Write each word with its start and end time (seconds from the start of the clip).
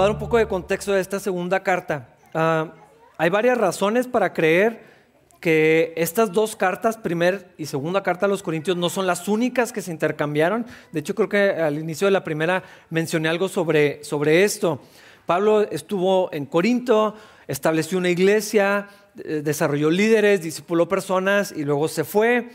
A 0.00 0.04
dar 0.04 0.12
un 0.12 0.18
poco 0.18 0.38
de 0.38 0.48
contexto 0.48 0.92
de 0.94 1.00
esta 1.02 1.20
segunda 1.20 1.62
carta. 1.62 2.08
Ah, 2.32 2.72
hay 3.18 3.28
varias 3.28 3.58
razones 3.58 4.06
para 4.06 4.32
creer 4.32 4.82
que 5.40 5.92
estas 5.94 6.32
dos 6.32 6.56
cartas, 6.56 6.96
primera 6.96 7.42
y 7.58 7.66
segunda 7.66 8.02
carta 8.02 8.24
a 8.24 8.28
los 8.30 8.42
Corintios, 8.42 8.78
no 8.78 8.88
son 8.88 9.06
las 9.06 9.28
únicas 9.28 9.74
que 9.74 9.82
se 9.82 9.90
intercambiaron. 9.90 10.64
De 10.90 11.00
hecho, 11.00 11.14
creo 11.14 11.28
que 11.28 11.50
al 11.50 11.78
inicio 11.78 12.06
de 12.06 12.12
la 12.12 12.24
primera 12.24 12.62
mencioné 12.88 13.28
algo 13.28 13.46
sobre, 13.50 14.02
sobre 14.02 14.42
esto. 14.42 14.80
Pablo 15.26 15.70
estuvo 15.70 16.32
en 16.32 16.46
Corinto, 16.46 17.14
estableció 17.46 17.98
una 17.98 18.08
iglesia, 18.08 18.88
eh, 19.22 19.42
desarrolló 19.44 19.90
líderes, 19.90 20.40
discipuló 20.40 20.88
personas 20.88 21.52
y 21.52 21.62
luego 21.66 21.88
se 21.88 22.04
fue 22.04 22.48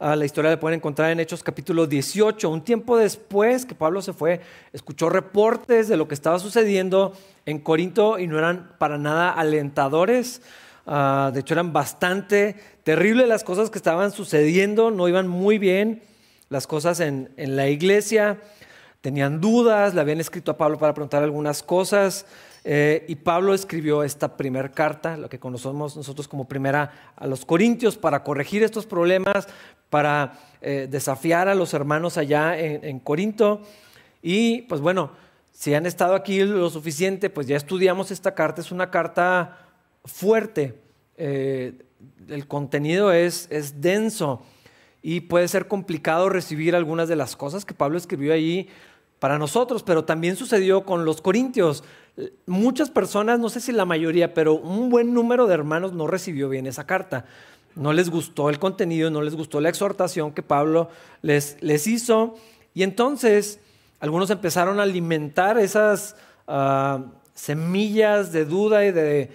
la 0.00 0.24
historia 0.24 0.50
la 0.50 0.58
pueden 0.58 0.78
encontrar 0.78 1.10
en 1.10 1.20
Hechos 1.20 1.42
capítulo 1.42 1.86
18. 1.86 2.48
Un 2.48 2.62
tiempo 2.62 2.96
después 2.96 3.66
que 3.66 3.74
Pablo 3.74 4.00
se 4.00 4.14
fue, 4.14 4.40
escuchó 4.72 5.10
reportes 5.10 5.88
de 5.88 5.98
lo 5.98 6.08
que 6.08 6.14
estaba 6.14 6.38
sucediendo 6.38 7.12
en 7.44 7.58
Corinto 7.58 8.18
y 8.18 8.26
no 8.26 8.38
eran 8.38 8.72
para 8.78 8.96
nada 8.96 9.30
alentadores. 9.30 10.40
Ah, 10.86 11.30
de 11.34 11.40
hecho, 11.40 11.52
eran 11.52 11.74
bastante 11.74 12.56
terribles 12.82 13.28
las 13.28 13.44
cosas 13.44 13.68
que 13.68 13.76
estaban 13.76 14.10
sucediendo, 14.10 14.90
no 14.90 15.06
iban 15.06 15.28
muy 15.28 15.58
bien 15.58 16.02
las 16.48 16.66
cosas 16.66 17.00
en, 17.00 17.28
en 17.36 17.56
la 17.56 17.68
iglesia. 17.68 18.38
Tenían 19.02 19.38
dudas, 19.40 19.94
le 19.94 20.00
habían 20.00 20.20
escrito 20.20 20.50
a 20.50 20.56
Pablo 20.56 20.78
para 20.78 20.94
preguntar 20.94 21.22
algunas 21.22 21.62
cosas. 21.62 22.24
Eh, 22.64 23.06
y 23.08 23.16
Pablo 23.16 23.54
escribió 23.54 24.02
esta 24.02 24.36
primera 24.36 24.70
carta, 24.70 25.16
lo 25.16 25.28
que 25.28 25.38
conocemos 25.38 25.96
nosotros 25.96 26.28
como 26.28 26.46
primera 26.46 27.12
a 27.16 27.26
los 27.26 27.44
Corintios, 27.46 27.96
para 27.96 28.22
corregir 28.22 28.62
estos 28.62 28.86
problemas, 28.86 29.48
para 29.90 30.38
eh, 30.62 30.88
desafiar 30.90 31.48
a 31.48 31.54
los 31.54 31.74
hermanos 31.74 32.16
allá 32.16 32.58
en, 32.58 33.00
Corinto. 33.00 33.62
Y 34.22 34.62
pues 34.62 34.80
bueno, 34.80 35.10
si 35.52 35.74
han 35.74 35.84
estado 35.84 36.14
aquí 36.14 36.40
lo 36.40 36.70
suficiente, 36.70 37.28
pues 37.28 37.46
ya 37.46 37.56
estudiamos 37.56 38.10
esta 38.10 38.34
carta. 38.34 38.60
Es 38.60 38.72
una 38.72 38.90
carta 38.90 39.58
fuerte. 40.04 40.74
Eh, 41.16 41.74
el 42.28 42.46
contenido 42.46 43.12
es, 43.12 43.48
es 43.50 43.80
denso 43.80 44.42
y 45.02 45.20
puede 45.20 45.48
ser 45.48 45.66
complicado 45.66 46.28
recibir 46.28 46.76
algunas 46.76 47.08
de 47.08 47.16
las 47.16 47.36
cosas 47.36 47.64
que 47.64 47.74
Pablo 47.74 47.98
escribió 47.98 48.32
ahí 48.32 48.68
para 49.18 49.38
nosotros, 49.38 49.82
pero 49.82 50.04
también 50.04 50.36
sucedió 50.36 50.84
con 50.84 51.04
los 51.04 51.20
corintios. 51.20 51.84
Muchas 52.46 52.90
personas, 52.90 53.38
no 53.38 53.48
sé 53.48 53.60
si 53.60 53.72
la 53.72 53.84
mayoría, 53.84 54.34
pero 54.34 54.54
un 54.54 54.90
buen 54.90 55.14
número 55.14 55.46
de 55.46 55.54
hermanos 55.54 55.92
no 55.92 56.06
recibió 56.06 56.48
bien 56.48 56.66
esa 56.66 56.86
carta. 56.86 57.24
No 57.74 57.92
les 57.92 58.10
gustó 58.10 58.50
el 58.50 58.58
contenido, 58.58 59.10
no 59.10 59.22
les 59.22 59.34
gustó 59.34 59.60
la 59.60 59.68
exhortación 59.68 60.32
que 60.32 60.42
Pablo 60.42 60.88
les, 61.22 61.56
les 61.60 61.86
hizo. 61.86 62.34
Y 62.74 62.82
entonces 62.82 63.60
algunos 64.00 64.30
empezaron 64.30 64.80
a 64.80 64.84
alimentar 64.84 65.58
esas 65.58 66.16
ah, 66.48 67.04
semillas 67.34 68.32
de 68.32 68.44
duda 68.44 68.84
y 68.84 68.92
de 68.92 69.30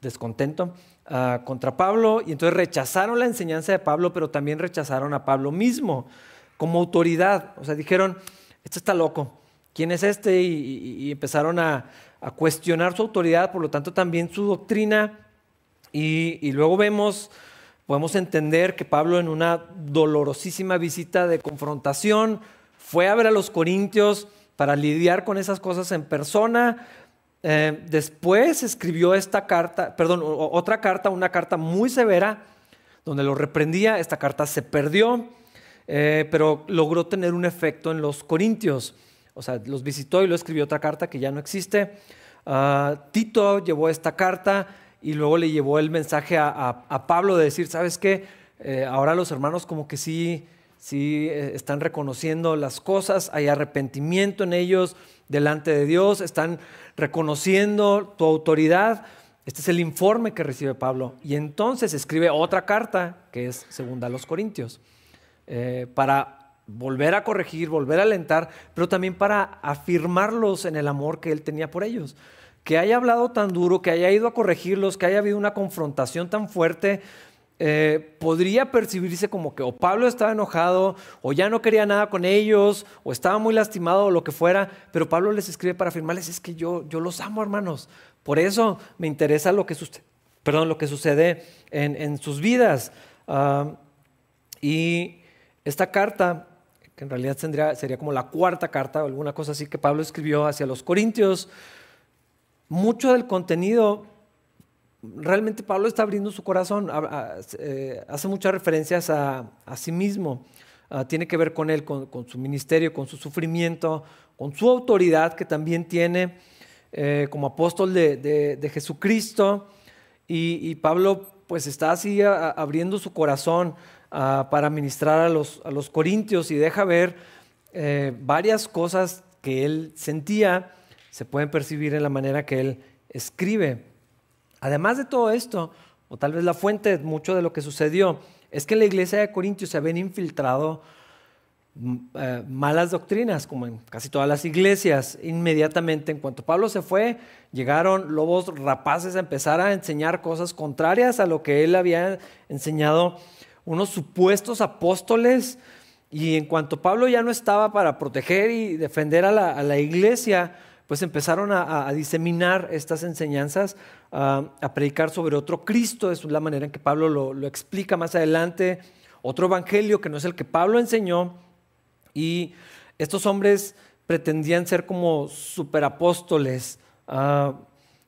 descontento 0.00 0.74
ah, 1.06 1.42
contra 1.44 1.76
Pablo. 1.76 2.22
Y 2.26 2.32
entonces 2.32 2.56
rechazaron 2.56 3.18
la 3.18 3.26
enseñanza 3.26 3.72
de 3.72 3.78
Pablo, 3.78 4.12
pero 4.12 4.30
también 4.30 4.58
rechazaron 4.58 5.14
a 5.14 5.24
Pablo 5.24 5.50
mismo 5.50 6.06
como 6.56 6.78
autoridad. 6.78 7.52
O 7.56 7.64
sea, 7.64 7.74
dijeron, 7.74 8.18
este 8.64 8.78
está 8.78 8.94
loco, 8.94 9.40
¿quién 9.74 9.92
es 9.92 10.02
este? 10.02 10.40
Y, 10.42 11.10
empezaron 11.10 11.58
a, 11.58 11.90
cuestionar 12.36 12.96
su 12.96 13.02
autoridad, 13.02 13.52
por 13.52 13.60
lo 13.60 13.68
tanto 13.68 13.92
también 13.92 14.30
su 14.30 14.46
doctrina. 14.46 15.23
Y, 15.96 16.50
luego 16.50 16.76
vemos, 16.76 17.30
podemos 17.86 18.16
entender 18.16 18.74
que 18.74 18.84
Pablo 18.84 19.20
en 19.20 19.28
una 19.28 19.66
dolorosísima 19.76 20.76
visita 20.76 21.28
de 21.28 21.38
confrontación 21.38 22.40
fue 22.76 23.08
a 23.08 23.14
ver 23.14 23.28
a 23.28 23.30
los 23.30 23.48
corintios 23.48 24.26
para 24.56 24.74
lidiar 24.74 25.24
con 25.24 25.38
esas 25.38 25.60
cosas 25.60 25.92
en 25.92 26.02
persona. 26.02 26.88
Eh, 27.44 27.80
después 27.88 28.64
escribió 28.64 29.14
esta 29.14 29.46
carta, 29.46 29.94
perdón, 29.94 30.20
otra 30.24 30.80
carta, 30.80 31.10
una 31.10 31.28
carta 31.28 31.56
muy 31.56 31.88
severa, 31.88 32.42
donde 33.04 33.22
lo 33.22 33.36
reprendía. 33.36 34.00
Esta 34.00 34.16
carta 34.16 34.46
se 34.46 34.62
perdió. 34.62 35.28
Eh, 35.86 36.26
pero 36.28 36.64
logró 36.66 37.06
tener 37.06 37.34
un 37.34 37.44
efecto 37.44 37.92
en 37.92 38.00
los 38.00 38.24
corintios. 38.24 38.96
O 39.34 39.42
sea, 39.42 39.62
los 39.64 39.84
visitó 39.84 40.24
y 40.24 40.26
lo 40.26 40.34
escribió 40.34 40.64
otra 40.64 40.80
carta 40.80 41.08
que 41.08 41.20
ya 41.20 41.30
no 41.30 41.38
existe. 41.38 41.92
Ah, 42.46 43.04
Tito 43.12 43.62
llevó 43.62 43.88
esta 43.88 44.16
carta 44.16 44.66
y 45.04 45.12
luego 45.12 45.36
le 45.36 45.50
llevó 45.50 45.78
el 45.78 45.90
mensaje 45.90 46.38
a, 46.38 47.04
Pablo 47.06 47.36
de 47.36 47.44
decir, 47.44 47.66
¿sabes 47.66 47.98
qué? 47.98 48.24
Eh, 48.58 48.86
ahora 48.88 49.14
los 49.14 49.30
hermanos 49.30 49.66
como 49.66 49.86
que 49.86 49.98
sí, 49.98 50.46
sí 50.78 51.28
eh, 51.30 51.52
están 51.54 51.80
reconociendo 51.80 52.56
las 52.56 52.80
cosas, 52.80 53.30
hay 53.34 53.48
arrepentimiento 53.48 54.44
en 54.44 54.54
ellos 54.54 54.96
delante 55.28 55.72
de 55.72 55.84
Dios, 55.84 56.22
están 56.22 56.58
reconociendo 56.96 58.14
tu 58.16 58.24
autoridad. 58.24 59.04
Este 59.44 59.60
es 59.60 59.68
el 59.68 59.78
informe 59.78 60.32
que 60.32 60.42
recibe 60.42 60.74
Pablo. 60.74 61.16
Y 61.22 61.34
entonces 61.34 61.92
escribe 61.92 62.30
otra 62.30 62.64
carta 62.64 63.18
que 63.30 63.46
es 63.46 63.66
segunda 63.68 64.06
a 64.06 64.10
los 64.10 64.24
Corintios. 64.24 64.80
Eh, 65.46 65.86
para 65.94 66.54
volver 66.66 67.14
a 67.14 67.24
corregir, 67.24 67.68
volver 67.68 68.00
a 68.00 68.04
alentar, 68.04 68.48
pero 68.72 68.88
también 68.88 69.12
para 69.12 69.58
afirmarlos 69.60 70.64
en 70.64 70.76
el 70.76 70.88
amor 70.88 71.20
que 71.20 71.30
él 71.30 71.42
tenía 71.42 71.70
por 71.70 71.84
ellos. 71.84 72.16
Que 72.64 72.78
haya 72.78 72.96
hablado 72.96 73.30
tan 73.30 73.52
duro, 73.52 73.82
que 73.82 73.90
haya 73.90 74.10
ido 74.10 74.26
a 74.26 74.34
corregirlos, 74.34 74.96
que 74.96 75.06
haya 75.06 75.18
habido 75.18 75.38
una 75.38 75.54
confrontación 75.54 76.28
tan 76.28 76.48
fuerte, 76.48 77.02
eh, 77.60 78.16
podría 78.18 78.72
percibirse 78.72 79.28
como 79.28 79.54
que 79.54 79.62
o 79.62 79.76
Pablo 79.76 80.08
estaba 80.08 80.32
enojado, 80.32 80.96
o 81.22 81.32
ya 81.32 81.48
no 81.48 81.62
quería 81.62 81.86
nada 81.86 82.10
con 82.10 82.24
ellos, 82.24 82.84
o 83.04 83.12
estaba 83.12 83.38
muy 83.38 83.54
lastimado, 83.54 84.06
o 84.06 84.10
lo 84.10 84.24
que 84.24 84.32
fuera, 84.32 84.70
pero 84.92 85.08
Pablo 85.08 85.30
les 85.30 85.48
escribe 85.48 85.74
para 85.74 85.88
afirmarles, 85.88 86.28
es 86.28 86.40
que 86.40 86.56
yo, 86.56 86.88
yo 86.88 86.98
los 86.98 87.20
amo, 87.20 87.42
hermanos. 87.42 87.88
Por 88.24 88.38
eso 88.38 88.78
me 88.98 89.06
interesa 89.06 89.52
lo 89.52 89.66
que, 89.66 89.74
sucede, 89.74 90.02
perdón, 90.42 90.68
lo 90.68 90.78
que 90.78 90.88
sucede 90.88 91.44
en, 91.70 92.18
sus 92.18 92.40
vidas. 92.40 92.90
Y 94.60 95.20
esta 95.64 95.90
carta, 95.90 96.48
que 96.96 97.04
en 97.04 97.10
realidad 97.10 97.36
sería 97.76 97.98
como 97.98 98.12
la 98.12 98.24
cuarta 98.24 98.68
carta 98.68 99.04
o 99.04 99.06
alguna 99.06 99.34
cosa 99.34 99.52
así 99.52 99.66
que 99.66 99.78
Pablo 99.78 100.02
escribió 100.02 100.46
hacia 100.46 100.66
los 100.66 100.82
Corintios, 100.82 101.48
mucho 102.74 103.12
del 103.12 103.26
contenido, 103.26 104.06
realmente 105.02 105.62
Pablo 105.62 105.88
está 105.88 106.02
abriendo 106.02 106.30
su 106.30 106.42
corazón, 106.42 106.90
eh, 107.58 108.04
hace 108.08 108.28
muchas 108.28 108.52
referencias 108.52 109.10
a, 109.10 109.50
sí 109.76 109.92
mismo, 109.92 110.44
ah, 110.90 111.06
tiene 111.06 111.26
que 111.26 111.36
ver 111.36 111.54
con 111.54 111.70
él, 111.70 111.84
con, 111.84 112.28
su 112.28 112.38
ministerio, 112.38 112.92
con 112.92 113.06
su 113.06 113.16
sufrimiento, 113.16 114.04
con 114.36 114.54
su 114.54 114.68
autoridad 114.68 115.34
que 115.34 115.44
también 115.44 115.86
tiene 115.86 116.38
eh, 116.92 117.28
como 117.30 117.48
apóstol 117.48 117.94
de, 117.94 118.70
Jesucristo. 118.72 119.68
Y, 120.26 120.74
Pablo 120.76 121.26
pues 121.46 121.66
está 121.66 121.92
así 121.92 122.22
abriendo 122.22 122.98
su 122.98 123.12
corazón 123.12 123.74
Ah, 124.16 124.46
para 124.48 124.70
ministrar 124.70 125.18
a 125.18 125.28
los, 125.28 125.60
a 125.64 125.72
los, 125.72 125.90
corintios 125.90 126.52
y 126.52 126.54
deja 126.54 126.84
ver 126.84 127.16
eh, 127.72 128.12
varias 128.20 128.68
cosas 128.68 129.24
que 129.42 129.64
él 129.64 129.92
sentía, 129.96 130.72
se 131.14 131.24
pueden 131.24 131.48
percibir 131.48 131.94
en 131.94 132.02
la 132.02 132.08
manera 132.08 132.44
que 132.44 132.58
él 132.58 132.80
escribe. 133.08 133.84
Además 134.58 134.98
de 134.98 135.04
todo 135.04 135.30
esto, 135.30 135.70
o 136.08 136.16
tal 136.16 136.32
vez 136.32 136.42
la 136.42 136.54
fuente 136.54 136.98
de 136.98 137.04
mucho 137.04 137.36
de 137.36 137.42
lo 137.42 137.52
que 137.52 137.60
sucedió, 137.60 138.18
es 138.50 138.66
que 138.66 138.74
en 138.74 138.80
la 138.80 138.86
iglesia 138.86 139.20
de 139.20 139.30
Corintios 139.30 139.70
se 139.70 139.76
habían 139.76 139.96
infiltrado 139.96 140.82
mm, 141.76 141.96
eh, 142.14 142.42
malas 142.48 142.90
doctrinas, 142.90 143.46
como 143.46 143.68
en 143.68 143.78
casi 143.90 144.08
todas 144.08 144.26
las 144.26 144.44
iglesias. 144.44 145.16
Inmediatamente, 145.22 146.10
en 146.10 146.18
cuanto 146.18 146.44
Pablo 146.44 146.68
se 146.68 146.82
fue, 146.82 147.18
llegaron 147.52 148.16
lobos 148.16 148.46
rapaces 148.58 149.14
a 149.14 149.20
empezar 149.20 149.60
a 149.60 149.72
enseñar 149.72 150.20
cosas 150.20 150.52
contrarias 150.52 151.20
a 151.20 151.26
lo 151.26 151.44
que 151.44 151.62
él 151.62 151.76
había 151.76 152.18
enseñado 152.48 153.18
unos 153.64 153.88
supuestos 153.88 154.60
apóstoles 154.60 155.60
y 156.10 156.36
en 156.36 156.46
cuanto 156.46 156.82
Pablo 156.82 157.06
ya 157.06 157.22
no 157.22 157.30
estaba 157.30 157.72
para 157.72 157.98
proteger 157.98 158.50
y 158.50 158.76
defender 158.76 159.24
a 159.24 159.32
la, 159.32 159.78
iglesia, 159.78 160.56
pues 160.86 161.02
empezaron 161.02 161.50
a, 161.52 161.90
diseminar 161.92 162.68
estas 162.70 163.02
enseñanzas, 163.02 163.76
a, 164.12 164.72
predicar 164.74 165.10
sobre 165.10 165.36
otro 165.36 165.64
Cristo, 165.64 166.12
es 166.12 166.24
la 166.24 166.40
manera 166.40 166.66
en 166.66 166.70
que 166.70 166.78
Pablo 166.78 167.08
lo, 167.08 167.46
explica 167.46 167.96
más 167.96 168.14
adelante, 168.14 168.80
otro 169.22 169.46
evangelio 169.46 170.00
que 170.00 170.08
no 170.08 170.18
es 170.18 170.24
el 170.24 170.34
que 170.34 170.44
Pablo 170.44 170.78
enseñó, 170.78 171.34
y 172.12 172.52
estos 172.98 173.26
hombres 173.26 173.74
pretendían 174.06 174.66
ser 174.66 174.84
como 174.84 175.28
superapóstoles, 175.28 176.78
uh, 177.08 177.54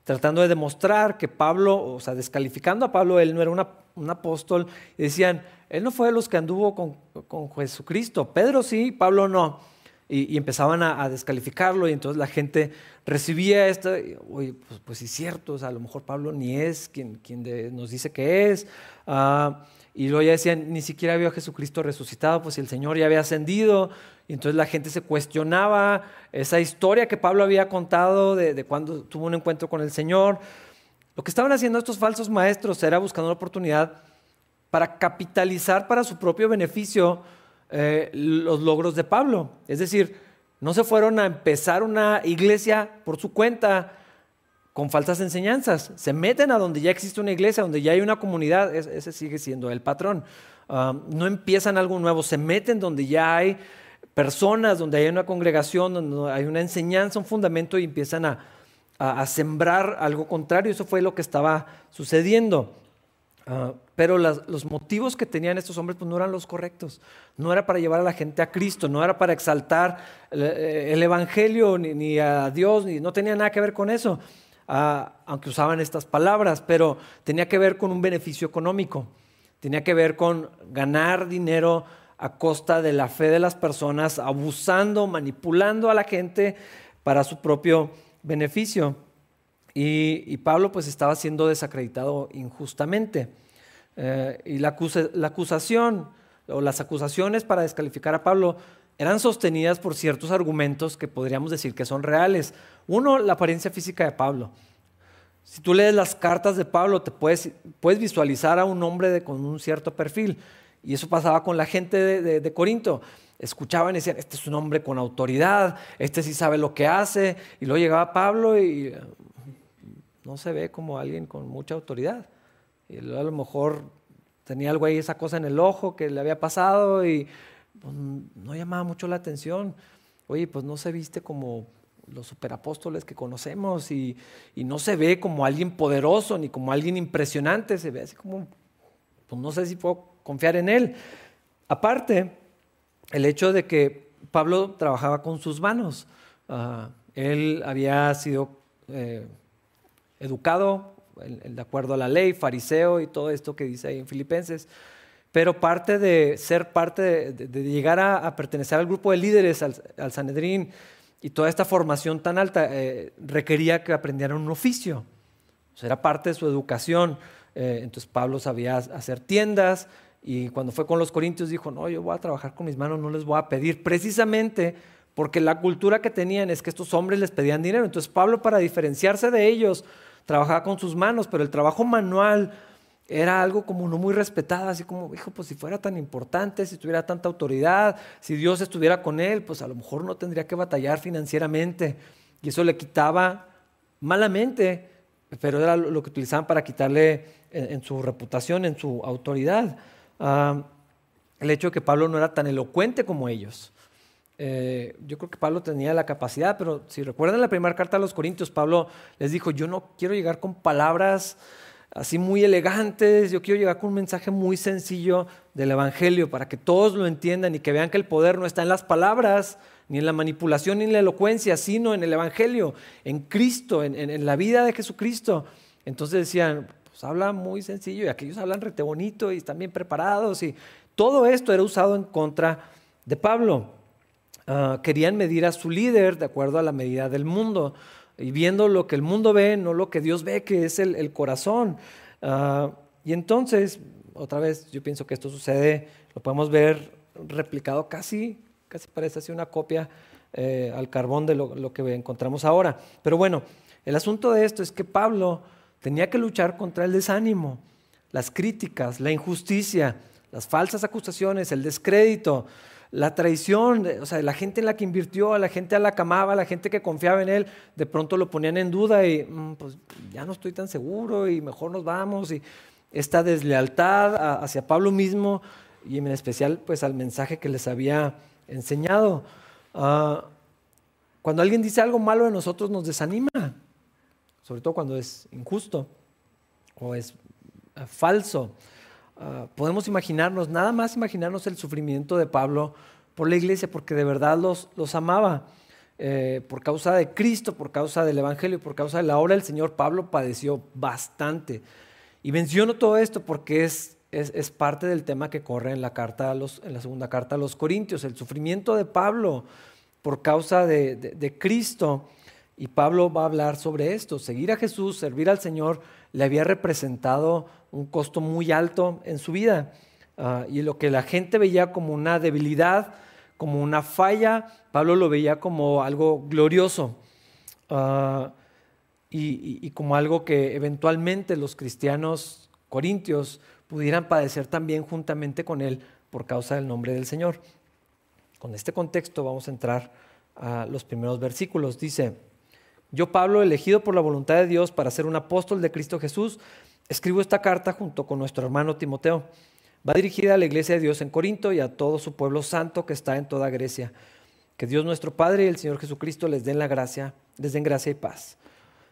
tratando 0.05 0.43
de 0.43 0.49
demostrar 0.49 1.17
que 1.17 1.29
Pablo, 1.29 1.83
o 1.83 1.99
sea, 1.99 2.15
descalificando 2.15 2.87
a 2.87 2.93
Pablo, 2.93 3.19
él 3.19 3.35
no 3.35 3.43
era 3.43 3.51
un 3.51 4.11
apóstol, 4.11 4.67
y 4.99 5.05
decían, 5.05 5.43
él 5.69 5.83
no 5.83 5.91
fue 5.91 6.09
de 6.09 6.13
los 6.13 6.29
que 6.29 6.37
anduvo 6.37 6.75
con, 6.75 7.51
Jesucristo. 7.55 8.33
Pedro 8.33 8.63
sí, 8.63 8.93
Pablo 8.93 9.29
no. 9.29 9.61
Y, 10.09 10.37
empezaban 10.37 10.83
a, 10.83 11.09
descalificarlo 11.09 11.89
y 11.89 11.93
entonces 11.93 12.17
la 12.17 12.27
gente 12.27 12.73
recibía 13.05 13.67
esto, 13.69 13.93
oye, 14.31 14.55
pues, 14.55 14.81
pues 14.85 14.99
sí 14.99 15.07
es 15.07 15.11
cierto, 15.11 15.55
o 15.55 15.59
sea, 15.59 15.69
a 15.69 15.73
lo 15.73 15.81
mejor 15.81 16.03
Pablo 16.03 16.33
ni 16.33 16.57
es 16.57 16.89
quien, 16.89 17.17
quien 17.17 17.75
nos 17.75 17.91
dice 17.91 18.13
que 18.13 18.51
es. 18.51 18.67
Uh, 19.07 19.55
y 19.95 20.09
luego 20.09 20.23
ya 20.23 20.33
decían, 20.33 20.73
ni 20.75 20.83
siquiera 20.83 21.17
vio 21.17 21.29
a 21.29 21.31
Jesucristo 21.31 21.83
resucitado, 21.83 22.43
pues 22.43 22.59
el 22.59 22.69
Señor 22.69 22.99
ya 22.99 23.07
había 23.07 23.21
ascendido. 23.21 23.89
Y 24.29 24.35
entonces 24.35 24.55
la 24.55 24.67
gente 24.67 24.91
se 24.91 25.01
cuestionaba 25.01 26.03
esa 26.33 26.61
historia 26.61 27.09
que 27.09 27.17
Pablo 27.17 27.43
había 27.43 27.71
contado 27.71 28.37
de, 28.37 28.63
cuando 28.65 29.05
tuvo 29.05 29.25
un 29.25 29.35
encuentro 29.35 29.71
con 29.71 29.81
el 29.81 29.91
Señor. 29.91 30.39
Lo 31.15 31.25
que 31.25 31.31
estaban 31.31 31.51
haciendo 31.51 31.79
estos 31.79 31.97
falsos 31.97 32.29
maestros 32.29 32.83
era 32.83 32.99
buscando 32.99 33.29
una 33.29 33.37
oportunidad 33.37 34.03
para 34.69 34.99
capitalizar 34.99 35.89
para 35.89 36.05
su 36.05 36.19
propio 36.19 36.51
beneficio 36.51 37.23
eh, 37.71 38.11
los 38.13 38.61
logros 38.61 38.95
de 38.95 39.05
Pablo. 39.05 39.51
Es 39.69 39.79
decir, 39.79 40.17
no 40.61 40.75
se 40.75 40.85
fueron 40.85 41.19
a 41.19 41.27
empezar 41.27 41.83
una 41.83 42.21
iglesia 42.25 42.91
por 43.05 43.19
su 43.21 43.33
cuenta, 43.33 43.93
con 44.73 44.91
falsas 44.91 45.21
enseñanzas. 45.21 45.91
Se 45.97 46.13
meten 46.13 46.51
a 46.51 46.59
donde 46.59 46.83
ya 46.83 46.91
existe 46.91 47.21
una 47.21 47.33
iglesia, 47.33 47.63
donde 47.63 47.81
ya 47.81 47.93
hay 47.93 48.03
una 48.03 48.17
comunidad, 48.21 48.75
ese 48.75 49.11
sigue 49.11 49.39
siendo 49.39 49.71
el 49.71 49.81
patrón. 49.81 50.23
Ah, 50.69 50.95
no 51.09 51.27
empiezan 51.27 51.79
algo 51.79 51.99
nuevo, 51.99 52.23
se 52.23 52.37
meten 52.37 52.79
donde 52.79 53.07
ya 53.07 53.37
hay 53.37 53.57
personas, 54.13 54.79
donde 54.79 54.99
hay 54.99 55.09
una 55.09 55.25
congregación, 55.25 55.95
donde 55.95 56.31
hay 56.31 56.45
una 56.45 56.61
enseñanza, 56.61 57.19
un 57.19 57.25
fundamento 57.25 57.79
y 57.79 57.85
empiezan 57.85 58.25
a, 58.25 59.27
sembrar 59.27 59.97
algo 60.01 60.27
contrario. 60.27 60.73
Eso 60.73 60.85
fue 60.85 61.03
lo 61.03 61.15
que 61.15 61.23
estaba 61.23 61.67
sucediendo. 61.91 62.73
Ah, 63.47 63.73
pero 63.95 64.19
los 64.19 64.65
motivos 64.65 65.17
que 65.17 65.25
tenían 65.25 65.57
estos 65.57 65.79
hombres 65.79 65.97
pues, 65.97 66.09
no 66.09 66.17
eran 66.17 66.33
los 66.33 66.47
correctos. 66.47 67.01
No 67.37 67.53
era 67.53 67.65
para 67.65 67.79
llevar 67.79 68.01
a 68.01 68.03
la 68.05 68.13
gente 68.13 68.43
a 68.43 68.51
Cristo, 68.51 68.89
no 68.89 69.03
era 69.03 69.17
para 69.19 69.33
exaltar 69.33 69.99
el, 70.31 70.43
eh, 70.43 71.03
Evangelio 71.03 71.79
ni, 71.79 72.19
a 72.19 72.51
Dios, 72.51 72.85
ni, 72.85 73.01
no 73.01 73.13
tenía 73.13 73.37
nada 73.37 73.51
que 73.51 73.61
ver 73.61 73.73
con 73.73 73.91
eso 73.91 74.19
aunque 74.67 75.49
usaban 75.49 75.81
estas 75.81 76.05
palabras, 76.05 76.61
pero 76.61 76.99
tenía 77.25 77.49
que 77.49 77.59
ver 77.59 77.79
con 77.79 77.93
un 77.93 78.03
beneficio 78.03 78.49
económico, 78.49 79.07
tenía 79.61 79.85
que 79.85 79.95
ver 79.95 80.17
con 80.17 80.51
ganar 80.73 81.29
dinero 81.29 81.85
a 82.19 82.37
costa 82.37 82.83
de 82.83 82.93
la 82.93 83.09
fe 83.09 83.29
de 83.29 83.39
las 83.39 83.55
personas, 83.55 84.19
abusando, 84.19 85.07
manipulando 85.07 85.91
a 85.91 85.95
la 85.95 86.05
gente 86.05 86.57
para 87.03 87.25
su 87.25 87.41
propio 87.41 87.91
beneficio. 88.23 88.97
Y, 89.79 90.39
Pablo 90.39 90.73
pues 90.73 90.89
estaba 90.89 91.15
siendo 91.17 91.49
desacreditado 91.49 92.31
injustamente. 92.33 93.29
Eh, 93.97 94.41
y 94.47 94.59
la, 94.59 94.69
acusación 94.69 96.09
o 96.49 96.63
las 96.63 96.81
acusaciones 96.81 97.45
para 97.45 97.61
descalificar 97.61 98.15
a 98.15 98.25
Pablo 98.25 98.57
eran 98.97 99.21
sostenidas 99.21 99.79
por 99.79 99.95
ciertos 99.95 100.31
argumentos 100.31 100.97
que 100.97 101.09
podríamos 101.09 101.51
decir 101.51 101.75
que 101.75 101.85
son 101.85 102.03
reales. 102.03 102.55
Uno, 102.87 103.19
la 103.19 103.35
apariencia 103.35 103.71
física 103.71 104.07
de 104.07 104.13
Pablo. 104.13 104.51
Si 105.45 105.61
tú 105.61 105.75
lees 105.75 105.93
las 105.93 106.15
cartas 106.15 106.57
de 106.57 106.65
Pablo, 106.65 107.03
te 107.03 107.11
puedes, 107.11 107.51
puedes 107.81 108.01
visualizar 108.01 108.59
a 108.59 108.65
un 108.65 108.83
hombre 108.83 109.23
con 109.23 109.45
un 109.45 109.61
cierto 109.61 109.95
perfil. 109.95 110.39
Y 110.83 110.95
eso 110.95 111.07
pasaba 111.07 111.45
con 111.45 111.59
la 111.59 111.67
gente 111.67 112.23
de, 112.23 112.55
Corinto. 112.55 113.03
Escuchaban 113.39 113.95
y 113.95 113.99
decían, 113.99 114.17
este 114.17 114.37
es 114.37 114.47
un 114.47 114.55
hombre 114.55 114.83
con 114.83 114.97
autoridad, 114.97 115.77
este 115.99 116.23
sí 116.23 116.33
sabe 116.33 116.57
lo 116.57 116.73
que 116.73 116.87
hace. 116.87 117.37
Y 117.61 117.67
luego 117.67 117.77
llegaba 117.77 118.15
Pablo 118.15 118.59
y 118.59 118.95
no 120.27 120.37
se 120.37 120.53
ve 120.53 120.71
como 120.73 120.99
alguien 120.99 121.27
con 121.27 121.49
mucha 121.49 121.75
autoridad. 121.75 122.27
Y 122.89 122.99
a 122.99 123.23
lo 123.23 123.31
mejor 123.31 123.85
tenía 124.43 124.71
algo 124.71 124.87
ahí, 124.87 124.97
esa 124.99 125.17
cosa 125.17 125.37
en 125.37 125.45
el 125.45 125.59
ojo 125.61 125.95
que 125.95 126.11
le 126.11 126.19
había 126.21 126.41
pasado 126.41 127.07
y 127.07 127.29
pues, 127.81 127.95
no 127.95 128.55
llamaba 128.55 128.83
mucho 128.83 129.07
la 129.07 129.17
atención. 129.17 129.75
Oye, 130.27 130.49
pues 130.49 130.65
no 130.65 130.77
se 130.77 130.91
viste 130.91 131.21
como 131.21 131.69
los 132.09 132.27
superapóstoles 132.27 133.05
que 133.05 133.15
conocemos 133.15 133.93
y, 133.93 134.17
no 134.57 134.81
se 134.81 134.97
ve 134.97 135.21
como 135.21 135.45
alguien 135.45 135.71
poderoso 135.77 136.39
ni 136.39 136.49
como 136.49 136.73
alguien 136.73 136.97
impresionante, 136.97 137.79
se 137.79 137.93
ve 137.93 138.03
así 138.03 138.17
como, 138.17 138.49
pues 139.29 139.41
no 139.41 139.53
sé 139.53 139.67
si 139.67 139.77
puedo 139.77 140.07
confiar 140.25 140.57
en 140.57 140.69
él. 140.69 140.97
Aparte, 141.69 142.33
el 143.13 143.25
hecho 143.25 143.53
de 143.53 143.67
que 143.67 144.11
Pablo 144.33 144.73
trabajaba 144.73 145.23
con 145.23 145.39
sus 145.39 145.61
manos, 145.61 146.09
ah, 146.49 146.91
él 147.15 147.63
había 147.65 148.13
sido 148.15 148.51
eh, 148.89 149.27
educado 150.21 150.97
de 151.25 151.63
acuerdo 151.63 151.95
a 151.95 151.97
la 151.97 152.09
ley, 152.09 152.35
fariseo 152.35 153.01
y 153.01 153.07
todo 153.07 153.31
esto 153.31 153.57
que 153.57 153.65
dice 153.65 153.89
ahí 153.89 153.99
en 153.99 154.07
Filipenses. 154.07 154.69
Pero 155.33 155.61
parte 155.61 155.99
de 155.99 156.37
ser 156.39 156.73
parte, 156.73 157.33
de, 157.33 157.63
llegar 157.63 157.99
a, 158.01 158.35
pertenecer 158.37 158.79
al 158.79 158.87
grupo 158.87 159.11
de 159.11 159.19
líderes, 159.19 159.63
al, 159.63 160.13
Sanedrín, 160.13 160.71
y 161.21 161.31
toda 161.31 161.49
esta 161.49 161.65
formación 161.65 162.21
tan 162.21 162.39
alta 162.39 162.69
eh, 162.71 163.13
requería 163.19 163.83
que 163.83 163.93
aprendieran 163.93 164.39
un 164.39 164.51
oficio. 164.51 165.05
O 165.75 165.77
sea, 165.77 165.89
era 165.89 166.03
parte 166.03 166.31
de 166.31 166.35
su 166.35 166.47
educación. 166.47 167.19
Eh, 167.55 167.81
entonces 167.83 168.09
Pablo 168.11 168.39
sabía 168.39 168.77
hacer 168.77 169.21
tiendas 169.21 169.89
y 170.23 170.49
cuando 170.51 170.73
fue 170.73 170.87
con 170.87 170.99
los 170.99 171.13
corintios 171.13 171.49
dijo, 171.49 171.71
no, 171.71 171.89
yo 171.89 172.03
voy 172.03 172.15
a 172.15 172.21
trabajar 172.21 172.55
con 172.55 172.67
mis 172.67 172.77
manos, 172.77 172.99
no 172.99 173.11
les 173.11 173.25
voy 173.25 173.39
a 173.39 173.49
pedir, 173.49 173.83
precisamente 173.83 174.75
porque 175.15 175.41
la 175.41 175.61
cultura 175.61 176.03
que 176.03 176.11
tenían 176.11 176.51
es 176.51 176.63
que 176.63 176.71
estos 176.71 176.93
hombres 176.93 177.19
les 177.19 177.31
pedían 177.31 177.63
dinero. 177.63 177.85
Entonces 177.85 178.09
Pablo, 178.09 178.43
para 178.43 178.59
diferenciarse 178.59 179.31
de 179.31 179.47
ellos, 179.47 179.85
trabajaba 180.27 180.63
con 180.63 180.79
sus 180.79 180.95
manos, 180.95 181.27
pero 181.27 181.43
el 181.43 181.51
trabajo 181.51 181.85
manual 181.85 182.53
era 183.09 183.41
algo 183.41 183.65
como 183.65 183.89
no 183.89 183.99
muy 183.99 184.13
respetado, 184.13 184.69
así 184.69 184.83
como, 184.83 185.15
hijo, 185.15 185.31
pues 185.31 185.49
si 185.49 185.55
fuera 185.55 185.79
tan 185.79 185.97
importante, 185.97 186.67
si 186.67 186.77
tuviera 186.77 187.07
tanta 187.07 187.29
autoridad, 187.29 187.97
si 188.21 188.35
Dios 188.35 188.61
estuviera 188.61 189.01
con 189.03 189.21
él, 189.21 189.43
pues 189.45 189.63
a 189.63 189.69
lo 189.69 189.77
mejor 189.77 190.05
no 190.05 190.17
tendría 190.17 190.47
que 190.47 190.57
batallar 190.57 190.99
financieramente. 190.99 191.97
Y 192.43 192.49
eso 192.49 192.65
le 192.65 192.77
quitaba 192.77 193.47
malamente, 194.01 194.91
pero 195.41 195.61
era 195.61 195.77
lo 195.77 196.03
que 196.03 196.11
utilizaban 196.11 196.47
para 196.47 196.65
quitarle 196.65 197.25
en, 197.53 197.83
su 197.83 198.03
reputación, 198.03 198.65
en 198.65 198.77
su 198.77 199.01
autoridad. 199.05 199.77
Ah, 200.19 200.65
el 201.39 201.51
hecho 201.51 201.69
de 201.69 201.73
que 201.73 201.81
Pablo 201.81 202.09
no 202.09 202.19
era 202.19 202.35
tan 202.35 202.49
elocuente 202.49 203.05
como 203.05 203.29
ellos. 203.29 203.73
Eh, 204.39 204.97
yo 205.07 205.17
creo 205.19 205.31
que 205.31 205.39
Pablo 205.39 205.63
tenía 205.63 205.95
la 205.95 206.05
capacidad, 206.05 206.59
pero 206.59 206.83
si 206.89 207.03
recuerdan 207.03 207.41
la 207.41 207.49
primera 207.49 207.75
carta 207.75 207.97
a 207.97 208.01
los 208.01 208.13
Corintios, 208.13 208.51
Pablo 208.51 208.89
les 209.19 209.33
dijo, 209.33 209.51
yo 209.51 209.67
no 209.67 209.91
quiero 209.97 210.15
llegar 210.15 210.41
con 210.41 210.55
palabras 210.55 211.39
así 211.97 212.19
muy 212.19 212.45
elegantes, 212.45 213.31
yo 213.31 213.41
quiero 213.41 213.59
llegar 213.59 213.79
con 213.79 213.89
un 213.89 213.95
mensaje 213.95 214.31
muy 214.31 214.59
sencillo 214.59 215.27
del 215.55 215.71
Evangelio 215.71 216.29
para 216.31 216.47
que 216.47 216.59
todos 216.59 216.95
lo 216.95 217.07
entiendan 217.07 217.55
y 217.55 217.61
que 217.61 217.73
vean 217.73 217.89
que 217.89 217.97
el 217.97 218.05
poder 218.05 218.39
no 218.39 218.45
está 218.45 218.63
en 218.63 218.69
las 218.69 218.85
palabras, 218.85 219.59
ni 219.89 219.99
en 219.99 220.05
la 220.05 220.13
manipulación, 220.13 220.79
ni 220.79 220.85
en 220.85 220.93
la 220.93 220.99
elocuencia, 220.99 221.57
sino 221.57 221.95
en 221.95 222.03
el 222.03 222.13
Evangelio, 222.13 222.75
en 223.05 223.21
Cristo, 223.21 223.83
en, 223.83 224.27
la 224.27 224.37
vida 224.37 224.65
de 224.65 224.75
Jesucristo. 224.75 225.47
Entonces 225.87 226.21
decían, 226.21 226.67
pues 226.85 227.03
habla 227.05 227.33
muy 227.33 227.63
sencillo 227.63 228.05
y 228.05 228.09
aquellos 228.09 228.37
hablan 228.37 228.61
rete 228.61 228.83
bonito 228.83 229.33
y 229.33 229.39
están 229.39 229.59
bien 229.59 229.71
preparados 229.71 230.43
y 230.43 230.55
todo 230.97 231.25
esto 231.25 231.53
era 231.53 231.63
usado 231.63 231.95
en 231.97 232.03
contra 232.03 232.69
de 233.07 233.17
Pablo. 233.17 233.76
Ah, 234.47 234.81
querían 234.83 235.17
medir 235.17 235.45
a 235.45 235.53
su 235.53 235.71
líder 235.71 236.19
de 236.19 236.27
acuerdo 236.27 236.59
a 236.59 236.63
la 236.63 236.71
medida 236.71 237.09
del 237.09 237.25
mundo 237.25 237.75
y 238.17 238.31
viendo 238.31 238.69
lo 238.69 238.87
que 238.87 238.95
el 238.95 239.03
mundo 239.03 239.33
ve, 239.33 239.57
no 239.57 239.75
lo 239.75 239.91
que 239.91 240.01
Dios 240.01 240.23
ve, 240.23 240.45
que 240.45 240.65
es 240.65 240.79
el, 240.79 241.13
corazón. 241.13 241.77
Ah, 242.23 242.71
y 243.05 243.13
entonces, 243.13 243.81
otra 244.15 244.39
vez, 244.39 244.71
yo 244.71 244.83
pienso 244.83 245.07
que 245.07 245.15
esto 245.15 245.31
sucede, 245.31 245.89
lo 246.15 246.23
podemos 246.23 246.51
ver 246.51 246.93
replicado 247.29 247.89
casi, 247.89 248.39
casi 248.69 248.89
parece 248.89 249.19
así 249.19 249.33
una 249.33 249.47
copia 249.47 249.89
eh, 250.33 250.73
al 250.75 250.91
carbón 250.91 251.27
de 251.27 251.35
lo, 251.35 251.73
que 251.73 251.83
encontramos 251.95 252.45
ahora. 252.45 252.79
Pero 253.03 253.17
bueno, 253.17 253.43
el 253.85 253.97
asunto 253.97 254.33
de 254.33 254.45
esto 254.45 254.63
es 254.63 254.71
que 254.71 254.85
Pablo 254.85 255.43
tenía 255.81 256.09
que 256.09 256.19
luchar 256.19 256.57
contra 256.57 256.85
el 256.85 256.93
desánimo, 256.93 257.59
las 258.13 258.31
críticas, 258.31 259.01
la 259.01 259.11
injusticia, 259.11 259.97
las 260.31 260.47
falsas 260.47 260.85
acusaciones, 260.85 261.53
el 261.53 261.63
descrédito, 261.63 262.47
la 262.97 263.15
traición, 263.15 263.87
o 264.01 264.07
sea, 264.07 264.23
la 264.23 264.33
gente 264.33 264.61
en 264.61 264.65
la 264.65 264.75
que 264.75 264.83
invirtió, 264.83 265.35
a 265.35 265.39
la 265.39 265.51
gente 265.51 265.77
a 265.77 265.79
la 265.79 265.95
que 265.95 266.01
amaba, 266.01 266.33
a 266.33 266.37
la 266.37 266.47
gente 266.47 266.71
que 266.71 266.81
confiaba 266.81 267.23
en 267.23 267.29
él, 267.29 267.47
de 267.75 267.85
pronto 267.85 268.17
lo 268.17 268.31
ponían 268.31 268.57
en 268.57 268.71
duda 268.71 269.07
y 269.07 269.23
mm, 269.23 269.57
pues 269.57 269.77
ya 270.15 270.25
no 270.25 270.33
estoy 270.33 270.53
tan 270.53 270.67
seguro 270.67 271.29
y 271.29 271.43
mejor 271.43 271.71
nos 271.73 271.85
vamos. 271.85 272.33
Y 272.33 272.41
esta 272.91 273.23
deslealtad 273.23 274.43
hacia 274.43 274.67
Pablo 274.67 274.93
mismo 274.93 275.43
y 275.87 275.99
en 275.99 276.07
especial 276.07 276.59
pues 276.65 276.83
al 276.83 276.95
mensaje 276.95 277.39
que 277.39 277.51
les 277.51 277.69
había 277.69 278.15
enseñado. 278.49 279.25
Ah, 279.75 280.25
cuando 281.21 281.43
alguien 281.43 281.61
dice 281.61 281.83
algo 281.83 281.99
malo 281.99 282.25
de 282.25 282.31
nosotros 282.31 282.71
nos 282.71 282.87
desanima, 282.87 283.29
sobre 284.43 284.63
todo 284.63 284.73
cuando 284.73 284.97
es 284.97 285.29
injusto 285.33 285.87
o 286.81 286.95
es 286.95 287.13
eh, 287.75 287.85
falso. 287.87 288.53
Ah, 289.19 289.49
podemos 289.55 289.89
imaginarnos, 289.89 290.49
nada 290.49 290.73
más 290.73 290.97
imaginarnos 290.97 291.47
el 291.47 291.57
sufrimiento 291.57 292.17
de 292.17 292.27
Pablo 292.27 292.75
por 293.15 293.29
la 293.29 293.37
iglesia, 293.37 293.71
porque 293.71 293.95
de 293.95 294.05
verdad 294.05 294.39
los, 294.39 294.69
los 294.77 294.95
amaba. 294.95 295.47
Eh, 295.99 296.43
por 296.47 296.63
causa 296.63 296.95
de 296.95 297.09
Cristo, 297.15 297.55
por 297.55 297.73
causa 297.73 298.05
del 298.05 298.19
Evangelio, 298.19 298.61
por 298.61 298.75
causa 298.75 298.99
de 298.99 299.05
la 299.05 299.17
obra 299.17 299.35
del 299.35 299.43
Señor, 299.43 299.73
Pablo 299.73 300.11
padeció 300.11 300.63
bastante. 300.75 301.63
Y 302.23 302.33
menciono 302.33 302.75
todo 302.75 302.99
esto 302.99 303.21
porque 303.21 303.65
es, 303.65 303.97
es, 304.11 304.51
parte 304.51 304.87
del 304.87 305.05
tema 305.05 305.31
que 305.31 305.43
corre 305.43 305.73
en 305.73 305.81
la, 305.81 305.95
carta 305.95 306.33
en 306.33 306.75
la 306.75 306.81
segunda 306.81 307.09
carta 307.09 307.37
a 307.37 307.39
los 307.39 307.57
Corintios, 307.57 308.05
el 308.05 308.17
sufrimiento 308.17 308.77
de 308.77 308.85
Pablo 308.85 309.45
por 310.03 310.23
causa 310.23 310.67
de, 310.67 311.37
Cristo. 311.39 312.09
Y 312.57 312.69
Pablo 312.69 313.13
va 313.13 313.23
a 313.23 313.27
hablar 313.27 313.57
sobre 313.57 313.95
esto. 313.95 314.19
Seguir 314.19 314.53
a 314.53 314.57
Jesús, 314.57 314.99
servir 314.99 315.29
al 315.29 315.41
Señor, 315.41 315.81
le 316.13 316.25
había 316.25 316.45
representado 316.45 317.47
un 317.71 317.87
costo 317.87 318.21
muy 318.21 318.53
alto 318.53 319.01
en 319.05 319.19
su 319.19 319.33
vida. 319.33 319.73
Ah, 320.17 320.47
y 320.49 320.63
lo 320.63 320.79
que 320.79 320.91
la 320.91 321.03
gente 321.03 321.39
veía 321.39 321.73
como 321.73 321.93
una 321.93 322.19
debilidad, 322.19 322.95
como 323.37 323.63
una 323.63 323.83
falla, 323.83 324.47
Pablo 324.73 324.97
lo 324.97 325.09
veía 325.09 325.41
como 325.41 325.83
algo 325.83 326.27
glorioso 326.27 326.97
ah, 327.69 328.33
y, 329.11 329.71
como 329.73 329.97
algo 329.97 330.25
que 330.25 330.55
eventualmente 330.55 331.37
los 331.37 331.55
cristianos 331.55 332.51
corintios 332.69 333.41
pudieran 333.67 334.09
padecer 334.09 334.47
también 334.47 334.83
juntamente 334.83 335.45
con 335.45 335.61
él 335.61 335.81
por 336.11 336.27
causa 336.27 336.55
del 336.55 336.67
nombre 336.67 336.93
del 336.93 337.07
Señor. 337.07 337.41
Con 338.39 338.55
este 338.55 338.73
contexto 338.73 339.25
vamos 339.25 339.49
a 339.49 339.51
entrar 339.51 339.93
a 340.35 340.67
los 340.67 340.85
primeros 340.85 341.19
versículos. 341.19 341.79
Dice, 341.79 342.17
yo 342.91 343.13
Pablo, 343.13 343.43
elegido 343.43 343.81
por 343.81 343.95
la 343.95 344.01
voluntad 344.01 344.37
de 344.37 344.47
Dios 344.47 344.73
para 344.73 344.91
ser 344.91 345.07
un 345.07 345.17
apóstol 345.17 345.61
de 345.61 345.71
Cristo 345.71 345.99
Jesús, 345.99 346.39
escribo 346.89 347.21
esta 347.21 347.41
carta 347.41 347.73
junto 347.73 348.07
con 348.07 348.19
nuestro 348.19 348.45
hermano 348.45 348.77
Timoteo. 348.77 349.25
Va 349.89 349.93
dirigida 349.95 350.35
a 350.35 350.37
la 350.37 350.45
iglesia 350.45 350.75
de 350.75 350.81
Dios 350.81 351.01
en 351.01 351.11
Corinto 351.11 351.53
y 351.53 351.61
a 351.61 351.77
todo 351.77 351.99
su 351.99 352.15
pueblo 352.15 352.43
santo 352.43 352.87
que 352.87 352.93
está 352.93 353.17
en 353.17 353.29
toda 353.29 353.51
Grecia. 353.51 353.93
Que 354.57 354.67
Dios 354.67 354.85
nuestro 354.85 355.15
Padre 355.15 355.45
y 355.45 355.49
el 355.49 355.59
Señor 355.59 355.79
Jesucristo 355.79 356.29
les 356.29 356.45
den 356.45 356.59
la 356.59 356.67
gracia, 356.67 357.15
les 357.37 357.53
den 357.53 357.63
gracia 357.63 357.91
y 357.91 357.95
paz. 357.95 358.39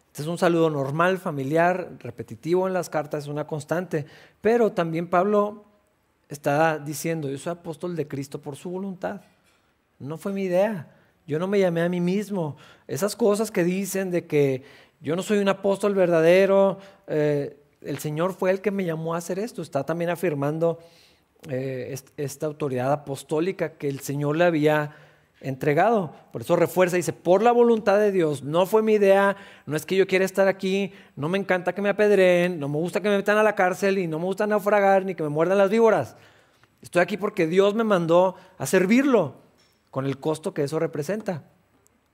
Este 0.08 0.22
es 0.22 0.28
un 0.28 0.38
saludo 0.38 0.70
normal, 0.70 1.18
familiar, 1.18 1.90
repetitivo 1.98 2.68
en 2.68 2.74
las 2.74 2.88
cartas, 2.88 3.24
es 3.24 3.28
una 3.28 3.46
constante, 3.46 4.06
pero 4.40 4.70
también 4.70 5.08
Pablo 5.08 5.64
está 6.28 6.78
diciendo, 6.78 7.28
yo 7.28 7.38
soy 7.38 7.52
apóstol 7.52 7.96
de 7.96 8.06
Cristo 8.06 8.40
por 8.40 8.54
su 8.54 8.70
voluntad. 8.70 9.22
No 9.98 10.16
fue 10.16 10.32
mi 10.32 10.44
idea. 10.44 10.88
Yo 11.26 11.38
no 11.38 11.48
me 11.48 11.58
llamé 11.58 11.82
a 11.82 11.88
mí 11.88 12.00
mismo. 12.00 12.56
Esas 12.86 13.16
cosas 13.16 13.50
que 13.50 13.64
dicen 13.64 14.10
de 14.10 14.26
que 14.26 14.62
yo 15.00 15.16
no 15.16 15.22
soy 15.22 15.38
un 15.38 15.48
apóstol 15.48 15.94
verdadero, 15.94 16.78
eh, 17.06 17.56
el 17.84 17.98
Señor 17.98 18.34
fue 18.34 18.50
el 18.50 18.60
que 18.60 18.70
me 18.70 18.84
llamó 18.84 19.14
a 19.14 19.18
hacer 19.18 19.38
esto. 19.38 19.62
Está 19.62 19.84
también 19.84 20.10
afirmando 20.10 20.78
eh, 21.48 21.94
esta 22.16 22.46
autoridad 22.46 22.92
apostólica 22.92 23.74
que 23.74 23.88
el 23.88 24.00
Señor 24.00 24.36
le 24.36 24.44
había 24.44 24.96
entregado. 25.40 26.14
Por 26.32 26.42
eso 26.42 26.56
refuerza, 26.56 26.96
dice, 26.96 27.12
por 27.12 27.42
la 27.42 27.52
voluntad 27.52 27.98
de 27.98 28.10
Dios, 28.10 28.42
no 28.42 28.66
fue 28.66 28.82
mi 28.82 28.94
idea, 28.94 29.36
no 29.66 29.76
es 29.76 29.84
que 29.84 29.96
yo 29.96 30.06
quiera 30.06 30.24
estar 30.24 30.48
aquí, 30.48 30.92
no 31.16 31.28
me 31.28 31.38
encanta 31.38 31.74
que 31.74 31.82
me 31.82 31.90
apedreen, 31.90 32.58
no 32.58 32.68
me 32.68 32.78
gusta 32.78 33.00
que 33.00 33.10
me 33.10 33.16
metan 33.16 33.36
a 33.36 33.42
la 33.42 33.54
cárcel 33.54 33.98
y 33.98 34.06
no 34.06 34.18
me 34.18 34.24
gusta 34.24 34.46
naufragar 34.46 35.04
ni 35.04 35.14
que 35.14 35.22
me 35.22 35.28
muerdan 35.28 35.58
las 35.58 35.70
víboras. 35.70 36.16
Estoy 36.80 37.02
aquí 37.02 37.16
porque 37.16 37.46
Dios 37.46 37.74
me 37.74 37.84
mandó 37.84 38.36
a 38.58 38.66
servirlo 38.66 39.36
con 39.90 40.06
el 40.06 40.18
costo 40.18 40.54
que 40.54 40.64
eso 40.64 40.78
representa, 40.78 41.44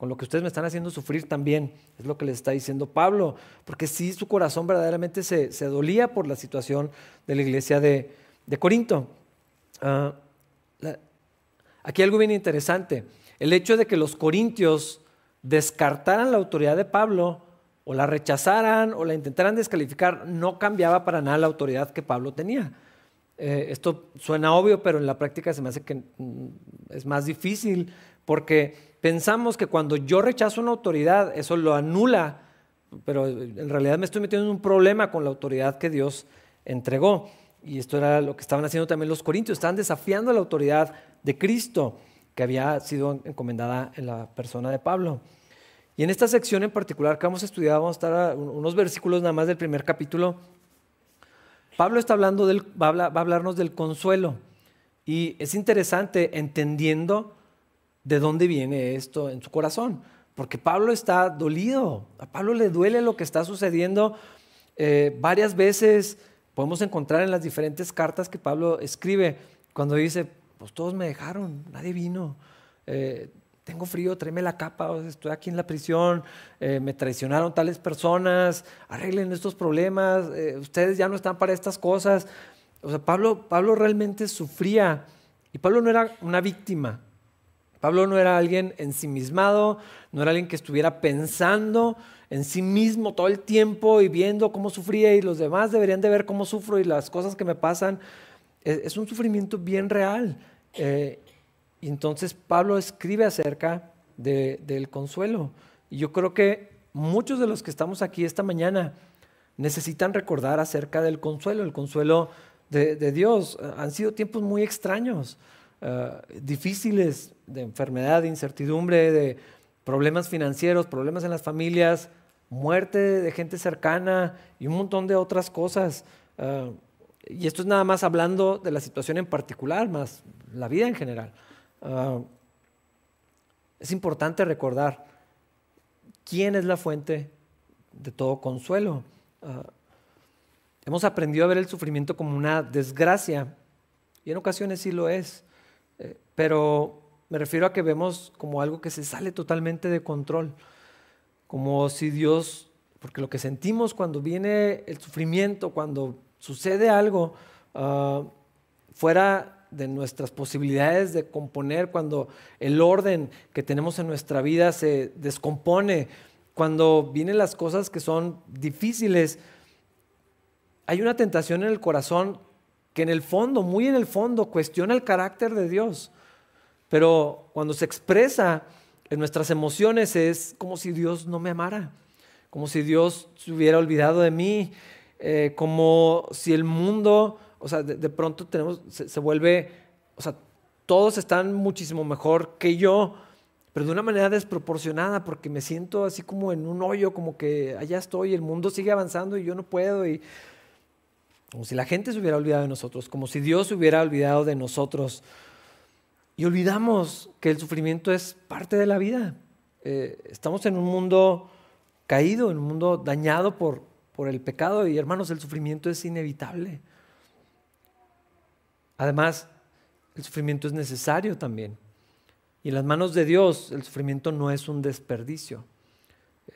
con 0.01 0.09
lo 0.09 0.17
que 0.17 0.25
ustedes 0.25 0.41
me 0.41 0.49
están 0.49 0.65
haciendo 0.65 0.91
sufrir 0.91 1.29
también, 1.29 1.75
es 1.99 2.07
lo 2.07 2.17
que 2.17 2.25
les 2.25 2.37
está 2.37 2.53
diciendo 2.53 2.87
Pablo, 2.87 3.37
porque 3.67 3.87
sí 3.87 4.15
su 4.15 4.27
corazón 4.27 4.67
verdaderamente 4.67 5.23
se, 5.23 5.67
dolía 5.67 6.15
por 6.15 6.27
la 6.27 6.37
situación 6.37 6.91
de 7.27 7.35
la 7.35 7.43
iglesia 7.43 7.81
de, 7.81 8.11
Corinto. 8.59 9.09
Ah, 9.83 10.15
aquí 11.83 12.03
algo 12.03 12.17
bien 12.17 12.31
interesante, 12.31 13.05
el 13.39 13.53
hecho 13.53 13.77
de 13.77 13.87
que 13.87 13.99
los 13.99 14.17
corintios 14.17 15.03
descartaran 15.43 16.31
la 16.31 16.39
autoridad 16.39 16.79
de 16.79 16.87
Pablo, 16.87 17.43
o 17.85 17.93
la 17.93 18.07
rechazaran 18.07 18.95
o 18.95 19.05
la 19.05 19.13
intentaran 19.13 19.55
descalificar, 19.55 20.27
no 20.27 20.59
cambiaba 20.59 21.05
para 21.05 21.21
nada 21.21 21.37
la 21.37 21.47
autoridad 21.47 21.91
que 21.91 22.01
Pablo 22.01 22.33
tenía. 22.33 22.73
Eh, 23.37 23.67
esto 23.69 24.11
suena 24.19 24.55
obvio, 24.55 24.83
pero 24.83 24.99
en 24.99 25.05
la 25.05 25.19
práctica 25.19 25.53
se 25.53 25.61
me 25.61 25.69
hace 25.69 25.83
que 25.83 26.03
mm, 26.17 26.47
es 26.89 27.05
más 27.05 27.27
difícil 27.27 27.93
porque 28.31 28.95
pensamos 29.01 29.57
que 29.57 29.67
cuando 29.67 29.97
yo 29.97 30.23
rechazo 30.23 30.61
una 30.61 30.71
autoridad, 30.71 31.37
eso 31.37 31.57
lo 31.57 31.75
anula, 31.75 32.43
pero 33.05 33.27
en 33.27 33.69
realidad 33.69 33.99
me 33.99 34.05
estoy 34.05 34.21
metiendo 34.21 34.47
en 34.47 34.53
un 34.53 34.63
problema 34.63 35.11
con 35.11 35.25
la 35.25 35.31
autoridad 35.31 35.79
que 35.79 35.91
Dios 35.91 36.29
entregó. 36.65 37.29
Y 37.65 37.81
esto 37.81 37.99
era 37.99 38.21
lo 38.21 38.37
que 38.37 38.43
estaban 38.43 38.65
haciendo 38.65 38.87
también 38.87 39.09
los 39.09 39.25
corintios, 39.25 39.59
estaban 39.59 39.75
desafiando 39.75 40.33
la 40.33 40.39
autoridad 40.39 40.95
de 41.25 41.37
Cristo 41.37 41.99
que 42.37 42.45
había 42.45 42.79
sido 42.79 43.19
encomendada 43.25 43.91
en 43.97 44.07
la 44.07 44.33
persona 44.33 44.71
de 44.71 44.79
Pablo. 44.79 45.21
Y 45.97 46.05
en 46.05 46.11
esta 46.11 46.29
sección 46.29 46.63
en 46.63 46.71
particular 46.71 47.19
que 47.19 47.27
vamos 47.27 47.43
a 47.43 47.47
estudiar, 47.47 47.81
vamos 47.81 47.97
a 47.97 47.99
estar 47.99 48.37
unos 48.37 48.77
versículos 48.77 49.23
nada 49.23 49.33
más 49.33 49.49
del 49.49 49.57
primer 49.57 49.83
capítulo 49.83 50.37
Pablo 51.77 51.99
está 51.99 52.13
hablando 52.13 52.47
del, 52.47 52.61
va, 52.81 52.91
a 52.91 53.21
hablarnos 53.21 53.57
del 53.57 53.75
consuelo. 53.75 54.37
Y 55.05 55.35
es 55.41 55.57
interesante 55.57 56.39
entendiendo 56.39 57.40
de 58.11 58.19
dónde 58.19 58.49
viene 58.49 58.97
esto 58.97 59.31
en 59.31 59.41
su 59.41 59.51
corazón. 59.51 60.03
Porque 60.35 60.59
Pablo 60.59 60.93
está 60.93 61.31
dolido. 61.31 62.07
A 62.19 62.27
Pablo 62.27 62.55
le 62.55 62.69
duele 62.69 63.01
lo 63.01 63.17
que 63.17 63.25
está 63.25 63.45
sucediendo. 63.45 64.17
Eh, 64.77 65.17
varias 65.21 65.55
veces 65.55 66.19
podemos 66.55 66.83
encontrar 66.83 67.23
en 67.23 67.31
las 67.31 67.43
diferentes 67.43 67.93
cartas 67.93 68.29
que 68.29 68.39
Pablo 68.39 68.81
escribe, 68.81 69.39
cuando 69.73 69.95
dice, 69.95 70.27
pues 70.59 70.73
todos 70.73 70.93
me 70.93 71.07
dejaron, 71.07 71.65
nadie 71.71 71.93
vino. 71.93 72.37
Eh, 72.87 73.31
tengo 73.63 73.87
frío, 73.87 74.19
tráeme 74.19 74.43
la 74.43 74.57
capa, 74.57 74.91
estoy 75.07 75.31
aquí 75.31 75.49
en 75.49 75.57
la 75.57 75.67
prisión, 75.67 76.25
eh, 76.59 76.81
me 76.81 76.93
traicionaron 76.93 77.55
tales 77.55 77.79
personas, 77.79 78.65
arreglen 78.89 79.31
estos 79.31 79.55
problemas, 79.55 80.27
ustedes 80.59 80.99
ya 80.99 81.09
no 81.09 81.15
están 81.15 81.39
para 81.39 81.53
estas 81.53 81.79
cosas. 81.79 82.27
O 82.83 82.89
sea, 82.91 82.99
Pablo, 82.99 83.49
Pablo 83.49 83.77
realmente 83.77 84.27
sufría 84.27 85.05
y 85.53 85.59
Pablo 85.59 85.81
no 85.81 85.91
era 85.91 86.17
una 86.21 86.41
víctima. 86.41 87.01
Pablo 87.81 88.07
no 88.07 88.19
era 88.19 88.37
alguien 88.37 88.75
ensimismado, 88.79 89.79
no 90.13 90.23
era 90.23 90.31
alguien 90.31 90.49
que 90.49 90.57
estuviera 90.57 91.01
pensando 91.01 91.97
en 92.29 92.45
sí 92.45 92.63
mismo 92.63 93.15
todo 93.15 93.27
el 93.27 93.41
tiempo 93.41 94.01
y 94.01 94.09
viendo 94.09 94.53
cómo 94.53 94.71
sufría 94.71 95.15
y 95.15 95.23
los 95.23 95.39
demás 95.39 95.73
deberían 95.73 96.01
de 96.01 96.09
ver 96.09 96.27
cómo 96.27 96.45
sufro 96.45 96.79
y 96.79 96.85
las 96.85 97.11
cosas 97.11 97.35
que 97.35 97.45
me 97.45 97.55
pasan. 97.55 97.99
Es, 98.63 98.97
un 98.97 99.09
sufrimiento 99.09 99.59
bien 99.59 99.89
real. 99.89 100.37
Eh, 100.75 101.19
entonces 101.81 102.35
Pablo 102.35 102.79
escribe 102.79 103.25
acerca 103.25 103.91
del 104.17 104.89
consuelo. 104.91 105.51
Y 105.89 105.97
yo 105.99 106.13
creo 106.13 106.35
que 106.35 106.71
muchos 106.93 107.39
de 107.39 107.47
los 107.47 107.63
que 107.63 107.71
estamos 107.71 108.03
aquí 108.03 108.25
esta 108.25 108.43
mañana 108.43 108.93
necesitan 109.57 110.15
recordar 110.15 110.61
acerca 110.61 111.03
del 111.03 111.21
consuelo, 111.21 111.63
el 111.63 111.73
consuelo 111.73 112.31
de, 112.71 113.13
Dios. 113.13 113.59
Han 113.77 113.91
sido 113.91 114.13
tiempos 114.13 114.43
muy 114.43 114.63
extraños, 114.63 115.37
eh, 115.81 116.11
difíciles, 116.43 117.33
de 117.47 117.63
enfermedad, 117.63 118.23
de 118.23 118.29
incertidumbre, 118.29 119.11
de 119.11 119.39
problemas 119.85 120.29
financieros, 120.29 120.87
problemas 120.87 121.25
en 121.25 121.31
las 121.31 121.43
familias, 121.43 122.09
muerte 122.49 122.99
de 122.99 123.33
gente 123.33 123.59
cercana 123.59 124.37
y 124.59 124.67
un 124.67 124.77
montón 124.77 125.07
de 125.07 125.17
otras 125.17 125.51
cosas. 125.51 126.05
Eh, 126.39 126.73
y 127.29 127.47
esto 127.47 127.63
es 127.63 127.67
nada 127.67 127.85
más 127.85 128.03
hablando 128.03 128.59
de 128.59 128.71
la 128.71 128.81
situación 128.81 129.19
en 129.19 129.27
particular, 129.27 129.89
más 129.89 130.23
la 130.55 130.69
vida 130.69 130.87
en 130.87 130.95
general. 130.95 131.33
Ah, 131.83 132.19
es 133.79 133.93
importante 133.93 134.45
recordar 134.45 135.07
quién 136.25 136.55
es 136.55 136.65
la 136.65 136.77
fuente 136.77 137.31
de 137.93 138.11
todo 138.11 138.41
consuelo. 138.41 139.03
Hemos 140.85 141.05
aprendido 141.05 141.45
a 141.45 141.49
ver 141.49 141.59
el 141.59 141.67
sufrimiento 141.67 142.17
como 142.17 142.37
una 142.37 142.63
desgracia, 142.63 143.55
y 144.25 144.31
en 144.31 144.37
ocasiones 144.37 144.81
sí 144.81 144.93
lo 144.93 145.09
es, 145.09 145.43
eh, 145.43 145.50
pero 146.41 147.03
me 147.29 147.37
refiero 147.37 147.67
a 147.67 147.73
que 147.75 147.83
vemos 147.83 148.33
como 148.39 148.63
algo 148.63 148.81
que 148.81 148.89
se 148.89 149.05
sale 149.05 149.31
totalmente 149.31 149.91
de 149.91 150.03
control, 150.03 150.55
como 151.47 151.87
si 151.91 152.09
Dios, 152.09 152.71
porque 152.99 153.21
lo 153.21 153.29
que 153.29 153.39
sentimos 153.39 153.93
cuando 153.93 154.23
viene 154.23 154.83
el 154.87 154.97
sufrimiento, 154.97 155.73
cuando 155.73 156.17
sucede 156.39 156.89
algo, 156.89 157.35
ah, 157.75 158.23
fuera 158.95 159.67
de 159.71 159.87
nuestras 159.87 160.31
posibilidades 160.31 161.13
de 161.13 161.29
componer, 161.29 161.91
cuando 161.91 162.29
el 162.59 162.81
orden 162.81 163.29
que 163.53 163.63
tenemos 163.63 163.99
en 163.99 164.07
nuestra 164.07 164.41
vida 164.41 164.73
se 164.73 165.13
descompone, 165.17 166.09
cuando 166.55 167.11
vienen 167.13 167.37
las 167.37 167.55
cosas 167.55 167.91
que 167.91 168.01
son 168.01 168.41
difíciles, 168.47 169.39
hay 170.87 171.03
una 171.03 171.17
tentación 171.17 171.65
en 171.65 171.69
el 171.69 171.81
corazón 171.81 172.39
que 172.95 173.03
en 173.03 173.11
el 173.11 173.21
fondo, 173.21 173.63
muy 173.63 173.89
en 173.89 173.95
el 173.95 174.07
fondo, 174.07 174.47
cuestiona 174.47 174.95
el 174.95 175.05
carácter 175.05 175.55
de 175.55 175.69
Dios. 175.69 176.11
Pero 176.91 177.49
cuando 177.55 177.73
se 177.73 177.87
expresa 177.87 178.65
en 179.09 179.19
nuestras 179.19 179.49
emociones 179.49 180.15
es 180.17 180.55
como 180.59 180.77
si 180.77 180.93
Dios 180.93 181.27
no 181.27 181.39
me 181.39 181.49
amara, 181.49 181.93
como 182.51 182.67
si 182.67 182.83
Dios 182.83 183.31
se 183.37 183.53
hubiera 183.53 183.79
olvidado 183.79 184.21
de 184.21 184.31
mí, 184.31 184.73
eh, 185.19 185.55
como 185.57 186.29
si 186.33 186.53
el 186.53 186.65
mundo 186.65 187.39
o 187.61 187.69
sea, 187.69 187.83
de, 187.83 188.09
pronto 188.09 188.47
tenemos, 188.47 188.81
se, 188.89 189.21
vuelve, 189.21 189.71
o 190.17 190.23
sea, 190.23 190.35
todos 190.87 191.19
están 191.19 191.53
muchísimo 191.53 192.05
mejor 192.05 192.57
que 192.59 192.79
yo, 192.79 193.17
pero 193.75 193.85
de 193.85 193.93
una 193.93 194.03
manera 194.03 194.31
desproporcionada, 194.31 195.25
porque 195.25 195.51
me 195.51 195.61
siento 195.61 196.07
así 196.07 196.23
como 196.23 196.53
en 196.53 196.67
un 196.67 196.83
hoyo, 196.83 197.13
como 197.13 197.37
que 197.37 197.77
allá 197.79 197.99
estoy, 197.99 198.33
el 198.33 198.41
mundo 198.41 198.71
sigue 198.71 198.91
avanzando 198.91 199.37
y 199.37 199.45
yo 199.45 199.55
no 199.55 199.63
puedo, 199.63 200.07
y 200.07 200.23
como 201.53 201.65
si 201.65 201.75
la 201.75 201.85
gente 201.85 202.13
se 202.13 202.19
hubiera 202.19 202.39
olvidado 202.39 202.63
de 202.63 202.69
nosotros, 202.69 203.11
como 203.11 203.27
si 203.27 203.41
Dios 203.41 203.67
se 203.67 203.75
hubiera 203.75 204.01
olvidado 204.01 204.45
de 204.45 204.55
nosotros. 204.57 205.23
Y 206.41 206.47
olvidamos 206.47 207.29
que 207.39 207.51
el 207.51 207.59
sufrimiento 207.59 208.11
es 208.15 208.33
parte 208.49 208.77
de 208.77 208.87
la 208.87 208.97
vida. 208.97 209.35
Eh, 209.85 210.19
estamos 210.25 210.65
en 210.65 210.75
un 210.75 210.85
mundo 210.85 211.51
caído, 212.07 212.51
en 212.51 212.57
un 212.57 212.65
mundo 212.65 212.97
dañado 212.97 213.59
por, 213.59 213.83
por 214.17 214.27
el 214.27 214.41
pecado 214.41 214.87
y 214.87 214.97
hermanos, 214.97 215.29
el 215.29 215.39
sufrimiento 215.39 215.91
es 215.91 216.03
inevitable. 216.07 216.81
Además, 218.97 219.49
el 220.17 220.25
sufrimiento 220.25 220.67
es 220.67 220.73
necesario 220.73 221.37
también. 221.37 221.77
Y 222.63 222.71
en 222.71 222.75
las 222.75 222.85
manos 222.85 223.13
de 223.13 223.27
Dios 223.27 223.71
el 223.71 223.83
sufrimiento 223.83 224.33
no 224.33 224.51
es 224.51 224.67
un 224.67 224.81
desperdicio. 224.81 225.67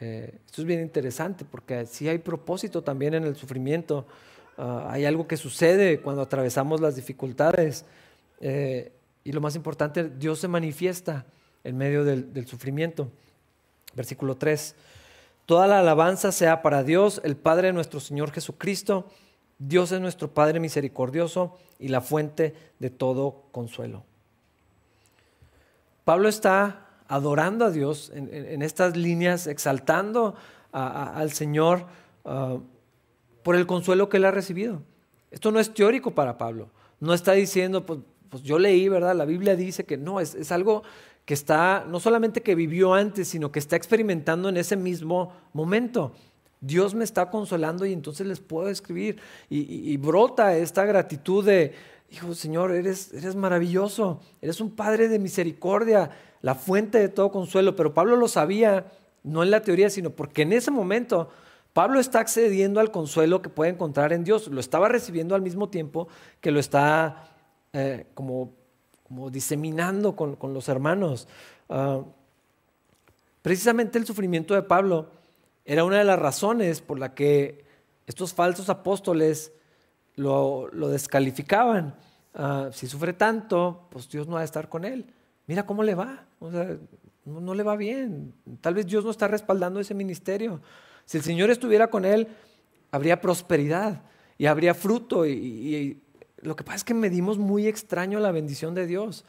Eh, 0.00 0.38
esto 0.46 0.62
es 0.62 0.66
bien 0.66 0.80
interesante 0.80 1.44
porque 1.44 1.84
sí 1.84 2.08
hay 2.08 2.16
propósito 2.16 2.82
también 2.82 3.12
en 3.12 3.24
el 3.24 3.36
sufrimiento. 3.36 4.06
Ah, 4.56 4.88
hay 4.88 5.04
algo 5.04 5.28
que 5.28 5.36
sucede 5.36 6.00
cuando 6.00 6.22
atravesamos 6.22 6.80
las 6.80 6.96
dificultades. 6.96 7.84
Eh, 8.40 8.90
y 9.24 9.32
lo 9.32 9.40
más 9.40 9.56
importante, 9.56 10.10
Dios 10.10 10.38
se 10.38 10.48
manifiesta 10.48 11.24
en 11.64 11.78
medio 11.78 12.04
del, 12.04 12.46
sufrimiento. 12.46 13.08
Versículo 13.94 14.36
3. 14.36 14.76
Toda 15.46 15.66
la 15.66 15.80
alabanza 15.80 16.30
sea 16.30 16.60
para 16.60 16.82
Dios, 16.82 17.22
el 17.24 17.36
Padre 17.36 17.68
de 17.68 17.72
nuestro 17.72 18.00
Señor 18.00 18.30
Jesucristo. 18.32 19.08
Dios 19.58 19.92
es 19.92 20.00
nuestro 20.00 20.28
Padre 20.32 20.60
misericordioso 20.60 21.56
y 21.78 21.88
la 21.88 22.02
fuente 22.02 22.54
de 22.78 22.90
todo 22.90 23.44
consuelo. 23.50 24.04
Pablo 26.04 26.28
está 26.28 26.86
adorando 27.08 27.64
a 27.64 27.70
Dios 27.70 28.12
en, 28.14 28.60
estas 28.60 28.96
líneas, 28.96 29.46
exaltando 29.46 30.34
al 30.72 31.32
Señor 31.32 31.86
ah, 32.26 32.58
por 33.42 33.56
el 33.56 33.66
consuelo 33.66 34.10
que 34.10 34.18
él 34.18 34.26
ha 34.26 34.30
recibido. 34.30 34.82
Esto 35.30 35.50
no 35.50 35.60
es 35.60 35.72
teórico 35.72 36.10
para 36.10 36.36
Pablo. 36.36 36.68
No 37.00 37.14
está 37.14 37.32
diciendo, 37.32 37.86
pues, 37.86 38.00
pues 38.34 38.42
yo 38.42 38.58
leí, 38.58 38.88
¿verdad? 38.88 39.14
La 39.14 39.26
Biblia 39.26 39.54
dice 39.54 39.84
que 39.84 39.96
no, 39.96 40.18
es, 40.18 40.34
es 40.34 40.50
algo 40.50 40.82
que 41.24 41.34
está, 41.34 41.86
no 41.88 42.00
solamente 42.00 42.42
que 42.42 42.56
vivió 42.56 42.92
antes, 42.92 43.28
sino 43.28 43.52
que 43.52 43.60
está 43.60 43.76
experimentando 43.76 44.48
en 44.48 44.56
ese 44.56 44.74
mismo 44.74 45.32
momento. 45.52 46.10
Dios 46.60 46.96
me 46.96 47.04
está 47.04 47.30
consolando 47.30 47.86
y 47.86 47.92
entonces 47.92 48.26
les 48.26 48.40
puedo 48.40 48.68
escribir. 48.68 49.20
Y, 49.48 49.96
brota 49.98 50.56
esta 50.56 50.84
gratitud 50.84 51.44
de, 51.44 51.74
hijo 52.10 52.34
Señor, 52.34 52.72
eres, 52.72 53.14
eres 53.14 53.36
maravilloso, 53.36 54.20
eres 54.42 54.60
un 54.60 54.72
Padre 54.72 55.06
de 55.06 55.20
misericordia, 55.20 56.10
la 56.42 56.56
fuente 56.56 56.98
de 56.98 57.08
todo 57.08 57.30
consuelo. 57.30 57.76
Pero 57.76 57.94
Pablo 57.94 58.16
lo 58.16 58.26
sabía, 58.26 58.90
no 59.22 59.44
en 59.44 59.52
la 59.52 59.60
teoría, 59.60 59.90
sino 59.90 60.10
porque 60.10 60.42
en 60.42 60.52
ese 60.54 60.72
momento 60.72 61.28
Pablo 61.72 62.00
está 62.00 62.18
accediendo 62.18 62.80
al 62.80 62.90
consuelo 62.90 63.42
que 63.42 63.48
puede 63.48 63.70
encontrar 63.70 64.12
en 64.12 64.24
Dios. 64.24 64.48
Lo 64.48 64.58
estaba 64.58 64.88
recibiendo 64.88 65.36
al 65.36 65.42
mismo 65.42 65.68
tiempo 65.68 66.08
que 66.40 66.50
lo 66.50 66.58
está 66.58 67.33
eh, 67.74 68.06
como, 68.14 68.52
como, 69.02 69.30
diseminando 69.30 70.14
con, 70.14 70.38
los 70.54 70.68
hermanos. 70.68 71.26
Ah, 71.68 72.02
precisamente 73.42 73.98
el 73.98 74.06
sufrimiento 74.06 74.54
de 74.54 74.62
Pablo 74.62 75.08
era 75.64 75.84
una 75.84 75.98
de 75.98 76.04
las 76.04 76.18
razones 76.18 76.80
por 76.80 77.00
la 77.00 77.14
que 77.14 77.64
estos 78.06 78.32
falsos 78.32 78.68
apóstoles 78.68 79.52
lo, 80.14 80.70
descalificaban. 80.88 81.96
Ah, 82.34 82.70
si 82.72 82.86
sufre 82.86 83.12
tanto, 83.12 83.88
pues 83.90 84.08
Dios 84.08 84.28
no 84.28 84.34
va 84.34 84.42
a 84.42 84.44
estar 84.44 84.68
con 84.68 84.84
él. 84.84 85.12
Mira 85.48 85.66
cómo 85.66 85.82
le 85.82 85.96
va. 85.96 86.26
no, 87.24 87.54
le 87.54 87.62
va 87.64 87.76
bien. 87.76 88.32
Tal 88.60 88.74
vez 88.74 88.86
Dios 88.86 89.04
no 89.04 89.10
está 89.10 89.26
respaldando 89.26 89.80
ese 89.80 89.94
ministerio. 89.94 90.60
Si 91.06 91.16
el 91.16 91.24
Señor 91.24 91.50
estuviera 91.50 91.88
con 91.88 92.04
él, 92.04 92.28
habría 92.92 93.20
prosperidad 93.20 94.02
y 94.38 94.46
habría 94.46 94.74
fruto. 94.74 95.26
Y, 95.26 96.00
lo 96.44 96.56
que 96.56 96.64
pasa 96.64 96.76
es 96.76 96.84
que 96.84 96.94
medimos 96.94 97.38
muy 97.38 97.66
extraño 97.66 98.20
la 98.20 98.30
bendición 98.30 98.74
de 98.74 98.86
Dios. 98.86 99.24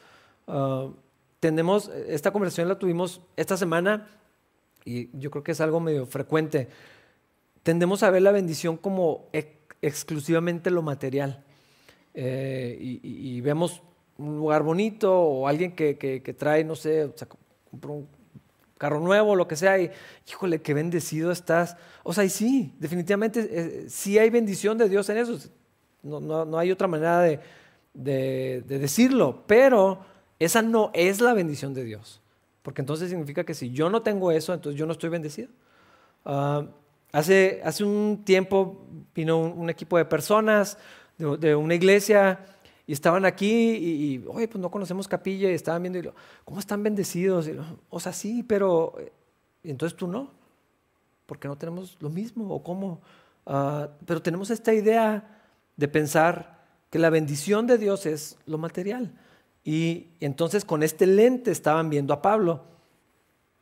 Uh, 0.47 0.93
tenemos, 1.39 1.89
esta 2.07 2.31
conversación 2.31 2.67
la 2.67 2.77
tuvimos 2.77 3.21
esta 3.35 3.57
semana 3.57 4.07
y 4.83 5.09
yo 5.17 5.31
creo 5.31 5.43
que 5.43 5.53
es 5.53 5.61
algo 5.61 5.79
medio 5.79 6.05
frecuente, 6.05 6.69
tendemos 7.63 8.03
a 8.03 8.11
ver 8.11 8.21
la 8.21 8.31
bendición 8.31 8.77
como 8.77 9.29
exclusivamente 9.81 10.69
lo 10.69 10.81
material. 10.81 11.43
Eh, 12.13 12.77
y, 12.79 13.41
vemos 13.41 13.81
un 14.17 14.37
lugar 14.37 14.63
bonito 14.63 15.13
o 15.13 15.47
alguien 15.47 15.75
que, 15.75 16.35
trae, 16.37 16.63
no 16.63 16.75
sé, 16.75 17.11
un 17.71 18.07
carro 18.77 18.99
nuevo, 18.99 19.35
lo 19.35 19.47
que 19.47 19.55
sea, 19.55 19.79
y 19.79 19.89
híjole, 20.29 20.61
qué 20.61 20.73
bendecido 20.73 21.31
estás. 21.31 21.75
O 22.03 22.13
sea, 22.13 22.23
y 22.23 22.29
sí, 22.29 22.73
definitivamente 22.79 23.49
eh, 23.51 23.85
sí 23.89 24.17
hay 24.17 24.29
bendición 24.29 24.77
de 24.77 24.87
Dios 24.87 25.09
en 25.09 25.17
eso. 25.17 25.37
No, 26.05 26.19
no, 26.19 26.45
no 26.45 26.57
hay 26.57 26.71
otra 26.71 26.87
manera 26.87 27.19
de, 27.19 27.39
de, 27.93 28.63
de 28.65 28.79
decirlo, 28.79 29.43
pero 29.47 29.99
esa 30.39 30.61
no 30.61 30.91
es 30.93 31.19
la 31.21 31.33
bendición 31.33 31.73
de 31.73 31.83
Dios. 31.83 32.21
Porque 32.61 32.81
entonces 32.81 33.09
significa 33.09 33.43
que 33.43 33.53
si 33.53 33.71
yo 33.71 33.89
no 33.89 34.01
tengo 34.01 34.31
eso, 34.31 34.53
entonces 34.53 34.79
yo 34.79 34.85
no 34.85 34.93
estoy 34.93 35.09
bendecido. 35.09 35.49
Ah, 36.25 36.65
hace, 37.11 37.61
hace 37.63 37.83
un 37.83 38.23
tiempo 38.25 38.85
vino 39.13 39.37
un, 39.37 39.69
equipo 39.69 39.97
de 39.97 40.05
personas 40.05 40.77
de, 41.17 41.55
una 41.55 41.75
iglesia 41.75 42.39
y 42.87 42.93
estaban 42.93 43.23
aquí 43.23 43.75
y, 43.75 44.25
oye, 44.27 44.47
pues 44.47 44.59
no 44.59 44.71
conocemos 44.71 45.07
capilla 45.07 45.49
y 45.49 45.53
estaban 45.53 45.83
viendo, 45.83 45.99
y, 45.99 46.11
¿cómo 46.43 46.59
están 46.59 46.83
bendecidos? 46.83 47.49
o 47.89 47.99
sea, 47.99 48.11
sí, 48.11 48.43
pero 48.43 48.95
entonces 49.63 49.95
tú 49.95 50.07
no, 50.07 50.31
porque 51.25 51.47
no 51.47 51.55
tenemos 51.55 51.97
lo 51.99 52.09
mismo 52.09 52.53
o 52.53 52.63
cómo. 52.63 52.99
Ah, 53.45 53.89
pero 54.05 54.21
tenemos 54.21 54.49
esta 54.49 54.73
idea 54.73 55.34
de 55.77 55.87
pensar 55.87 56.55
que 56.89 56.99
la 56.99 57.09
bendición 57.09 57.67
de 57.67 57.77
Dios 57.77 58.05
es 58.05 58.37
lo 58.45 58.57
material. 58.57 59.11
Y 59.63 60.07
entonces 60.19 60.63
con 60.63 60.83
este 60.83 61.07
lente 61.07 61.51
estaban 61.51 61.89
viendo 61.89 62.13
a 62.13 62.21
Pablo. 62.21 62.63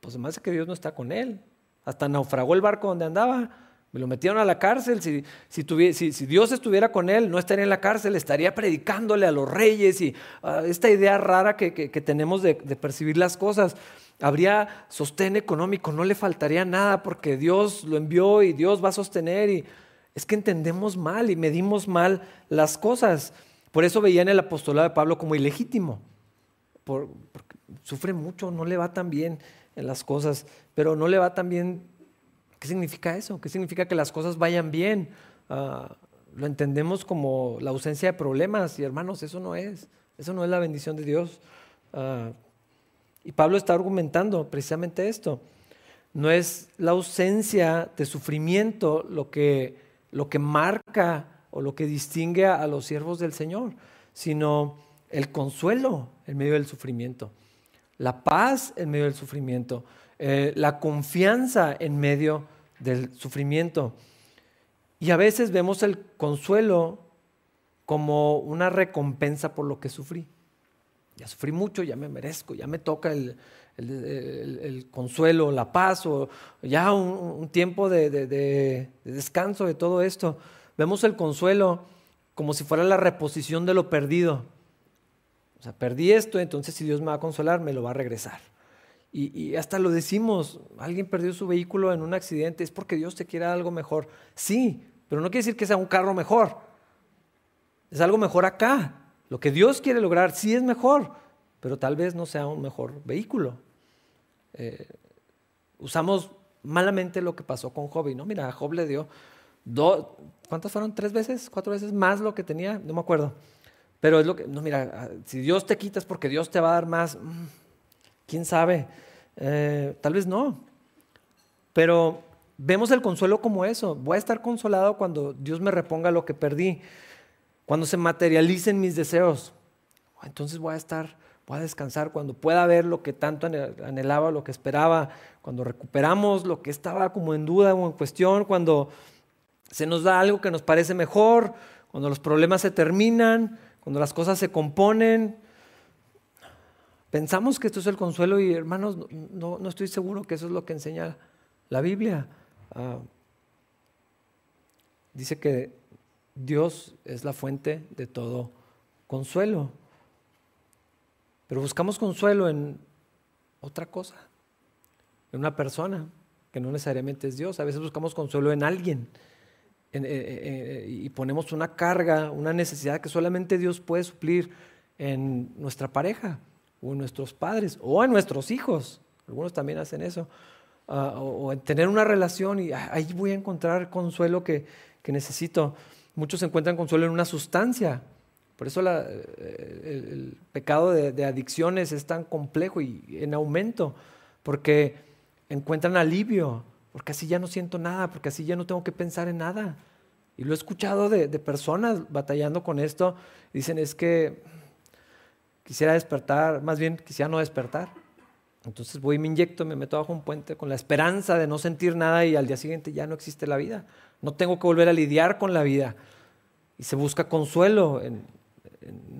Pues 0.01 0.15
además 0.15 0.35
de 0.35 0.41
que 0.41 0.51
Dios 0.51 0.67
no 0.67 0.73
está 0.73 0.93
con 0.93 1.11
él. 1.11 1.41
Hasta 1.85 2.09
naufragó 2.09 2.53
el 2.53 2.61
barco 2.61 2.89
donde 2.89 3.05
andaba. 3.05 3.49
Me 3.93 3.99
lo 3.99 4.07
metieron 4.07 4.39
a 4.39 4.45
la 4.45 4.59
cárcel. 4.59 5.01
Si, 5.01 5.23
si, 5.49 6.25
Dios 6.25 6.51
estuviera 6.51 6.91
con 6.91 7.09
él, 7.09 7.31
no 7.31 7.39
estaría 7.39 7.63
en 7.63 7.69
la 7.69 7.79
cárcel, 7.79 8.15
estaría 8.15 8.53
predicándole 8.53 9.25
a 9.25 9.31
los 9.31 9.49
reyes. 9.49 10.01
Y 10.01 10.15
esta 10.65 10.89
idea 10.89 11.17
rara 11.17 11.55
que, 11.55 11.71
tenemos 12.05 12.41
de, 12.41 12.55
de, 12.55 12.75
percibir 12.75 13.17
las 13.17 13.37
cosas. 13.37 13.75
Habría 14.19 14.85
sostén 14.89 15.35
económico, 15.35 15.91
no 15.91 16.03
le 16.03 16.15
faltaría 16.15 16.65
nada 16.65 17.01
porque 17.03 17.37
Dios 17.37 17.83
lo 17.83 17.97
envió 17.97 18.43
y 18.43 18.53
Dios 18.53 18.83
va 18.83 18.89
a 18.89 18.93
sostener. 18.93 19.49
Y 19.49 19.63
es 20.15 20.25
que 20.25 20.35
entendemos 20.35 20.97
mal 20.97 21.29
y 21.29 21.35
medimos 21.35 21.87
mal 21.87 22.21
las 22.49 22.77
cosas. 22.77 23.33
Por 23.71 23.83
eso 23.83 24.01
veían 24.01 24.29
el 24.29 24.39
apostolado 24.39 24.87
de 24.87 24.93
Pablo 24.93 25.17
como 25.17 25.35
ilegítimo. 25.35 25.99
porque 26.83 27.57
sufre 27.83 28.13
mucho, 28.13 28.51
no 28.51 28.65
le 28.65 28.77
va 28.77 28.93
tan 28.93 29.09
bien 29.09 29.39
en 29.75 29.87
las 29.87 30.03
cosas, 30.03 30.45
pero 30.75 30.95
no 30.95 31.07
le 31.07 31.17
va 31.17 31.33
tan 31.33 31.49
bien. 31.49 31.81
¿Qué 32.59 32.67
significa 32.67 33.17
eso? 33.17 33.41
¿Qué 33.41 33.49
significa 33.49 33.87
que 33.87 33.95
las 33.95 34.11
cosas 34.11 34.37
vayan 34.37 34.71
bien? 34.71 35.09
Ah, 35.49 35.95
lo 36.35 36.45
entendemos 36.45 37.05
como 37.05 37.57
la 37.61 37.71
ausencia 37.71 38.11
de 38.11 38.17
problemas 38.17 38.77
y 38.79 38.83
hermanos, 38.83 39.23
eso 39.23 39.39
no 39.39 39.55
es. 39.55 39.87
Eso 40.17 40.33
no 40.33 40.43
es 40.43 40.49
la 40.49 40.59
bendición 40.59 40.95
de 40.95 41.03
Dios. 41.03 41.39
Ah, 41.91 42.31
y 43.23 43.31
Pablo 43.31 43.57
está 43.57 43.73
argumentando 43.73 44.49
precisamente 44.49 45.07
esto. 45.07 45.41
No 46.13 46.29
es 46.29 46.69
la 46.77 46.91
ausencia 46.91 47.89
de 47.97 48.05
sufrimiento 48.05 49.03
lo 49.09 49.31
que, 49.31 49.77
lo 50.13 50.29
que 50.29 50.39
marca 50.39 51.27
o 51.51 51.61
lo 51.61 51.75
que 51.75 51.85
distingue 51.85 52.45
a, 52.45 52.65
los 52.67 52.85
siervos 52.85 53.19
del 53.19 53.33
Señor, 53.33 53.73
sino 54.13 54.77
el 55.09 55.31
consuelo 55.31 56.09
en 56.25 56.37
medio 56.37 56.53
del 56.53 56.65
sufrimiento, 56.65 57.31
la 57.97 58.23
paz 58.23 58.73
en 58.75 58.89
medio 58.89 59.05
del 59.05 59.13
sufrimiento, 59.13 59.83
eh, 60.19 60.53
la 60.55 60.79
confianza 60.79 61.75
en 61.79 61.99
medio 61.99 62.45
del 62.79 63.13
sufrimiento. 63.13 63.93
Y 64.99 65.11
a 65.11 65.17
veces 65.17 65.51
vemos 65.51 65.83
el 65.83 65.99
consuelo 66.17 66.99
como 67.85 68.37
una 68.37 68.69
recompensa 68.69 69.53
por 69.53 69.65
lo 69.65 69.79
que 69.79 69.89
sufrí. 69.89 70.27
Ya 71.15 71.27
sufrí 71.27 71.51
mucho, 71.51 71.83
ya 71.83 71.95
me 71.95 72.09
merezco, 72.09 72.55
ya 72.55 72.67
me 72.67 72.79
toca 72.79 73.11
el, 73.13 73.37
consuelo, 74.91 75.51
la 75.51 75.71
paz, 75.71 76.05
o 76.05 76.29
ya 76.61 76.91
un, 76.91 77.47
tiempo 77.49 77.89
de 77.89 78.89
descanso 79.03 79.65
de 79.65 79.75
todo 79.75 80.01
esto. 80.01 80.37
Vemos 80.77 81.03
el 81.03 81.15
consuelo 81.15 81.85
como 82.35 82.53
si 82.53 82.63
fuera 82.63 82.83
la 82.83 82.97
reposición 82.97 83.65
de 83.65 83.73
lo 83.73 83.89
perdido. 83.89 84.45
O 85.59 85.63
sea, 85.63 85.73
perdí 85.73 86.11
esto, 86.11 86.39
entonces 86.39 86.75
si 86.75 86.83
Dios 86.83 86.99
me 86.99 87.07
va 87.07 87.13
a 87.13 87.19
consolar, 87.19 87.61
me 87.61 87.73
lo 87.73 87.83
va 87.83 87.91
a 87.91 87.93
regresar. 87.93 88.41
Y, 89.15 89.55
hasta 89.55 89.77
lo 89.77 89.91
decimos, 89.91 90.59
alguien 90.79 91.07
perdió 91.07 91.33
su 91.33 91.45
vehículo 91.45 91.93
en 91.93 92.01
un 92.01 92.15
accidente, 92.15 92.63
es 92.63 92.71
porque 92.71 92.95
Dios 92.95 93.13
te 93.13 93.27
quiere 93.27 93.45
algo 93.45 93.69
mejor. 93.69 94.07
Sí, 94.33 94.87
pero 95.07 95.21
no 95.21 95.29
quiere 95.29 95.45
decir 95.45 95.55
que 95.55 95.67
sea 95.67 95.77
un 95.77 95.85
carro 95.85 96.15
mejor. 96.15 96.57
Es 97.91 98.01
algo 98.01 98.17
mejor 98.17 98.43
acá. 98.43 99.02
Lo 99.33 99.39
que 99.39 99.49
Dios 99.49 99.81
quiere 99.81 99.99
lograr 99.99 100.31
sí 100.31 100.53
es 100.53 100.61
mejor, 100.61 101.09
pero 101.59 101.79
tal 101.79 101.95
vez 101.95 102.13
no 102.13 102.27
sea 102.27 102.45
un 102.45 102.61
mejor 102.61 103.01
vehículo. 103.03 103.55
Eh, 104.53 104.87
usamos 105.79 106.29
malamente 106.61 107.19
lo 107.19 107.35
que 107.35 107.41
pasó 107.41 107.73
con 107.73 107.87
Job. 107.87 108.13
No, 108.15 108.27
mira, 108.27 108.47
a 108.47 108.51
Job 108.51 108.73
le 108.73 108.85
dio 108.85 109.07
¿Cuántas 110.49 110.71
fueron? 110.71 110.93
¿Tres 110.93 111.13
veces? 111.13 111.49
¿Cuatro 111.49 111.71
veces 111.71 111.91
más 111.91 112.19
lo 112.19 112.35
que 112.35 112.43
tenía? 112.43 112.79
No 112.85 112.93
me 112.93 112.99
acuerdo. 112.99 113.33
Pero 113.99 114.19
es 114.19 114.27
lo 114.27 114.35
que, 114.35 114.45
no, 114.45 114.61
mira, 114.61 115.09
si 115.25 115.39
Dios 115.39 115.65
te 115.65 115.79
quita 115.79 115.97
es 115.97 116.05
porque 116.05 116.29
Dios 116.29 116.51
te 116.51 116.59
va 116.59 116.69
a 116.69 116.73
dar 116.73 116.85
más. 116.85 117.15
Mm, 117.15 117.45
¿Quién 118.27 118.45
sabe? 118.45 118.85
Eh, 119.37 119.97
tal 119.99 120.13
vez 120.13 120.27
no. 120.27 120.59
Pero 121.73 122.21
vemos 122.59 122.91
el 122.91 123.01
consuelo 123.01 123.41
como 123.41 123.65
eso. 123.65 123.95
Voy 123.95 124.13
a 124.13 124.19
estar 124.19 124.43
consolado 124.43 124.95
cuando 124.95 125.33
Dios 125.33 125.59
me 125.59 125.71
reponga 125.71 126.11
lo 126.11 126.23
que 126.23 126.35
perdí, 126.35 126.81
cuando 127.65 127.85
se 127.85 127.97
materialicen 127.97 128.79
mis 128.79 128.95
deseos. 128.95 129.53
Entonces 130.23 130.59
voy 130.59 130.73
a 130.73 130.77
estar, 130.77 131.17
voy 131.45 131.57
a 131.57 131.61
descansar 131.61 132.11
cuando 132.11 132.33
pueda 132.33 132.65
ver 132.65 132.85
lo 132.85 133.03
que 133.03 133.13
tanto 133.13 133.47
anhelaba, 133.47 134.31
lo 134.31 134.43
que 134.43 134.51
esperaba, 134.51 135.09
cuando 135.41 135.63
recuperamos 135.63 136.45
lo 136.45 136.61
que 136.61 136.69
estaba 136.69 137.11
como 137.11 137.33
en 137.33 137.45
duda 137.45 137.73
o 137.73 137.85
en 137.85 137.93
cuestión, 137.93 138.45
cuando 138.45 138.89
se 139.69 139.85
nos 139.85 140.03
da 140.03 140.19
algo 140.19 140.39
que 140.39 140.51
nos 140.51 140.61
parece 140.61 140.93
mejor, 140.93 141.53
cuando 141.91 142.09
los 142.09 142.19
problemas 142.19 142.61
se 142.61 142.71
terminan, 142.71 143.59
cuando 143.79 143.99
las 143.99 144.13
cosas 144.13 144.39
se 144.39 144.49
componen. 144.49 145.37
Pensamos 147.09 147.59
que 147.59 147.67
esto 147.67 147.79
es 147.79 147.87
el 147.87 147.97
consuelo 147.97 148.39
y 148.39 148.53
hermanos, 148.53 148.97
no, 149.11 149.59
no 149.59 149.69
estoy 149.69 149.87
seguro 149.87 150.23
que 150.23 150.35
eso 150.35 150.47
es 150.47 150.51
lo 150.51 150.65
que 150.65 150.73
enseña 150.73 151.17
la 151.69 151.81
Biblia. 151.81 152.27
Ah, 152.73 152.99
dice 155.13 155.39
que 155.39 155.71
Dios 156.35 156.95
es 157.05 157.23
la 157.23 157.33
fuente 157.33 157.85
de 157.95 158.07
todo 158.07 158.51
consuelo. 159.07 159.71
Pero 161.47 161.61
buscamos 161.61 161.99
consuelo 161.99 162.49
en 162.49 162.79
otra 163.61 163.85
cosa, 163.85 164.15
en 165.31 165.39
una 165.39 165.55
persona, 165.55 166.07
que 166.51 166.59
no 166.59 166.71
necesariamente 166.71 167.27
es 167.27 167.37
Dios. 167.37 167.59
A 167.59 167.63
veces 167.63 167.81
buscamos 167.81 168.13
consuelo 168.13 168.51
en 168.51 168.63
alguien 168.63 169.07
eh, 169.91 170.01
eh, 170.03 170.03
eh, 170.03 170.85
y 170.87 171.09
ponemos 171.09 171.51
una 171.51 171.75
carga, 171.75 172.31
una 172.31 172.53
necesidad 172.53 172.99
que 173.01 173.09
solamente 173.09 173.57
Dios 173.57 173.79
puede 173.79 174.03
suplir 174.03 174.51
en 174.97 175.53
nuestra 175.57 175.87
pareja 175.87 176.39
o 176.81 176.93
en 176.93 176.97
nuestros 176.97 177.33
padres 177.33 177.77
o 177.81 178.03
en 178.03 178.11
nuestros 178.11 178.51
hijos. 178.51 179.01
Algunos 179.27 179.53
también 179.53 179.79
hacen 179.79 180.01
eso. 180.01 180.27
Ah, 180.87 181.13
o, 181.17 181.51
en 181.53 181.59
tener 181.61 181.87
una 181.87 182.03
relación 182.03 182.59
y 182.59 182.71
ahí 182.73 183.07
voy 183.15 183.31
a 183.31 183.35
encontrar 183.35 183.89
consuelo 183.89 184.43
que, 184.43 184.65
necesito. 185.07 185.75
Muchos 186.15 186.43
encuentran 186.43 186.77
consuelo 186.77 187.05
en 187.05 187.11
una 187.11 187.25
sustancia. 187.25 188.01
Por 188.55 188.67
eso 188.67 188.81
el, 188.81 190.37
pecado 190.51 190.91
de, 190.91 191.25
adicciones 191.25 191.91
es 191.91 192.05
tan 192.05 192.23
complejo 192.23 192.81
y 192.81 193.03
en 193.09 193.33
aumento, 193.33 193.95
porque 194.43 194.95
encuentran 195.49 195.97
alivio, 195.97 196.63
porque 196.91 197.11
así 197.11 197.27
ya 197.27 197.39
no 197.39 197.47
siento 197.47 197.79
nada, 197.79 198.09
porque 198.11 198.29
así 198.29 198.45
ya 198.45 198.55
no 198.55 198.65
tengo 198.65 198.83
que 198.83 198.91
pensar 198.91 199.27
en 199.27 199.39
nada. 199.39 199.75
Y 200.37 200.43
lo 200.43 200.51
he 200.51 200.55
escuchado 200.55 201.09
de, 201.09 201.27
de 201.27 201.39
personas 201.39 202.01
batallando 202.11 202.63
con 202.63 202.79
esto. 202.79 203.15
Dicen, 203.53 203.77
es 203.77 203.95
que 203.95 204.43
quisiera 205.63 205.93
despertar, 205.93 206.61
más 206.61 206.79
bien 206.79 206.97
quisiera 206.97 207.29
no 207.29 207.39
despertar. 207.39 208.02
Entonces 208.65 209.01
voy 209.01 209.17
me 209.19 209.27
inyecto, 209.27 209.65
me 209.65 209.75
meto 209.75 209.97
bajo 209.97 210.13
un 210.13 210.21
puente 210.21 210.55
con 210.55 210.69
la 210.69 210.75
esperanza 210.75 211.37
de 211.37 211.47
no 211.47 211.57
sentir 211.57 211.95
nada 211.95 212.25
y 212.25 212.35
al 212.35 212.47
día 212.47 212.57
siguiente 212.57 212.93
ya 212.93 213.07
no 213.07 213.13
existe 213.13 213.45
la 213.45 213.57
vida. 213.57 213.85
No 214.21 214.33
tengo 214.33 214.57
que 214.57 214.67
volver 214.67 214.87
a 214.87 214.93
lidiar 214.93 215.37
con 215.37 215.53
la 215.53 215.63
vida. 215.63 215.95
Y 216.77 216.83
se 216.83 216.95
busca 216.95 217.27
consuelo 217.27 218.01
en, 218.01 218.25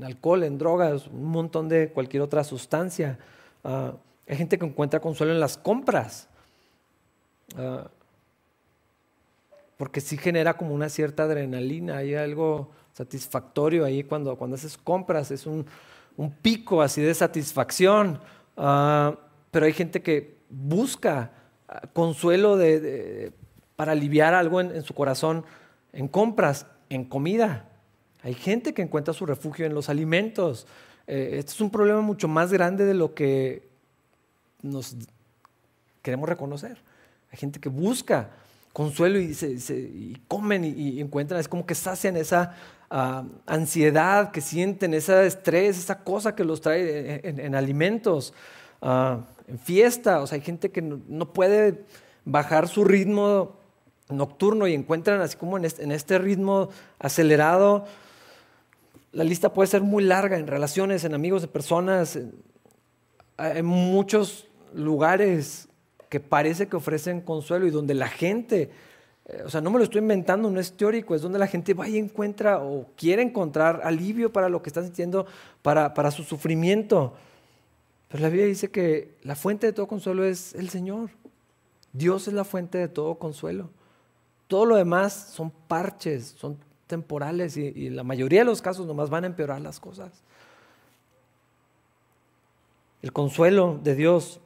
alcohol, 0.03 0.43
en 0.43 0.57
drogas, 0.57 1.07
un 1.07 1.25
montón 1.25 1.67
de 1.67 1.89
cualquier 1.89 2.23
otra 2.23 2.43
sustancia. 2.43 3.19
Ah, 3.63 3.93
hay 4.27 4.37
gente 4.37 4.57
que 4.57 4.65
encuentra 4.65 5.01
consuelo 5.01 5.33
en 5.33 5.39
las 5.39 5.57
compras. 5.57 6.29
Ah, 7.57 7.89
porque 9.77 9.99
sí 9.99 10.17
genera 10.17 10.55
como 10.55 10.73
una 10.73 10.87
cierta 10.87 11.23
adrenalina, 11.23 11.97
hay 11.97 12.15
algo 12.15 12.71
satisfactorio 12.93 13.83
ahí 13.83 14.03
cuando, 14.03 14.37
cuando 14.37 14.55
haces 14.55 14.77
compras, 14.77 15.31
es 15.31 15.45
un, 15.45 15.65
pico 16.41 16.81
así 16.81 17.01
de 17.01 17.13
satisfacción. 17.13 18.19
Uh, 18.55 19.13
pero 19.53 19.67
hay 19.67 19.73
gente 19.73 20.01
que 20.01 20.39
busca 20.49 21.29
ah, 21.67 21.81
consuelo 21.93 22.57
para 23.75 23.91
aliviar 23.91 24.33
algo 24.33 24.59
en, 24.59 24.81
su 24.81 24.95
corazón 24.95 25.45
en 25.93 26.07
compras, 26.07 26.65
en 26.89 27.05
comida. 27.05 27.69
Hay 28.23 28.33
gente 28.33 28.73
que 28.73 28.81
encuentra 28.81 29.13
su 29.13 29.27
refugio 29.27 29.67
en 29.67 29.75
los 29.75 29.89
alimentos. 29.89 30.65
Eh, 31.05 31.35
este 31.37 31.51
es 31.51 31.61
un 31.61 31.69
problema 31.69 32.01
mucho 32.01 32.27
más 32.27 32.51
grande 32.51 32.83
de 32.83 32.95
lo 32.95 33.13
que 33.13 33.69
nos 34.63 34.95
queremos 36.01 36.27
reconocer. 36.27 36.79
Hay 37.31 37.37
gente 37.37 37.59
que 37.59 37.69
busca 37.69 38.31
consuelo 38.73 39.19
y, 39.19 40.17
comen 40.27 40.65
y, 40.65 40.99
encuentran, 40.99 41.39
es 41.39 41.47
como 41.47 41.63
que 41.63 41.75
sacian 41.75 42.17
esa 42.17 42.55
ah, 42.89 43.23
ansiedad 43.45 44.31
que 44.31 44.41
sienten, 44.41 44.95
ese 44.95 45.27
estrés, 45.27 45.77
esa 45.77 46.03
cosa 46.03 46.33
que 46.33 46.43
los 46.43 46.59
trae 46.59 47.21
en, 47.23 47.53
alimentos. 47.53 48.33
Ah, 48.81 49.19
en 49.47 49.59
fiesta, 49.59 50.21
o 50.21 50.27
sea, 50.27 50.37
hay 50.37 50.41
gente 50.41 50.71
que 50.71 50.81
no, 50.81 51.33
puede 51.33 51.83
bajar 52.25 52.67
su 52.67 52.83
ritmo 52.83 53.57
nocturno 54.09 54.67
y 54.67 54.73
encuentran 54.73 55.21
así 55.21 55.37
como 55.37 55.57
en 55.57 55.65
este, 55.65 56.17
ritmo 56.17 56.69
acelerado. 56.99 57.85
La 59.11 59.23
lista 59.23 59.53
puede 59.53 59.67
ser 59.67 59.81
muy 59.81 60.03
larga 60.03 60.37
en 60.37 60.47
relaciones, 60.47 61.03
en 61.03 61.13
amigos 61.13 61.41
de 61.41 61.47
personas, 61.47 62.17
en, 63.37 63.65
muchos 63.65 64.47
lugares 64.73 65.67
que 66.09 66.19
parece 66.19 66.67
que 66.67 66.75
ofrecen 66.75 67.21
consuelo 67.21 67.67
y 67.67 67.71
donde 67.71 67.93
la 67.95 68.07
gente, 68.07 68.69
eh, 69.25 69.43
o 69.45 69.49
sea, 69.49 69.61
no 69.61 69.71
me 69.71 69.77
lo 69.77 69.83
estoy 69.83 69.99
inventando, 69.99 70.49
no 70.49 70.59
es 70.59 70.73
teórico, 70.73 71.15
es 71.15 71.21
donde 71.21 71.39
la 71.39 71.47
gente 71.47 71.73
va 71.73 71.87
y 71.87 71.97
encuentra 71.97 72.59
o 72.59 72.87
quiere 72.95 73.23
encontrar 73.23 73.81
alivio 73.83 74.31
para 74.31 74.49
lo 74.49 74.61
que 74.61 74.69
está 74.69 74.83
sintiendo, 74.83 75.25
para, 75.61 75.93
para 75.93 76.11
su 76.11 76.23
sufrimiento. 76.23 77.13
Pero 78.13 78.21
la 78.21 78.29
Biblia 78.29 78.45
dice 78.45 78.69
que 78.69 79.15
la 79.23 79.35
fuente 79.35 79.65
de 79.65 79.73
todo 79.73 79.87
consuelo 79.87 80.23
es 80.23 80.53
el 80.53 80.69
Señor. 80.69 81.09
Dios 81.93 82.27
es 82.27 82.35
la 82.35 82.43
fuente 82.43 82.77
de 82.77 82.87
todo 82.87 83.15
consuelo. 83.15 83.71
Todo 84.45 84.67
lo 84.67 84.75
demás 84.75 85.31
son 85.33 85.49
parches, 85.49 86.35
son 86.37 86.59
temporales 86.85 87.57
y, 87.57 87.87
en 87.87 87.95
la 87.95 88.03
mayoría 88.03 88.41
de 88.41 88.45
los 88.45 88.61
casos 88.61 88.85
nomás 88.85 89.09
van 89.09 89.23
a 89.23 89.25
empeorar 89.25 89.61
las 89.61 89.79
cosas. 89.79 90.21
El 93.01 93.11
consuelo 93.13 93.79
de 93.81 93.95
Dios 93.95 94.41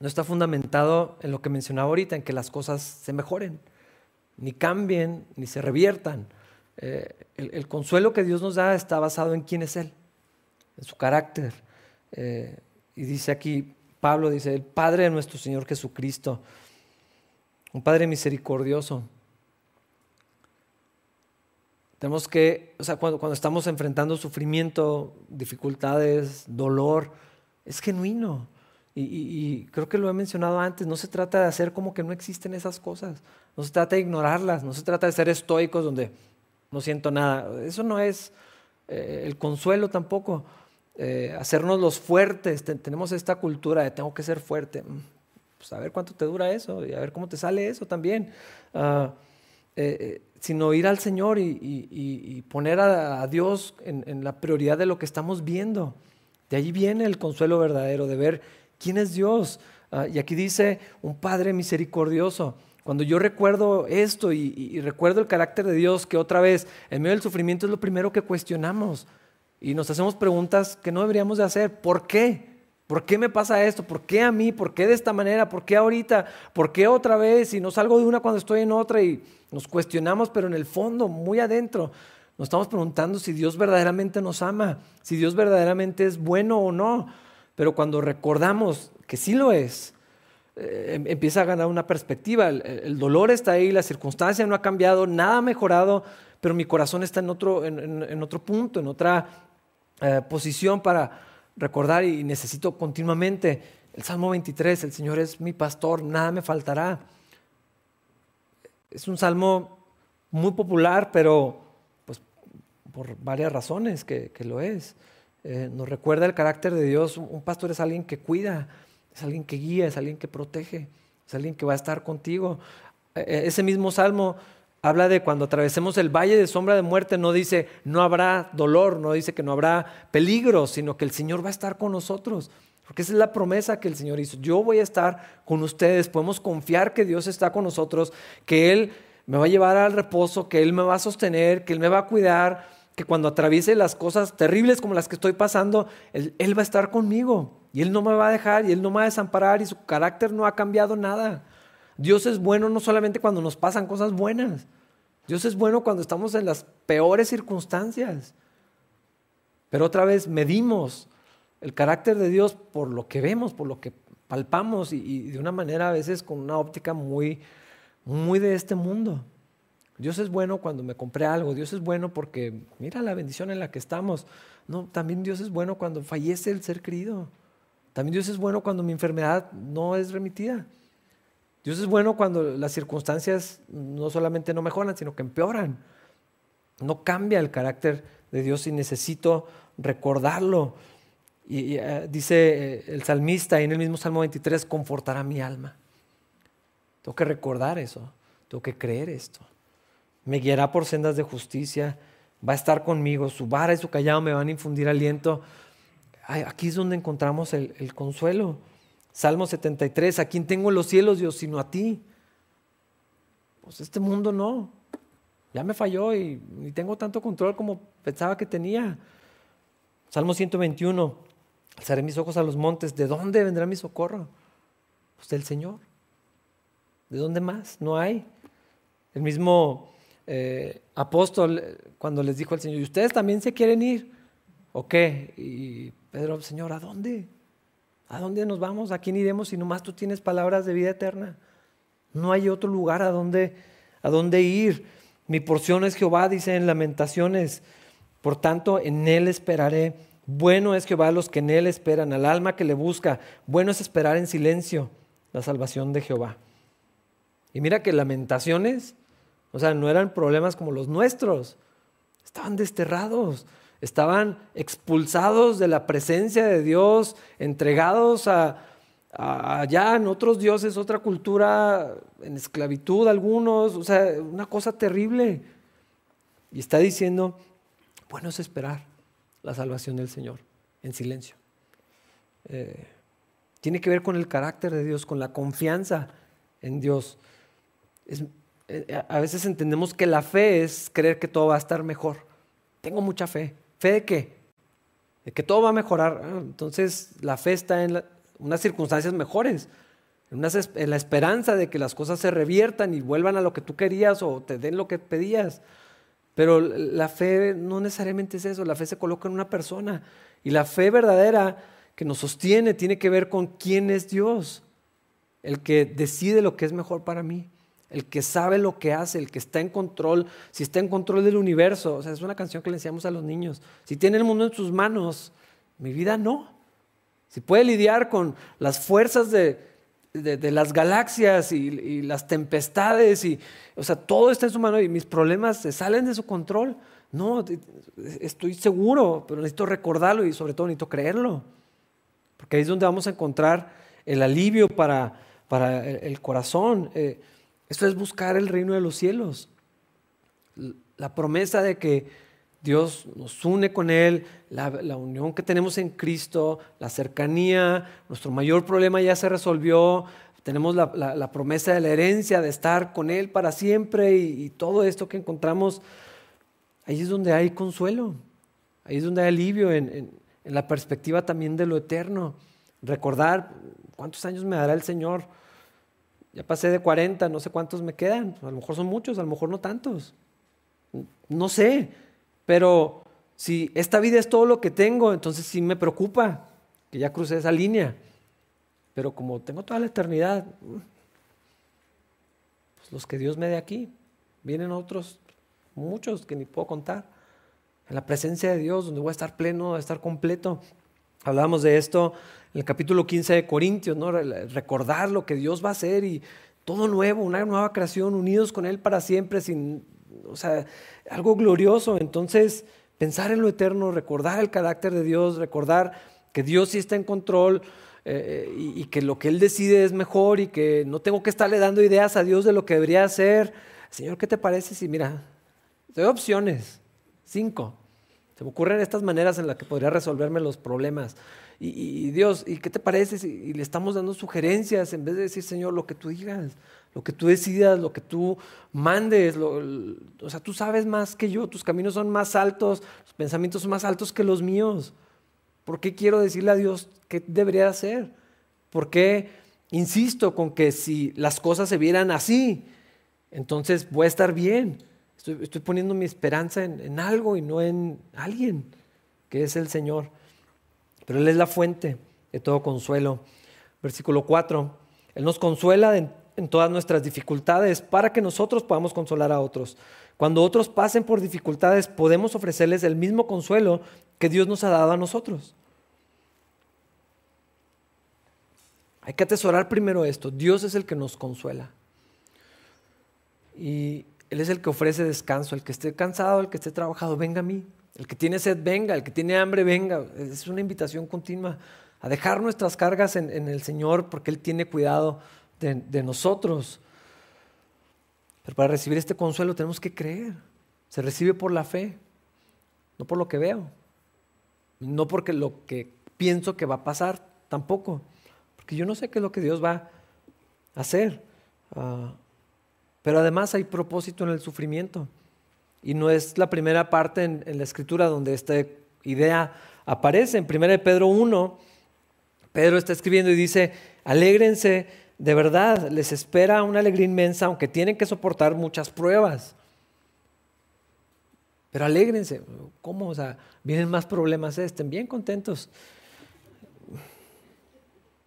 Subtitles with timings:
[0.00, 3.60] no está fundamentado en lo que mencionaba ahorita, en que las cosas se mejoren,
[4.36, 6.26] ni cambien, ni se reviertan.
[6.78, 9.92] Eh, el, consuelo que Dios nos da está basado en quién es Él,
[10.76, 11.54] en su carácter.
[12.10, 12.58] Eh,
[12.98, 16.40] y dice aquí, Pablo dice, el Padre de nuestro Señor Jesucristo,
[17.72, 19.04] un Padre misericordioso.
[22.00, 27.12] Tenemos que, o sea, cuando, cuando estamos enfrentando sufrimiento, dificultades, dolor,
[27.64, 28.48] es genuino.
[28.96, 32.02] Y, y, creo que lo he mencionado antes, no se trata de hacer como que
[32.02, 33.22] no existen esas cosas,
[33.56, 36.10] no se trata de ignorarlas, no se trata de ser estoicos donde
[36.72, 37.62] no siento nada.
[37.62, 38.32] Eso no es
[38.88, 40.44] eh, el consuelo tampoco.
[41.00, 42.64] Eh, hacernos los fuertes.
[42.64, 44.82] tenemos esta cultura de tengo que ser fuerte.
[44.82, 45.00] Mm,
[45.56, 48.32] pues a ver cuánto te dura eso y a ver cómo te sale eso también.
[48.74, 49.14] Ah,
[49.76, 54.98] eh, eh, sino ir al Señor y, poner a, Dios en, la prioridad de lo
[54.98, 55.94] que estamos viendo.
[56.50, 58.42] De allí viene el consuelo verdadero, de ver
[58.78, 59.60] quién es Dios.
[59.92, 62.56] Ah, y aquí dice un Padre misericordioso.
[62.82, 67.14] Cuando yo recuerdo esto y recuerdo el carácter de Dios, que otra vez en medio
[67.14, 69.06] del sufrimiento es lo primero que cuestionamos.
[69.60, 71.80] Y nos hacemos preguntas que no deberíamos de hacer.
[71.80, 72.58] ¿Por qué?
[72.88, 73.82] ¿Por qué me pasa esto?
[73.82, 74.50] ¿Por qué a mí?
[74.50, 75.48] ¿Por qué de esta manera?
[75.50, 76.24] ¿Por qué ahorita?
[76.54, 77.52] ¿Por qué otra vez?
[77.52, 80.64] Y no salgo de una cuando estoy en otra y nos cuestionamos, pero en el
[80.64, 81.90] fondo, muy adentro,
[82.38, 87.08] nos estamos preguntando si Dios verdaderamente nos ama, si Dios verdaderamente es bueno o no.
[87.56, 89.92] Pero cuando recordamos que sí lo es,
[90.56, 92.48] eh, em, empieza a ganar una perspectiva.
[92.48, 96.04] El, dolor está ahí, la circunstancia no ha cambiado, nada ha mejorado,
[96.40, 99.47] pero mi corazón está en otro, en otro punto, en otra
[100.00, 101.20] eh, posición para
[101.56, 103.62] recordar y necesito continuamente
[103.98, 107.00] el Salmo 23, el Señor es mi pastor, nada me faltará.
[108.92, 109.78] Es un salmo
[110.30, 111.60] muy popular, pero
[112.04, 112.20] pues,
[112.92, 114.94] por varias razones que, lo es.
[115.42, 117.16] Eh, nos recuerda el carácter de Dios.
[117.16, 118.68] Un pastor es alguien que cuida,
[119.12, 120.86] es alguien que guía, es alguien que protege,
[121.26, 122.60] es alguien que va a estar contigo.
[123.16, 124.36] E, e, ese mismo salmo
[124.82, 128.98] habla de cuando atravesemos el valle de sombra de muerte, no dice no habrá dolor,
[128.98, 132.50] no dice que no habrá peligro, sino que el Señor va a estar con nosotros.
[132.84, 134.38] Porque esa es la promesa que el Señor hizo.
[134.40, 138.14] Yo voy a estar con ustedes, podemos confiar que Dios está con nosotros,
[138.46, 138.92] que Él
[139.26, 141.88] me va a llevar al reposo, que Él me va a sostener, que Él me
[141.88, 142.66] va a cuidar,
[142.98, 146.90] que cuando atraviese las cosas terribles como las que estoy pasando, Él, va a estar
[146.90, 149.60] conmigo y Él no me va a dejar y Él no me va a desamparar
[149.60, 151.44] y su carácter no ha cambiado nada.
[151.98, 154.66] Dios es bueno no solamente cuando nos pasan cosas buenas,
[155.26, 158.34] Dios es bueno cuando estamos en las peores circunstancias.
[159.68, 161.08] Pero otra vez medimos
[161.60, 163.92] el carácter de Dios por lo que vemos, por lo que
[164.26, 167.40] palpamos y de una manera a veces con una óptica muy
[168.08, 169.22] muy de este mundo.
[169.98, 173.58] Dios es bueno cuando me compré algo, Dios es bueno porque mira la bendición en
[173.58, 174.26] la que estamos.
[174.66, 177.28] No, también Dios es bueno cuando fallece el ser querido.
[177.92, 180.66] También Dios es bueno cuando mi enfermedad no es remitida.
[181.64, 185.78] Dios es bueno cuando las circunstancias no solamente no mejoran, sino que empeoran.
[186.80, 190.74] No cambia el carácter de Dios y necesito recordarlo.
[191.48, 195.76] Y, eh, dice eh, el salmista en el mismo Salmo 23, confortará mi alma.
[197.02, 198.12] Tengo que recordar eso,
[198.48, 199.40] tengo que creer esto.
[200.24, 201.98] Me guiará por sendas de justicia,
[202.46, 205.42] va a estar conmigo, su vara y su callado me van a infundir aliento.
[206.26, 208.58] aquí es donde encontramos el, consuelo.
[209.18, 212.00] Salmo 73, ¿a quién tengo en los cielos, Dios, sino a ti?
[213.62, 214.70] Pues este mundo no,
[215.52, 218.96] ya me falló y ni tengo tanto control como pensaba que tenía.
[220.08, 221.18] Salmo 121,
[221.78, 224.28] alzaré mis ojos a los montes, ¿de dónde vendrá mi socorro?
[225.16, 225.80] Pues del Señor.
[227.08, 227.80] ¿De dónde más?
[227.80, 228.24] No hay.
[229.14, 229.90] El mismo
[230.28, 231.60] eh, apóstol
[231.98, 234.12] cuando les dijo al Señor, ¿y ustedes también se quieren ir?
[234.70, 235.34] ¿O qué?
[235.36, 237.28] Y Pedro, Señor, ¿a dónde?
[238.08, 238.90] ¿A dónde nos vamos?
[238.90, 241.36] ¿A quién iremos si nomás tú tienes palabras de vida eterna?
[242.12, 243.56] No hay otro lugar a dónde,
[244.02, 244.86] a dónde ir.
[245.26, 247.62] Mi porción es Jehová, dice en Lamentaciones.
[248.22, 249.94] Por tanto, en Él esperaré.
[250.24, 253.20] Bueno es Jehová a los que en Él esperan, al alma que le busca.
[253.46, 254.90] Bueno es esperar en silencio
[255.32, 256.36] la salvación de Jehová.
[257.52, 258.94] Y mira que lamentaciones,
[259.52, 261.56] o sea, no eran problemas como los nuestros.
[262.24, 263.46] Estaban desterrados,
[263.80, 268.64] estaban expulsados de la presencia de Dios, entregados a,
[269.12, 275.42] allá en otros dioses, otra cultura, en esclavitud algunos, o sea, una cosa terrible.
[276.50, 277.38] Y está diciendo,
[278.08, 278.84] bueno es esperar
[279.42, 280.40] la salvación del Señor
[280.82, 281.36] en silencio.
[282.48, 282.86] Eh,
[283.60, 286.08] tiene que ver con el carácter de Dios, con la confianza
[286.62, 287.18] en Dios.
[288.68, 292.26] Eh, a veces entendemos que la fe es creer que todo va a estar mejor.
[292.80, 293.54] Tengo mucha fe.
[293.78, 294.36] ¿Fe de qué?
[295.24, 296.20] De que todo va a mejorar.
[296.24, 298.02] Ah, entonces la fe está en
[298.38, 299.68] unas circunstancias mejores,
[300.30, 303.60] en, en la esperanza de que las cosas se reviertan y vuelvan a lo que
[303.60, 305.62] tú querías o te den lo que pedías.
[306.34, 310.02] Pero la fe no necesariamente es eso, la fe se coloca en una persona.
[310.44, 311.64] Y la fe verdadera
[311.96, 314.62] que nos sostiene tiene que ver con quién es Dios,
[315.42, 317.50] el que decide lo que es mejor para mí
[317.90, 321.24] el que sabe lo que hace, el que está en control, si está en control
[321.24, 321.96] del universo.
[321.96, 323.62] O sea, es una canción que le enseñamos a los niños.
[323.84, 325.32] Si tiene el mundo en sus manos,
[325.78, 326.48] mi vida no.
[327.28, 329.58] Si puede lidiar con las fuerzas de,
[330.12, 333.38] las galaxias y, las tempestades, y,
[333.76, 336.76] o sea, todo está en su mano y mis problemas se salen de su control.
[337.10, 337.44] No,
[338.20, 341.42] estoy seguro, pero necesito recordarlo y sobre todo necesito creerlo.
[342.36, 343.72] Porque ahí es donde vamos a encontrar
[344.04, 346.90] el alivio para, para el, corazón.
[346.94, 347.20] Eh,
[347.68, 349.48] esto es buscar el reino de los cielos.
[350.96, 352.10] La promesa de que
[352.62, 358.64] Dios nos une con Él, la, unión que tenemos en Cristo, la cercanía, nuestro mayor
[358.64, 360.06] problema ya se resolvió,
[360.42, 365.08] tenemos la, promesa de la herencia, de estar con Él para siempre y, todo esto
[365.08, 365.82] que encontramos,
[366.86, 368.14] ahí es donde hay consuelo,
[368.84, 370.10] ahí es donde hay alivio en
[370.44, 372.34] la perspectiva también de lo eterno.
[372.82, 373.50] Recordar
[373.96, 375.24] cuántos años me dará el Señor
[376.38, 378.36] ya pasé de 40, no sé cuántos me quedan.
[378.42, 380.14] A lo mejor son muchos, a lo mejor no tantos.
[381.28, 381.88] No sé,
[382.46, 383.02] pero
[383.34, 386.46] si esta vida es todo lo que tengo, entonces sí me preocupa
[386.92, 387.96] que ya crucé esa línea.
[388.94, 390.46] Pero como tengo toda la eternidad,
[392.76, 393.92] pues los que Dios me dé aquí,
[394.44, 395.18] vienen otros,
[395.74, 397.04] muchos que ni puedo contar.
[397.88, 400.60] en la presencia de Dios, donde voy a estar pleno, a estar completo.
[401.28, 402.14] Hablábamos de esto
[402.54, 404.10] en el capítulo 15 de Corintios, ¿no?
[404.10, 406.22] recordar lo que Dios va a hacer y
[406.64, 409.40] todo nuevo, una nueva creación, unidos con Él para siempre,
[410.26, 410.64] o sea,
[411.10, 411.98] algo glorioso.
[412.00, 412.64] Entonces,
[412.96, 415.92] pensar en lo eterno, recordar el carácter de Dios, recordar
[416.32, 417.60] que Dios sí está en control
[418.06, 421.28] eh, y, y, que lo que Él decide es mejor y que no tengo que
[421.28, 423.52] estarle dando ideas a Dios de lo que debería hacer.
[423.90, 425.22] Señor, ¿qué te parece si, mira,
[425.92, 426.80] te doy opciones,
[427.24, 427.77] cinco.
[428.38, 431.16] Se me ocurren estas maneras en las que podría resolverme los problemas.
[431.58, 435.42] Y, Dios, ¿y qué te parece si le estamos dando sugerencias en vez de decir,
[435.42, 436.52] Señor, lo que tú digas,
[436.94, 438.38] lo que tú decidas, lo que tú
[438.72, 439.36] mandes?
[439.36, 443.72] o sea, tú sabes más que yo, tus caminos son más altos, tus pensamientos son
[443.72, 444.92] más altos que los míos.
[445.64, 448.12] ¿Por qué quiero decirle a Dios qué debería hacer?
[448.70, 449.30] ¿Por qué
[449.72, 452.66] insisto con que si las cosas se vieran así,
[453.32, 454.78] entonces voy a estar bien?
[455.18, 458.64] Estoy, poniendo mi esperanza en, algo y no en alguien,
[459.28, 460.10] que es el Señor.
[461.04, 461.96] Pero Él es la fuente
[462.32, 463.18] de todo consuelo.
[463.82, 464.70] Versículo 4.
[465.16, 469.76] Él nos consuela en, en todas nuestras dificultades para que nosotros podamos consolar a otros.
[470.16, 473.80] Cuando otros pasen por dificultades, podemos ofrecerles el mismo consuelo
[474.18, 475.54] que Dios nos ha dado a nosotros.
[479.02, 480.30] Hay que atesorar primero esto.
[480.30, 481.70] Dios es el que nos consuela.
[483.56, 485.54] Y él es el que ofrece descanso.
[485.54, 487.66] El que esté cansado, el que esté trabajado, venga a mí.
[487.94, 488.94] El que tiene sed, venga.
[488.94, 490.04] El que tiene hambre, venga.
[490.16, 491.58] Es una invitación continua
[492.00, 495.20] a dejar nuestras cargas en, el Señor porque Él tiene cuidado
[495.60, 496.80] de, nosotros.
[498.44, 500.34] Pero para recibir este consuelo tenemos que creer.
[500.88, 501.98] Se recibe por la fe,
[502.98, 503.68] no por lo que veo.
[504.80, 508.00] No porque lo que pienso que va a pasar, tampoco.
[508.56, 509.90] Porque yo no sé qué es lo que Dios va
[510.74, 511.22] a hacer.
[511.74, 512.10] Uh,
[513.08, 515.08] pero además hay propósito en el sufrimiento.
[515.82, 518.52] Y no es la primera parte en, la escritura donde esta
[519.02, 519.54] idea
[519.86, 520.36] aparece.
[520.36, 521.58] En 1 Pedro 1,
[522.52, 523.72] Pedro está escribiendo y dice,
[524.04, 529.56] alégrense de verdad, les espera una alegría inmensa, aunque tienen que soportar muchas pruebas.
[531.70, 532.42] Pero alégrense.
[532.82, 533.08] ¿Cómo?
[533.08, 535.70] O sea, vienen más problemas, estén bien contentos.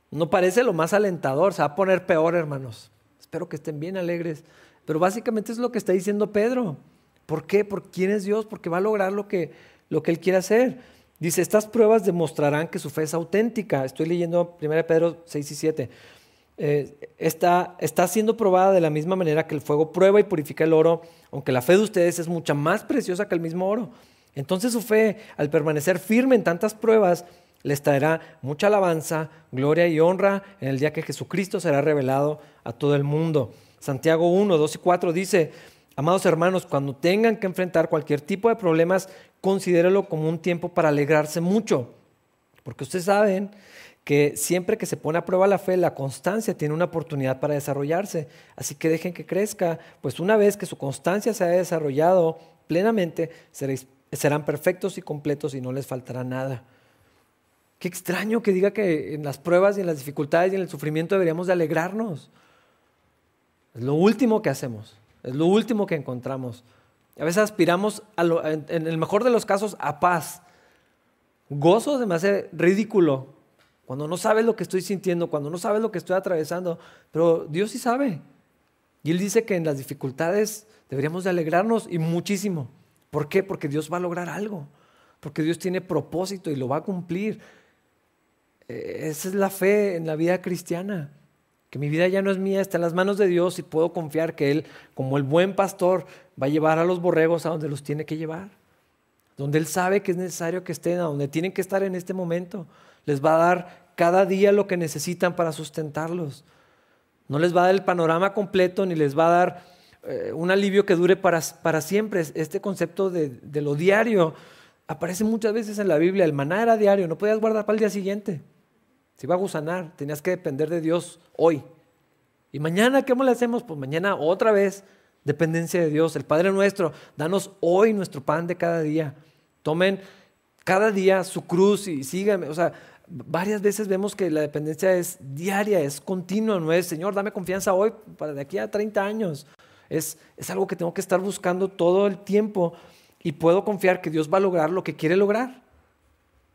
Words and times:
No 0.10 0.32
parece 0.32 0.64
lo 0.64 0.74
más 0.74 0.92
alentador, 0.92 1.54
se 1.54 1.62
va 1.62 1.68
a 1.68 1.76
poner 1.76 2.08
peor, 2.08 2.34
hermanos. 2.34 2.90
Espero 3.20 3.48
que 3.48 3.58
estén 3.58 3.80
bien 3.80 3.96
alegres. 3.96 4.44
Pero 4.86 5.00
básicamente 5.00 5.52
es 5.52 5.58
lo 5.58 5.72
que 5.72 5.78
está 5.78 5.94
diciendo 5.94 6.32
Pedro. 6.32 6.78
¿Por 7.26 7.46
qué? 7.46 7.64
Porque 7.64 7.90
quién 7.92 8.12
es 8.12 8.24
Dios, 8.24 8.46
porque 8.46 8.70
va 8.70 8.78
a 8.78 8.82
lograr 8.82 9.12
lo 9.14 9.28
que, 9.28 9.52
lo 9.90 10.04
que 10.04 10.12
Él 10.12 10.20
quiere 10.20 10.38
hacer. 10.38 10.80
Dice, 11.20 11.42
estas 11.42 11.68
pruebas 11.68 12.04
demostrarán 12.04 12.68
que 12.68 12.80
su 12.80 12.90
fe 12.90 13.04
es 13.04 13.14
auténtica. 13.14 13.86
Estoy 13.86 14.08
leyendo 14.08 14.58
1 14.62 14.88
Pedro 14.88 15.24
6 15.26 15.52
y 15.52 15.56
7. 15.56 15.90
Eh, 16.58 17.10
está, 17.18 17.76
está 17.80 18.08
siendo 18.08 18.38
probada 18.38 18.72
de 18.72 18.82
la 18.82 18.90
misma 18.90 19.16
manera 19.16 19.48
que 19.48 19.56
el 19.56 19.62
fuego 19.62 19.92
prueba 19.92 20.20
y 20.20 20.24
purifica 20.24 20.64
el 20.64 20.74
oro, 20.74 21.02
aunque 21.32 21.52
la 21.52 21.62
fe 21.62 21.74
de 21.74 21.84
ustedes 21.84 22.20
es 22.20 22.28
mucha 22.28 22.54
más 22.54 22.84
preciosa 22.84 23.28
que 23.28 23.36
el 23.36 23.42
mismo 23.42 23.68
oro. 23.68 23.92
Entonces 24.36 24.74
su 24.74 24.82
fe, 24.82 25.18
al 25.38 25.50
permanecer 25.50 26.00
firme 26.00 26.36
en 26.36 26.44
tantas 26.44 26.74
pruebas, 26.74 27.26
les 27.64 27.82
traerá 27.82 28.22
mucha 28.42 28.68
alabanza, 28.68 29.30
gloria 29.52 29.88
y 29.88 30.00
honra 30.00 30.44
en 30.60 30.70
el 30.70 30.80
día 30.80 30.94
que 30.94 31.02
Jesucristo 31.02 31.60
será 31.60 31.82
revelado 31.82 32.40
a 32.64 32.74
todo 32.74 32.96
el 32.96 33.04
mundo. 33.04 33.54
Santiago 33.82 34.32
1, 34.32 34.58
2 34.58 34.76
y 34.76 34.78
4 34.78 35.12
dice, 35.12 35.52
amados 35.96 36.26
hermanos, 36.28 36.68
cuando 36.68 36.96
tengan 36.96 37.38
que 37.38 37.48
enfrentar 37.48 37.90
cualquier 37.90 38.22
tipo 38.22 38.48
de 38.48 38.56
problemas, 38.56 39.10
considérelo 39.42 40.08
como 40.08 40.30
un 40.30 40.38
tiempo 40.38 40.70
para 40.70 40.90
alegrarse 40.90 41.42
mucho, 41.42 41.92
porque 42.64 42.84
ustedes 42.84 43.06
saben 43.06 43.50
que 44.04 44.34
siempre 44.36 44.78
que 44.78 44.86
se 44.86 44.98
pone 44.98 45.18
a 45.18 45.26
prueba 45.26 45.48
la 45.48 45.58
fe, 45.58 45.78
la 45.78 45.96
constancia 45.96 46.56
tiene 46.56 46.76
una 46.76 46.86
oportunidad 46.86 47.40
para 47.40 47.56
desarrollarse. 47.56 48.28
Así 48.56 48.76
que 48.76 48.90
dejen 48.90 49.14
que 49.14 49.26
crezca, 49.26 49.80
pues 50.02 50.20
una 50.20 50.38
vez 50.38 50.58
que 50.58 50.66
su 50.68 50.78
constancia 50.78 51.34
se 51.34 51.44
haya 51.44 51.58
desarrollado 51.58 52.40
plenamente, 52.68 53.32
serán 54.12 54.46
perfectos 54.46 55.00
y 55.00 55.02
completos 55.02 55.56
y 55.56 55.62
no 55.62 55.72
les 55.72 55.88
faltará 55.88 56.24
nada. 56.24 56.64
Qué 57.80 57.88
extraño 57.88 58.44
que 58.44 58.54
diga 58.54 58.72
que 58.72 59.16
en 59.16 59.24
las 59.24 59.40
pruebas 59.40 59.78
y 59.78 59.82
en 59.82 59.88
las 59.88 59.98
dificultades 59.98 60.54
y 60.54 60.56
en 60.56 60.62
el 60.62 60.70
sufrimiento 60.70 61.16
deberíamos 61.16 61.48
de 61.48 61.54
alegrarnos. 61.54 62.30
Es 63.74 63.84
lo 63.84 63.94
último 63.94 64.42
que 64.42 64.50
hacemos, 64.50 64.98
es 65.24 65.36
lo 65.36 65.46
último 65.46 65.86
que 65.86 65.96
encontramos. 65.96 66.64
A 67.20 67.24
veces 67.24 67.40
aspiramos, 67.40 68.04
en, 68.18 68.88
el 68.88 68.98
mejor 68.98 69.24
de 69.24 69.30
los 69.30 69.46
casos, 69.46 69.76
a 69.80 70.00
paz. 70.00 70.42
Gozo 71.50 72.00
se 72.00 72.06
me 72.06 72.16
hace 72.16 72.50
ridículo 72.54 73.28
cuando 73.86 74.08
no 74.08 74.18
sabes 74.18 74.46
lo 74.46 74.56
que 74.56 74.64
estoy 74.64 74.82
sintiendo, 74.82 75.30
cuando 75.30 75.50
no 75.50 75.58
sabes 75.58 75.82
lo 75.82 75.92
que 75.92 75.98
estoy 75.98 76.16
atravesando, 76.16 76.80
pero 77.12 77.46
Dios 77.50 77.72
sí 77.72 77.78
sabe. 77.78 78.22
Y 79.04 79.12
Él 79.12 79.20
dice 79.20 79.44
que 79.44 79.56
en 79.56 79.66
las 79.66 79.78
dificultades 79.78 80.68
deberíamos 80.90 81.24
de 81.24 81.30
alegrarnos 81.30 81.88
y 81.90 82.00
muchísimo. 82.00 82.70
¿Por 83.10 83.28
qué? 83.28 83.44
Porque 83.44 83.68
Dios 83.68 83.92
va 83.92 83.98
a 83.98 84.02
lograr 84.02 84.30
algo, 84.30 84.68
porque 85.20 85.44
Dios 85.44 85.60
tiene 85.60 85.82
propósito 85.82 86.52
y 86.52 86.56
lo 86.56 86.68
va 86.68 86.78
a 86.78 86.84
cumplir. 86.84 87.42
E, 88.68 89.10
esa 89.10 89.28
es 89.28 89.36
la 89.36 89.50
fe 89.50 89.96
en 89.96 90.08
la 90.08 90.16
vida 90.16 90.42
cristiana 90.42 91.12
que 91.72 91.80
mi 91.80 91.88
vida 91.88 92.08
ya 92.10 92.22
no 92.22 92.30
es 92.30 92.38
mía, 92.38 92.60
está 92.60 92.78
en 92.78 92.82
las 92.82 92.94
manos 92.94 93.18
de 93.18 93.28
Dios 93.28 93.58
y 93.58 93.64
puedo 93.64 93.94
confiar 93.94 94.36
que 94.36 94.52
Él, 94.52 94.66
como 94.94 95.16
el 95.16 95.24
buen 95.24 95.56
pastor, 95.56 96.06
va 96.40 96.48
a 96.48 96.50
llevar 96.50 96.80
a 96.80 96.84
los 96.84 97.02
borregos 97.02 97.46
a 97.46 97.50
donde 97.50 97.70
los 97.70 97.82
tiene 97.82 98.06
que 98.06 98.18
llevar, 98.18 98.50
donde 99.38 99.58
Él 99.58 99.66
sabe 99.66 100.02
que 100.02 100.12
es 100.12 100.18
necesario 100.18 100.66
que 100.66 100.74
estén, 100.74 101.00
a 101.00 101.04
donde 101.04 101.30
tienen 101.30 101.54
que 101.54 101.62
estar 101.62 101.82
en 101.82 101.96
este 101.96 102.14
momento. 102.14 102.68
Les 103.06 103.24
va 103.24 103.36
a 103.36 103.38
dar 103.38 103.88
cada 103.96 104.26
día 104.26 104.52
lo 104.52 104.68
que 104.68 104.76
necesitan 104.76 105.34
para 105.34 105.54
sustentarlos. 105.54 106.44
No 107.30 107.40
les 107.40 107.56
va 107.56 107.62
a 107.62 107.66
dar 107.68 107.76
el 107.76 107.86
panorama 107.86 108.34
completo 108.34 108.86
ni 108.86 108.96
les 108.96 109.18
va 109.18 109.28
a 109.28 109.32
dar 109.32 109.64
eh, 110.04 110.34
un 110.36 110.52
alivio 110.52 110.86
que 110.86 110.98
dure 110.98 111.16
para, 111.16 111.40
para 111.64 111.80
siempre. 111.80 112.20
Este 112.36 112.60
concepto 112.60 113.10
de, 113.10 113.30
de 113.30 113.62
lo 113.62 113.76
diario 113.76 114.34
aparece 114.88 115.24
muchas 115.24 115.54
veces 115.54 115.80
en 115.80 115.88
la 115.88 115.98
Biblia. 115.98 116.26
El 116.26 116.34
maná 116.34 116.64
era 116.64 116.76
diario, 116.76 117.08
no 117.08 117.18
podías 117.18 117.40
guardar 117.40 117.66
para 117.66 117.76
el 117.76 117.80
día 117.80 117.90
siguiente. 117.90 118.42
Se 119.22 119.28
iba 119.28 119.36
a 119.36 119.38
gusanar, 119.38 119.96
tenías 119.96 120.20
que 120.20 120.32
depender 120.32 120.68
de 120.68 120.82
Dios 120.82 121.20
hoy. 121.38 121.62
Y 122.52 122.60
mañana, 122.60 123.04
¿qué 123.04 123.14
le 123.14 123.30
hacemos? 123.30 123.62
Pues 123.62 123.80
mañana 123.80 124.16
otra 124.16 124.52
vez, 124.52 124.84
dependencia 125.24 125.80
de 125.80 125.92
Dios. 125.92 126.16
El 126.16 126.24
Padre 126.24 126.52
nuestro, 126.52 126.92
danos 127.16 127.52
hoy 127.60 127.94
nuestro 127.94 128.22
pan 128.22 128.48
de 128.48 128.58
cada 128.58 128.82
día. 128.82 129.14
Tomen 129.62 130.00
cada 130.64 130.90
día 130.90 131.24
su 131.24 131.46
cruz 131.46 131.88
y 131.88 132.04
síganme. 132.04 132.50
O 132.50 132.56
sea, 132.56 132.74
varias 133.06 133.62
veces 133.62 133.88
vemos 133.88 134.16
que 134.16 134.32
la 134.32 134.42
dependencia 134.42 134.92
es 134.96 135.20
diaria, 135.20 135.82
es 135.82 136.02
continua, 136.02 136.60
no 136.60 136.74
es, 136.74 136.88
Señor, 136.88 137.14
dame 137.14 137.32
confianza 137.32 137.76
hoy 137.76 137.94
para 138.18 138.34
de 138.34 138.42
aquí 138.42 138.58
a 138.58 138.72
30 138.72 139.06
años. 139.06 139.46
Es, 139.88 140.18
es 140.36 140.50
algo 140.50 140.66
que 140.66 140.76
tengo 140.76 140.96
que 140.96 141.02
estar 141.02 141.20
buscando 141.20 141.68
todo 141.68 142.08
el 142.08 142.18
tiempo 142.18 142.74
y 143.22 143.34
puedo 143.34 143.64
confiar 143.64 144.02
que 144.02 144.10
Dios 144.10 144.34
va 144.34 144.40
a 144.40 144.42
lograr 144.42 144.72
lo 144.72 144.84
que 144.84 144.96
quiere 144.96 145.16
lograr 145.16 145.61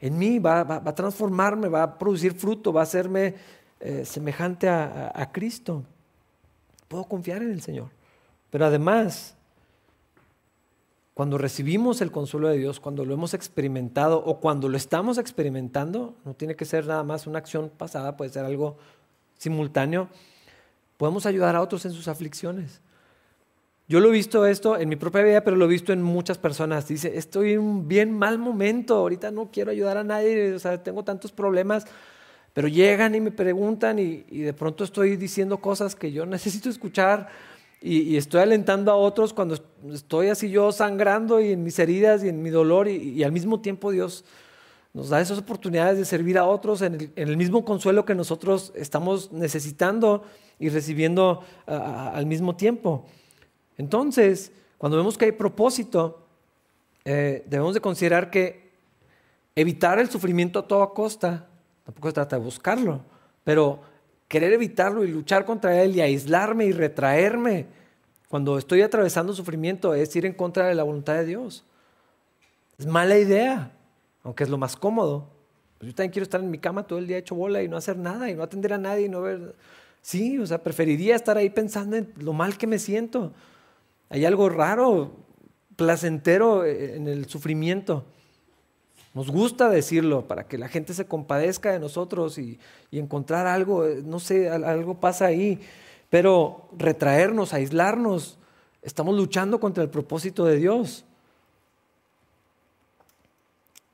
en 0.01 0.19
mí, 0.19 0.39
va, 0.39 0.61
a 0.61 0.95
transformarme, 0.95 1.69
va 1.69 1.83
a 1.83 1.99
producir 1.99 2.35
fruto, 2.35 2.73
va 2.73 2.81
a 2.81 2.85
hacerme 2.85 3.35
eh, 3.81 4.05
semejante 4.05 4.69
a, 4.69 5.31
Cristo. 5.33 5.85
Puedo 6.89 7.05
confiar 7.05 7.43
en 7.43 7.51
el 7.51 7.63
Señor. 7.63 7.89
Pero 8.51 8.67
además, 8.67 9.35
cuando 11.15 11.39
recibimos 11.39 12.01
el 12.03 12.13
consuelo 12.13 12.49
de 12.49 12.59
Dios, 12.59 12.79
cuando 12.79 13.05
lo 13.05 13.15
hemos 13.15 13.33
experimentado 13.33 14.23
o 14.23 14.39
cuando 14.39 14.69
lo 14.69 14.77
estamos 14.77 15.19
experimentando, 15.19 16.15
no 16.25 16.35
tiene 16.35 16.57
que 16.57 16.67
ser 16.67 16.87
nada 16.87 17.03
más 17.03 17.27
una 17.27 17.39
acción 17.39 17.71
pasada, 17.71 18.17
puede 18.17 18.31
ser 18.31 18.45
algo 18.45 18.77
simultáneo, 19.39 20.09
podemos 20.99 21.27
ayudar 21.27 21.57
a 21.57 21.63
otros 21.63 21.85
en 21.87 21.93
sus 21.93 22.09
aflicciones. 22.09 22.81
Yo 23.89 24.01
lo 24.01 24.09
he 24.09 24.13
visto 24.13 24.47
esto 24.47 24.77
en 24.79 24.89
mi 24.89 24.97
propia 24.97 25.23
vida, 25.23 25.41
pero 25.43 25.57
lo 25.57 25.67
he 25.67 25.69
visto 25.69 25.93
en 25.93 26.03
muchas 26.03 26.39
personas. 26.39 26.89
Dice, 26.89 27.17
estoy 27.17 27.53
en 27.53 27.61
un 27.61 27.89
bien 27.89 28.13
mal 28.13 28.39
momento, 28.39 28.97
ahorita 28.97 29.31
no 29.31 29.51
quiero 29.53 29.71
ayudar 29.71 29.97
a 29.97 30.05
nadie, 30.05 30.53
o 30.53 30.59
sea, 30.59 30.83
tengo 30.83 31.05
tantos 31.05 31.31
problemas, 31.31 31.87
pero 32.53 32.67
llegan 32.67 33.15
y 33.15 33.21
me 33.21 33.31
preguntan 33.31 33.99
y, 33.99 34.25
y 34.29 34.41
de 34.41 34.53
pronto 34.53 34.83
estoy 34.83 35.17
diciendo 35.17 35.59
cosas 35.59 35.95
que 35.95 36.11
yo 36.11 36.27
necesito 36.27 36.69
escuchar 36.69 37.29
y, 37.81 38.17
estoy 38.17 38.41
alentando 38.41 38.91
a 38.91 38.97
otros 38.97 39.33
cuando 39.33 39.57
estoy 39.93 40.29
así 40.29 40.51
yo 40.51 40.73
sangrando 40.73 41.41
y 41.41 41.53
en 41.53 41.63
mis 41.63 41.79
heridas 41.79 42.25
y 42.25 42.29
en 42.29 42.43
mi 42.43 42.51
dolor 42.51 42.89
y, 42.89 43.23
al 43.23 43.33
mismo 43.33 43.61
tiempo 43.61 43.91
Dios 43.91 44.25
nos 44.95 45.11
da 45.11 45.21
esas 45.21 45.39
oportunidades 45.39 45.99
de 45.99 46.07
servir 46.07 46.39
a 46.39 46.45
otros 46.45 46.81
en 46.81 47.13
el, 47.15 47.37
mismo 47.37 47.65
consuelo 47.65 48.07
que 48.07 48.15
nosotros 48.15 48.73
estamos 48.75 49.31
necesitando 49.31 50.25
y 50.59 50.71
recibiendo 50.71 51.45
al 51.67 52.25
mismo 52.25 52.57
tiempo. 52.57 53.05
Entonces, 53.79 54.53
cuando 54.79 54.97
vemos 54.97 55.17
que 55.19 55.27
hay 55.27 55.33
propósito, 55.33 56.27
eh, 57.05 57.45
debemos 57.47 57.75
de 57.75 57.81
considerar 57.81 58.31
que 58.31 58.71
evitar 59.55 59.99
el 59.99 60.11
sufrimiento 60.11 60.59
a 60.59 60.69
toda 60.69 60.91
costa, 60.91 61.47
tampoco 61.85 62.09
se 62.09 62.15
trata 62.15 62.37
de 62.37 62.43
buscarlo, 62.43 63.03
pero 63.45 63.81
querer 64.29 64.53
evitarlo 64.53 65.05
y 65.05 65.09
luchar 65.09 65.45
contra 65.45 65.83
él 65.83 65.97
y 65.97 66.01
aislarme 66.01 66.67
y 66.67 66.73
retraerme 66.73 67.67
cuando 68.29 68.59
estoy 68.59 68.83
atravesando 68.83 69.33
sufrimiento 69.33 69.95
es 69.95 70.15
ir 70.17 70.27
en 70.27 70.33
contra 70.33 70.67
de 70.67 70.75
la 70.75 70.83
voluntad 70.83 71.15
de 71.15 71.25
Dios. 71.25 71.65
Es 72.79 72.87
mala 72.87 73.17
idea, 73.17 73.73
aunque 74.25 74.45
es 74.45 74.51
lo 74.51 74.59
más 74.59 74.77
cómodo. 74.77 75.29
Pues 75.79 75.91
yo 75.91 75.95
también 75.95 76.13
quiero 76.13 76.25
estar 76.25 76.41
en 76.41 76.51
mi 76.51 76.59
cama 76.59 76.87
todo 76.87 76.99
el 76.99 77.07
día 77.07 77.19
hecho 77.19 77.35
bola 77.35 77.63
y 77.63 77.69
no 77.69 77.77
hacer 77.77 77.97
nada 77.97 78.29
y 78.29 78.35
no 78.35 78.43
atender 78.43 78.73
a 78.73 78.79
nadie 78.79 79.07
y 79.07 79.09
no 79.09 79.23
ver... 79.23 79.55
Sí, 80.03 80.39
o 80.39 80.47
sea, 80.47 80.63
preferiría 80.63 81.17
estar 81.17 81.37
ahí 81.37 81.51
pensando 81.51 81.97
en 81.97 82.13
lo 82.19 82.33
mal 82.33 82.57
que 82.57 82.67
me 82.67 82.79
siento. 82.79 83.33
Hay 84.09 84.25
algo 84.25 84.49
raro, 84.49 85.13
placentero 85.77 86.65
en 86.65 87.09
el 87.09 87.27
sufrimiento. 87.27 88.05
Nos 89.17 89.31
gusta 89.31 89.71
decirlo 89.71 90.29
para 90.29 90.47
que 90.47 90.59
la 90.59 90.69
gente 90.69 90.93
se 90.93 91.07
compadezca 91.07 91.73
de 91.73 91.79
nosotros 91.79 92.37
y, 92.37 92.61
encontrar 92.93 93.47
algo, 93.47 93.87
eh, 93.87 94.03
no 94.05 94.21
sé, 94.21 94.51
algo 94.51 95.01
pasa 95.01 95.25
ahí. 95.25 95.59
Pero 96.11 96.69
retraernos, 96.77 97.55
aislarnos, 97.55 98.37
estamos 98.83 99.17
luchando 99.17 99.59
contra 99.59 99.83
el 99.83 99.89
propósito 99.89 100.45
de 100.45 100.57
Dios. 100.57 101.07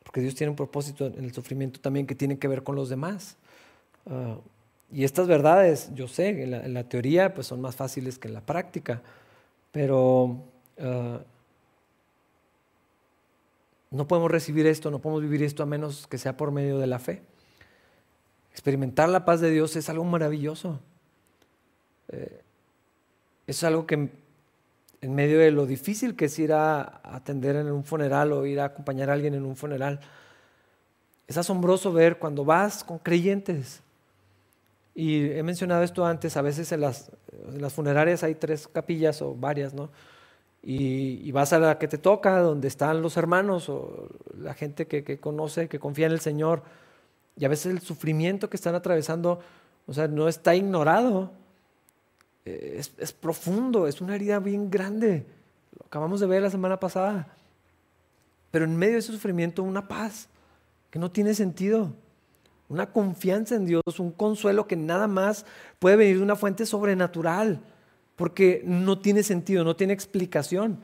Porque 0.02 0.22
Dios 0.22 0.34
tiene 0.34 0.50
un 0.50 0.56
propósito 0.56 1.06
en 1.06 1.22
el 1.24 1.32
sufrimiento 1.32 1.78
también 1.78 2.04
que 2.04 2.16
tiene 2.16 2.36
que 2.36 2.48
ver 2.48 2.64
con 2.64 2.74
los 2.74 2.88
demás. 2.88 3.36
Ah, 4.10 4.38
y 4.90 5.04
estas 5.04 5.28
verdades, 5.28 5.90
yo 5.94 6.08
sé, 6.08 6.42
en 6.42 6.74
la, 6.74 6.82
teoría 6.82 7.32
pues 7.32 7.46
son 7.46 7.60
más 7.60 7.76
fáciles 7.76 8.18
que 8.18 8.26
en 8.26 8.34
la 8.34 8.40
práctica, 8.40 9.02
pero 9.72 10.44
ah, 10.78 11.20
no 13.92 14.08
podemos 14.08 14.30
recibir 14.30 14.66
esto, 14.66 14.90
no 14.90 15.00
podemos 15.00 15.22
vivir 15.22 15.42
esto 15.42 15.62
a 15.62 15.66
menos 15.66 16.06
que 16.06 16.16
sea 16.16 16.36
por 16.36 16.50
medio 16.50 16.78
de 16.78 16.86
la 16.86 16.98
fe. 16.98 17.22
Experimentar 18.50 19.08
la 19.08 19.24
paz 19.24 19.40
de 19.40 19.50
Dios 19.50 19.76
es 19.76 19.88
algo 19.90 20.04
maravilloso. 20.04 20.80
Eh, 22.08 22.40
es 23.46 23.62
algo 23.64 23.86
que 23.86 24.08
en 25.02 25.14
medio 25.14 25.38
de 25.38 25.50
lo 25.50 25.66
difícil 25.66 26.16
que 26.16 26.26
es 26.26 26.38
ir 26.38 26.52
a 26.52 27.00
atender 27.02 27.56
en 27.56 27.70
un 27.70 27.84
funeral 27.84 28.32
o 28.32 28.46
ir 28.46 28.60
a 28.60 28.66
acompañar 28.66 29.10
a 29.10 29.14
alguien 29.14 29.34
en 29.34 29.44
un 29.44 29.56
funeral, 29.56 30.00
es 31.26 31.36
asombroso 31.36 31.92
ver 31.92 32.18
cuando 32.18 32.44
vas 32.44 32.84
con 32.84 32.98
creyentes. 32.98 33.82
Y 34.94 35.30
he 35.30 35.42
mencionado 35.42 35.82
esto 35.82 36.04
antes, 36.04 36.36
a 36.36 36.42
veces 36.42 36.70
en 36.72 36.82
las, 36.82 37.10
en 37.48 37.62
las 37.62 37.72
funerarias 37.72 38.22
hay 38.22 38.34
tres 38.34 38.68
capillas 38.68 39.22
o 39.22 39.34
varias, 39.34 39.72
¿no? 39.72 39.90
y, 40.62 41.32
vas 41.32 41.52
a 41.52 41.58
la 41.58 41.78
que 41.78 41.88
te 41.88 41.98
toca, 41.98 42.38
donde 42.40 42.68
están 42.68 43.02
los 43.02 43.16
hermanos 43.16 43.68
o 43.68 44.08
la 44.38 44.54
gente 44.54 44.86
que, 44.86 45.18
conoce, 45.18 45.68
que 45.68 45.78
confía 45.78 46.06
en 46.06 46.12
el 46.12 46.20
Señor, 46.20 46.62
y 47.36 47.44
a 47.44 47.48
veces 47.48 47.72
el 47.72 47.80
sufrimiento 47.80 48.48
que 48.48 48.56
están 48.56 48.74
atravesando, 48.74 49.40
o 49.86 49.92
sea, 49.92 50.06
no 50.06 50.28
está 50.28 50.54
ignorado, 50.54 51.32
eh, 52.44 52.76
es, 52.78 52.92
es 52.98 53.12
profundo, 53.12 53.88
es 53.88 54.00
una 54.00 54.14
herida 54.14 54.38
bien 54.38 54.70
grande, 54.70 55.26
lo 55.78 55.86
acabamos 55.86 56.20
de 56.20 56.26
ver 56.26 56.42
la 56.42 56.50
semana 56.50 56.78
pasada, 56.78 57.34
pero 58.50 58.64
en 58.64 58.76
medio 58.76 58.94
de 58.94 58.98
ese 59.00 59.12
sufrimiento 59.12 59.62
una 59.62 59.88
paz 59.88 60.28
que 60.90 60.98
no 60.98 61.10
tiene 61.10 61.34
sentido 61.34 61.92
una 62.72 62.90
confianza 62.90 63.54
en 63.54 63.66
Dios, 63.66 63.82
un 63.98 64.12
consuelo 64.12 64.66
que 64.66 64.76
nada 64.76 65.06
más 65.06 65.44
puede 65.78 65.96
venir 65.96 66.16
de 66.16 66.22
una 66.22 66.36
fuente 66.36 66.64
sobrenatural 66.64 67.60
porque 68.16 68.62
no 68.64 68.98
tiene 68.98 69.22
sentido, 69.22 69.64
no 69.64 69.76
tiene 69.76 69.92
explicación. 69.92 70.78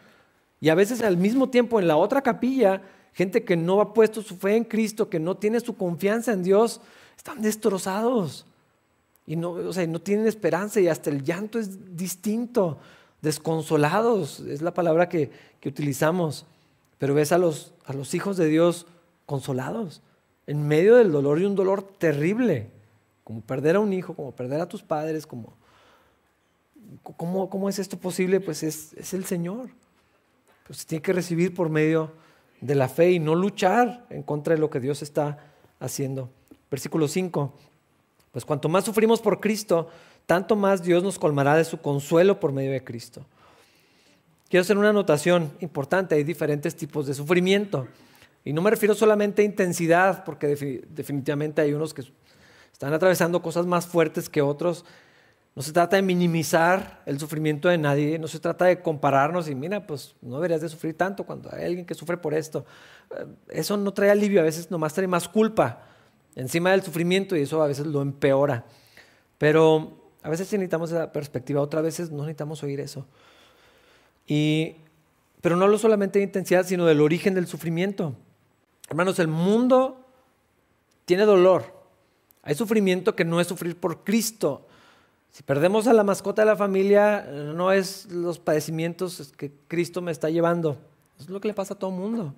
Y 0.61 0.68
a 0.68 0.74
veces 0.74 1.03
al 1.03 1.16
mismo 1.16 1.49
tiempo 1.49 1.78
en 1.78 1.89
la 1.89 1.97
otra 1.97 2.22
capilla, 2.22 2.82
gente 3.12 3.45
que 3.45 3.57
no 3.57 3.80
ha 3.80 3.95
puesto 3.95 4.22
su 4.22 4.36
fe 4.36 4.57
en 4.57 4.64
Cristo, 4.64 5.09
que 5.09 5.20
no 5.20 5.36
tiene 5.36 5.61
su 5.61 5.76
confianza 5.76 6.32
en 6.32 6.43
Dios, 6.43 6.80
están 7.16 7.41
destrozados. 7.41 8.45
Y 9.26 9.36
no, 9.36 9.53
o 9.53 9.72
sea, 9.72 9.86
no 9.86 10.01
tienen 10.01 10.26
esperanza 10.26 10.80
y 10.80 10.89
hasta 10.89 11.11
el 11.11 11.22
llanto 11.22 11.59
es 11.59 11.97
distinto, 11.97 12.78
desconsolados, 13.22 14.41
es 14.41 14.61
la 14.61 14.74
palabra 14.74 15.09
que, 15.09 15.30
que 15.61 15.68
utilizamos. 15.68 16.45
Pero 16.99 17.14
ves 17.14 17.32
a 17.32 17.39
los, 17.39 17.72
a 17.86 17.93
los 17.93 18.14
hijos 18.14 18.36
de 18.36 18.47
Dios 18.47 18.86
consolados, 19.26 20.03
en 20.49 20.66
medio 20.66 20.96
del 20.96 21.12
dolor 21.12 21.40
y 21.40 21.44
un 21.44 21.55
dolor 21.55 21.82
terrible, 21.82 22.70
como 23.22 23.42
perder 23.42 23.76
a 23.76 23.80
un 23.80 23.92
hijo, 23.92 24.14
como 24.14 24.32
perder 24.32 24.61
a 24.61 24.68
tus 24.68 24.82
padres, 24.82 25.24
como 25.24 25.53
¿Cómo, 27.03 27.68
es 27.68 27.78
esto 27.78 27.99
posible? 27.99 28.40
Pues 28.40 28.62
es, 28.62 29.12
el 29.12 29.24
Señor. 29.24 29.68
Pues 30.66 30.86
tiene 30.86 31.03
que 31.03 31.12
recibir 31.12 31.55
por 31.55 31.68
medio 31.68 32.12
de 32.61 32.74
la 32.74 32.88
fe 32.88 33.12
y 33.12 33.18
no 33.18 33.34
luchar 33.34 34.07
en 34.11 34.22
contra 34.22 34.55
de 34.55 34.61
lo 34.61 34.70
que 34.70 34.80
Dios 34.80 35.03
está 35.03 35.38
haciendo. 35.80 36.30
Versículo 36.70 37.09
5. 37.09 37.53
Pues 38.32 38.44
cuanto 38.44 38.68
más 38.68 38.84
sufrimos 38.84 39.20
por 39.20 39.40
Cristo, 39.40 39.88
tanto 40.26 40.57
más 40.57 40.82
Dios 40.82 41.03
nos 41.03 41.18
colmará 41.18 41.57
de 41.57 41.64
su 41.64 41.78
consuelo 41.78 42.40
por 42.40 42.53
medio 42.53 42.72
de 42.72 42.84
Cristo. 42.84 43.24
Quiero 44.49 44.62
hacer 44.62 44.78
una 44.78 44.90
anotación 44.90 45.53
importante. 45.61 46.14
Hay 46.14 46.24
diferentes 46.24 46.74
tipos 46.74 47.07
de 47.07 47.14
sufrimiento. 47.14 47.86
Y 48.45 48.53
no 48.53 48.62
me 48.62 48.70
refiero 48.70 48.95
solamente 48.95 49.43
a 49.43 49.45
intensidad, 49.45 50.24
porque 50.24 50.47
definitivamente 50.89 51.61
hay 51.61 51.74
unos 51.74 51.93
que 51.93 52.03
están 52.72 52.93
atravesando 52.93 53.43
cosas 53.43 53.66
más 53.66 53.86
fuertes 53.86 54.28
que 54.28 54.41
otros 54.41 54.84
no 55.59 55.62
se 55.62 55.72
trata 55.72 55.97
de 55.97 56.03
minimizar 56.03 57.03
el 57.05 57.18
sufrimiento 57.18 57.68
de 57.68 57.78
nadie, 57.78 58.16
no 58.20 58.28
se 58.28 58.39
trata 58.39 58.66
de 58.66 58.80
compararnos 58.80 59.49
y 59.49 59.57
mira, 59.57 59.84
pues 59.84 60.14
no 60.22 60.36
deberías 60.36 60.61
de 60.61 60.68
sufrir 60.68 60.97
tanto 60.97 61.26
cuando 61.26 61.53
hay 61.53 61.64
alguien 61.64 61.84
que 61.84 61.95
sufre 61.95 62.16
por 62.16 62.32
esto. 62.32 62.64
Eh, 63.11 63.26
eso 63.49 63.76
no 63.76 63.93
trae 63.93 64.09
alivio, 64.09 64.41
a 64.41 64.45
veces 64.45 64.70
nomás 64.70 64.95
trae 64.95 65.09
más 65.09 65.26
culpa 65.26 65.82
encima 66.36 66.70
del 66.70 66.82
sufrimiento 66.82 67.34
y 67.34 67.41
eso 67.41 67.61
a 67.61 67.66
veces 67.66 67.86
lo 67.86 68.03
empeora. 68.03 68.66
Pero 69.36 70.12
a 70.22 70.30
veces 70.30 70.47
necesitamos 70.53 70.93
esa 70.93 71.11
perspectiva, 71.11 71.61
otras 71.61 71.82
veces 71.82 72.12
no 72.12 72.18
necesitamos 72.18 72.62
oír 72.62 72.78
eso. 72.78 73.09
Y, 74.28 74.76
pero 75.41 75.57
no 75.57 75.64
hablo 75.64 75.78
solamente 75.78 76.20
de 76.20 76.24
intensidad, 76.24 76.64
sino 76.66 76.86
del 76.86 77.01
origen 77.01 77.34
del 77.34 77.49
sufrimiento. 77.49 78.14
Hermanos, 78.89 79.18
el 79.18 79.28
mundo 79.28 80.05
tiene 81.05 81.24
dolor. 81.24 81.64
Hay 82.43 82.55
sufrimiento 82.55 83.14
que 83.14 83.24
no 83.24 83.41
es 83.41 83.47
sufrir 83.47 83.76
por 83.76 84.05
Cristo, 84.05 84.68
si 85.39 85.43
perdemos 85.43 85.86
a 85.86 85.93
la 85.93 86.05
mascota 86.05 86.43
de 86.43 86.47
la 86.47 86.57
familia, 86.57 87.24
no 87.55 87.70
es 87.72 88.07
los 88.11 88.39
padecimientos 88.39 89.32
que 89.36 89.53
Cristo 89.68 90.03
me 90.03 90.11
está 90.11 90.30
llevando. 90.30 90.78
Es 91.18 91.28
lo 91.28 91.41
que 91.41 91.49
le 91.49 91.55
pasa 91.55 91.74
a 91.74 91.78
todo 91.78 91.91
el 91.91 91.97
mundo. 91.97 92.34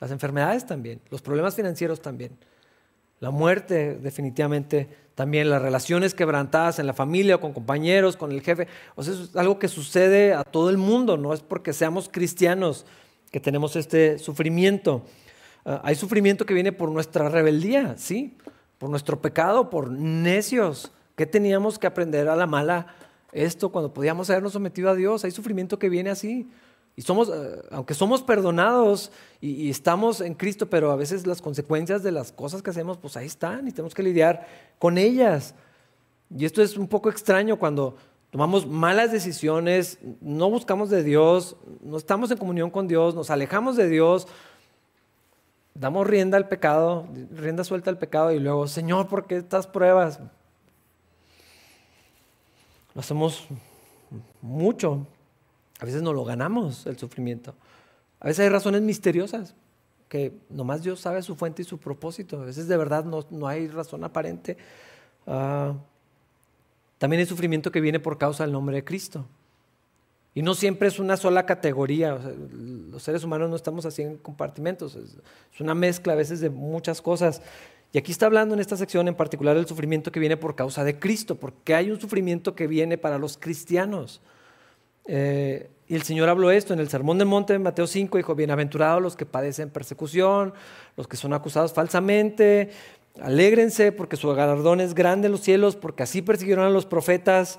Las 0.00 0.10
enfermedades 0.10 0.66
también, 0.66 1.00
los 1.10 1.22
problemas 1.22 1.54
financieros 1.54 2.00
también. 2.00 2.32
La 3.20 3.30
muerte 3.30 3.96
definitivamente 3.96 4.88
también, 5.14 5.50
las 5.50 5.62
relaciones 5.62 6.14
quebrantadas 6.14 6.78
en 6.78 6.86
la 6.86 6.94
familia, 6.94 7.38
con 7.38 7.52
compañeros, 7.52 8.16
con 8.16 8.32
el 8.32 8.40
jefe. 8.40 8.66
O 8.94 9.02
sea, 9.02 9.12
es 9.12 9.36
algo 9.36 9.58
que 9.58 9.68
sucede 9.68 10.32
a 10.32 10.42
todo 10.42 10.70
el 10.70 10.78
mundo, 10.78 11.16
no 11.16 11.34
es 11.34 11.40
porque 11.40 11.72
seamos 11.72 12.08
cristianos 12.10 12.86
que 13.30 13.40
tenemos 13.40 13.76
este 13.76 14.18
sufrimiento. 14.18 15.02
Ah, 15.64 15.80
hay 15.84 15.94
sufrimiento 15.94 16.46
que 16.46 16.54
viene 16.54 16.72
por 16.72 16.90
nuestra 16.90 17.28
rebeldía, 17.28 17.96
¿sí? 17.96 18.36
Por 18.78 18.90
nuestro 18.90 19.20
pecado, 19.20 19.70
por 19.70 19.90
necios 19.90 20.92
¿Qué 21.16 21.26
teníamos 21.26 21.78
que 21.78 21.86
aprender 21.86 22.28
a 22.28 22.36
la 22.36 22.46
mala 22.46 22.86
esto 23.32 23.70
cuando 23.70 23.92
podíamos 23.92 24.30
habernos 24.30 24.54
sometido 24.54 24.88
a 24.88 24.94
Dios? 24.94 25.24
Hay 25.24 25.30
sufrimiento 25.30 25.78
que 25.78 25.88
viene 25.88 26.10
así. 26.10 26.48
Y 26.96 27.02
somos, 27.02 27.28
eh, 27.28 27.62
aunque 27.70 27.94
somos 27.94 28.22
perdonados 28.22 29.12
y, 29.40 29.70
estamos 29.70 30.20
en 30.20 30.34
Cristo, 30.34 30.68
pero 30.68 30.90
a 30.90 30.96
veces 30.96 31.26
las 31.26 31.40
consecuencias 31.40 32.02
de 32.02 32.12
las 32.12 32.32
cosas 32.32 32.62
que 32.62 32.70
hacemos, 32.70 32.98
pues 32.98 33.16
ahí 33.16 33.26
están 33.26 33.68
y 33.68 33.72
tenemos 33.72 33.94
que 33.94 34.02
lidiar 34.02 34.46
con 34.78 34.98
ellas. 34.98 35.54
Y 36.34 36.44
esto 36.44 36.62
es 36.62 36.76
un 36.76 36.88
poco 36.88 37.10
extraño 37.10 37.58
cuando 37.58 37.96
tomamos 38.30 38.66
malas 38.66 39.12
decisiones, 39.12 39.98
no 40.20 40.50
buscamos 40.50 40.88
de 40.88 41.02
Dios, 41.02 41.56
no 41.82 41.98
estamos 41.98 42.30
en 42.30 42.38
comunión 42.38 42.70
con 42.70 42.88
Dios, 42.88 43.14
nos 43.14 43.30
alejamos 43.30 43.76
de 43.76 43.88
Dios, 43.88 44.26
damos 45.74 46.06
rienda 46.06 46.36
al 46.36 46.48
pecado, 46.48 47.06
rienda 47.34 47.64
suelta 47.64 47.90
al 47.90 47.98
pecado 47.98 48.32
y 48.32 48.38
luego, 48.38 48.66
Señor, 48.68 49.08
¿por 49.08 49.26
qué 49.26 49.36
estas 49.36 49.66
pruebas? 49.66 50.20
Lo 52.94 53.00
hacemos 53.00 53.46
mucho. 54.40 55.06
A 55.80 55.84
veces 55.84 56.02
no 56.02 56.12
lo 56.12 56.24
ganamos 56.24 56.86
el 56.86 56.98
sufrimiento. 56.98 57.54
A 58.20 58.26
veces 58.26 58.40
hay 58.40 58.48
razones 58.50 58.82
misteriosas 58.82 59.54
que 60.08 60.32
nomás 60.50 60.82
Dios 60.82 61.00
sabe 61.00 61.22
su 61.22 61.34
fuente 61.34 61.62
y 61.62 61.64
su 61.64 61.78
propósito. 61.78 62.40
A 62.40 62.44
veces 62.44 62.68
de 62.68 62.76
verdad 62.76 63.04
no, 63.04 63.48
hay 63.48 63.66
razón 63.68 64.04
aparente. 64.04 64.58
Ah, 65.26 65.74
también 66.98 67.20
hay 67.20 67.26
sufrimiento 67.26 67.72
que 67.72 67.80
viene 67.80 67.98
por 67.98 68.18
causa 68.18 68.44
del 68.44 68.52
nombre 68.52 68.76
de 68.76 68.84
Cristo. 68.84 69.26
Y 70.34 70.42
no 70.42 70.54
siempre 70.54 70.88
es 70.88 70.98
una 70.98 71.16
sola 71.16 71.44
categoría. 71.44 72.18
los 72.90 73.02
seres 73.02 73.22
humanos 73.22 73.50
no 73.50 73.56
estamos 73.56 73.84
así 73.84 74.02
en 74.02 74.16
compartimentos. 74.16 74.96
Es, 74.96 75.16
una 75.60 75.74
mezcla 75.74 76.14
a 76.14 76.16
veces 76.16 76.40
de 76.40 76.48
muchas 76.48 77.02
cosas. 77.02 77.42
Y 77.92 77.98
aquí 77.98 78.12
está 78.12 78.26
hablando 78.26 78.54
en 78.54 78.60
esta 78.60 78.76
sección 78.76 79.06
en 79.08 79.14
particular 79.14 79.54
del 79.54 79.66
sufrimiento 79.66 80.10
que 80.10 80.20
viene 80.20 80.38
por 80.38 80.56
causa 80.56 80.84
de 80.84 80.98
Cristo, 80.98 81.36
porque 81.36 81.74
hay 81.74 81.90
un 81.90 82.00
sufrimiento 82.00 82.54
que 82.54 82.66
viene 82.66 82.96
para 82.96 83.18
los 83.18 83.36
cristianos. 83.36 84.22
Eh, 85.06 85.68
y 85.88 85.94
el 85.94 86.02
Señor 86.02 86.30
habló 86.30 86.50
esto 86.50 86.72
en 86.72 86.80
el 86.80 86.88
Sermón 86.88 87.18
del 87.18 87.28
Monte 87.28 87.52
de 87.52 87.58
Mateo 87.58 87.86
5, 87.86 88.16
dijo, 88.16 88.34
bienaventurados 88.34 89.02
los 89.02 89.14
que 89.14 89.26
padecen 89.26 89.68
persecución, 89.68 90.54
los 90.96 91.06
que 91.06 91.18
son 91.18 91.34
acusados 91.34 91.74
falsamente, 91.74 92.70
alégrense 93.20 93.92
porque 93.92 94.16
su 94.16 94.32
galardón 94.32 94.80
es 94.80 94.94
grande 94.94 95.26
en 95.26 95.32
los 95.32 95.42
cielos, 95.42 95.76
porque 95.76 96.04
así 96.04 96.22
persiguieron 96.22 96.64
a 96.64 96.70
los 96.70 96.86
profetas. 96.86 97.58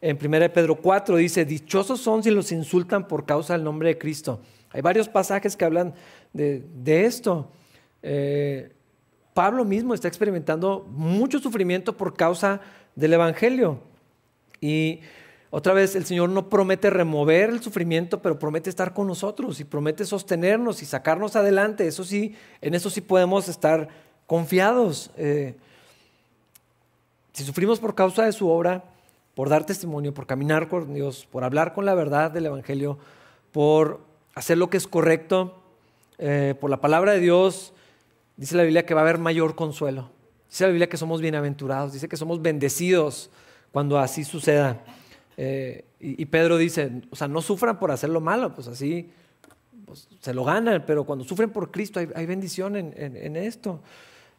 En 0.00 0.16
1 0.16 0.52
Pedro 0.52 0.76
4 0.76 1.16
dice, 1.16 1.44
dichosos 1.44 2.00
son 2.00 2.22
si 2.22 2.30
los 2.30 2.52
insultan 2.52 3.08
por 3.08 3.26
causa 3.26 3.54
del 3.54 3.64
nombre 3.64 3.88
de 3.88 3.98
Cristo. 3.98 4.40
Hay 4.70 4.80
varios 4.80 5.08
pasajes 5.08 5.56
que 5.56 5.64
hablan 5.64 5.94
de, 6.32 7.04
esto. 7.04 7.50
Eh, 8.02 8.72
Pablo 9.34 9.64
mismo 9.64 9.94
está 9.94 10.06
experimentando 10.06 10.86
mucho 10.90 11.38
sufrimiento 11.38 11.96
por 11.96 12.14
causa 12.14 12.60
del 12.94 13.14
Evangelio. 13.14 13.80
Y 14.60 15.00
otra 15.50 15.72
vez 15.72 15.96
el 15.96 16.04
Señor 16.04 16.28
no 16.28 16.48
promete 16.48 16.90
remover 16.90 17.50
el 17.50 17.62
sufrimiento, 17.62 18.20
pero 18.20 18.38
promete 18.38 18.68
estar 18.68 18.92
con 18.92 19.06
nosotros 19.06 19.58
y 19.60 19.64
promete 19.64 20.04
sostenernos 20.04 20.82
y 20.82 20.86
sacarnos 20.86 21.36
adelante. 21.36 21.86
Eso 21.86 22.04
sí, 22.04 22.34
en 22.60 22.74
eso 22.74 22.90
sí 22.90 23.00
podemos 23.00 23.48
estar 23.48 23.88
confiados. 24.26 25.10
Eh, 25.16 25.56
si 27.32 27.44
sufrimos 27.44 27.80
por 27.80 27.94
causa 27.94 28.24
de 28.24 28.32
su 28.32 28.48
obra, 28.48 28.84
por 29.38 29.50
dar 29.50 29.64
testimonio, 29.64 30.12
por 30.12 30.26
caminar 30.26 30.66
con 30.66 30.92
Dios, 30.92 31.28
por 31.30 31.44
hablar 31.44 31.72
con 31.72 31.86
la 31.86 31.94
verdad 31.94 32.32
del 32.32 32.46
Evangelio, 32.46 32.98
por 33.52 34.00
hacer 34.34 34.58
lo 34.58 34.68
que 34.68 34.76
es 34.76 34.88
correcto, 34.88 35.62
eh, 36.18 36.56
por 36.60 36.70
la 36.70 36.80
palabra 36.80 37.12
de 37.12 37.20
Dios, 37.20 37.72
dice 38.36 38.56
la 38.56 38.64
Biblia 38.64 38.84
que 38.84 38.94
va 38.94 39.02
a 39.02 39.04
haber 39.04 39.18
mayor 39.18 39.54
consuelo. 39.54 40.10
Dice 40.50 40.64
la 40.64 40.70
Biblia 40.70 40.88
que 40.88 40.96
somos 40.96 41.20
bienaventurados, 41.20 41.92
dice 41.92 42.08
que 42.08 42.16
somos 42.16 42.42
bendecidos 42.42 43.30
cuando 43.70 44.00
así 44.00 44.24
suceda. 44.24 44.82
Eh, 45.36 45.84
y, 46.00 46.24
Pedro 46.26 46.56
dice, 46.56 47.02
o 47.08 47.14
sea, 47.14 47.28
no 47.28 47.40
sufran 47.40 47.78
por 47.78 47.92
hacer 47.92 48.10
lo 48.10 48.20
malo, 48.20 48.52
pues 48.56 48.66
así 48.66 49.08
pues, 49.86 50.08
se 50.18 50.34
lo 50.34 50.42
ganan, 50.42 50.82
pero 50.84 51.04
cuando 51.04 51.24
sufren 51.24 51.50
por 51.50 51.70
Cristo 51.70 52.00
hay, 52.00 52.26
bendición 52.26 52.74
en 52.74 53.36
esto 53.36 53.82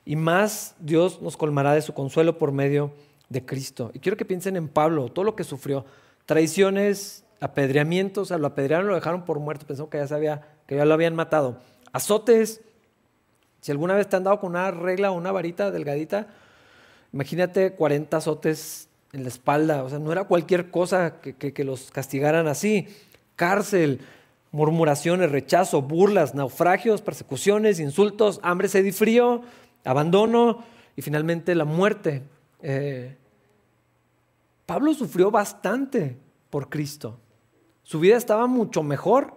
y 0.03 0.15
más 0.15 0.75
Dios 0.79 1.21
nos 1.21 1.37
colmará 1.37 1.73
de 1.73 1.83
su 1.83 1.93
consuelo 1.93 2.37
por 2.37 2.51
medio 2.51 2.87
de 2.87 3.08
Cristo. 3.45 3.91
Y 3.93 3.99
quiero 3.99 4.17
que 4.17 4.25
piensen 4.25 4.55
en 4.55 4.67
Pablo, 4.67 5.09
todo 5.09 5.25
lo 5.25 5.35
que 5.35 5.43
sufrió, 5.43 5.85
traiciones, 6.25 7.23
apedreamientos, 7.39 8.23
o 8.23 8.25
sea, 8.25 8.37
lo 8.37 8.47
apedrearon, 8.47 8.87
lo 8.87 8.95
dejaron 8.95 9.25
por 9.25 9.39
muerto, 9.39 9.65
pensó 9.65 9.89
que 9.89 9.97
ya 9.97 10.07
sabía, 10.07 10.41
que 10.67 10.75
ya 10.75 10.85
lo 10.85 10.93
habían 10.93 11.15
matado. 11.15 11.59
Azotes, 11.93 12.61
si 13.61 13.71
alguna 13.71 13.95
vez 13.95 14.09
te 14.09 14.15
han 14.15 14.23
dado 14.23 14.39
con 14.39 14.51
una 14.51 14.71
regla 14.71 15.11
o 15.11 15.17
una 15.17 15.31
varita 15.31 15.71
delgadita, 15.71 16.27
imagínate 17.13 17.73
40 17.73 18.17
azotes 18.17 18.89
en 19.13 19.23
la 19.23 19.29
espalda, 19.29 19.83
o 19.83 19.89
sea, 19.89 19.99
no 19.99 20.11
era 20.11 20.25
cualquier 20.25 20.69
cosa 20.69 21.19
que, 21.21 21.35
que 21.35 21.63
los 21.63 21.91
castigaran 21.91 22.47
así. 22.47 22.87
Cárcel, 23.35 24.01
murmuraciones, 24.51 25.31
rechazo, 25.31 25.81
burlas, 25.81 26.35
naufragios, 26.35 27.01
persecuciones, 27.01 27.79
insultos, 27.79 28.39
hambre, 28.43 28.67
sed 28.67 28.85
y 28.85 28.91
frío 28.91 29.41
abandono 29.83 30.63
y 30.95 31.01
finalmente 31.01 31.55
la 31.55 31.65
muerte. 31.65 32.21
Eh, 32.61 33.17
Pablo 34.65 34.93
sufrió 34.93 35.31
bastante 35.31 36.17
por 36.49 36.69
Cristo. 36.69 37.19
Su 37.83 37.99
vida 37.99 38.17
estaba 38.17 38.47
mucho 38.47 38.83
mejor, 38.83 39.33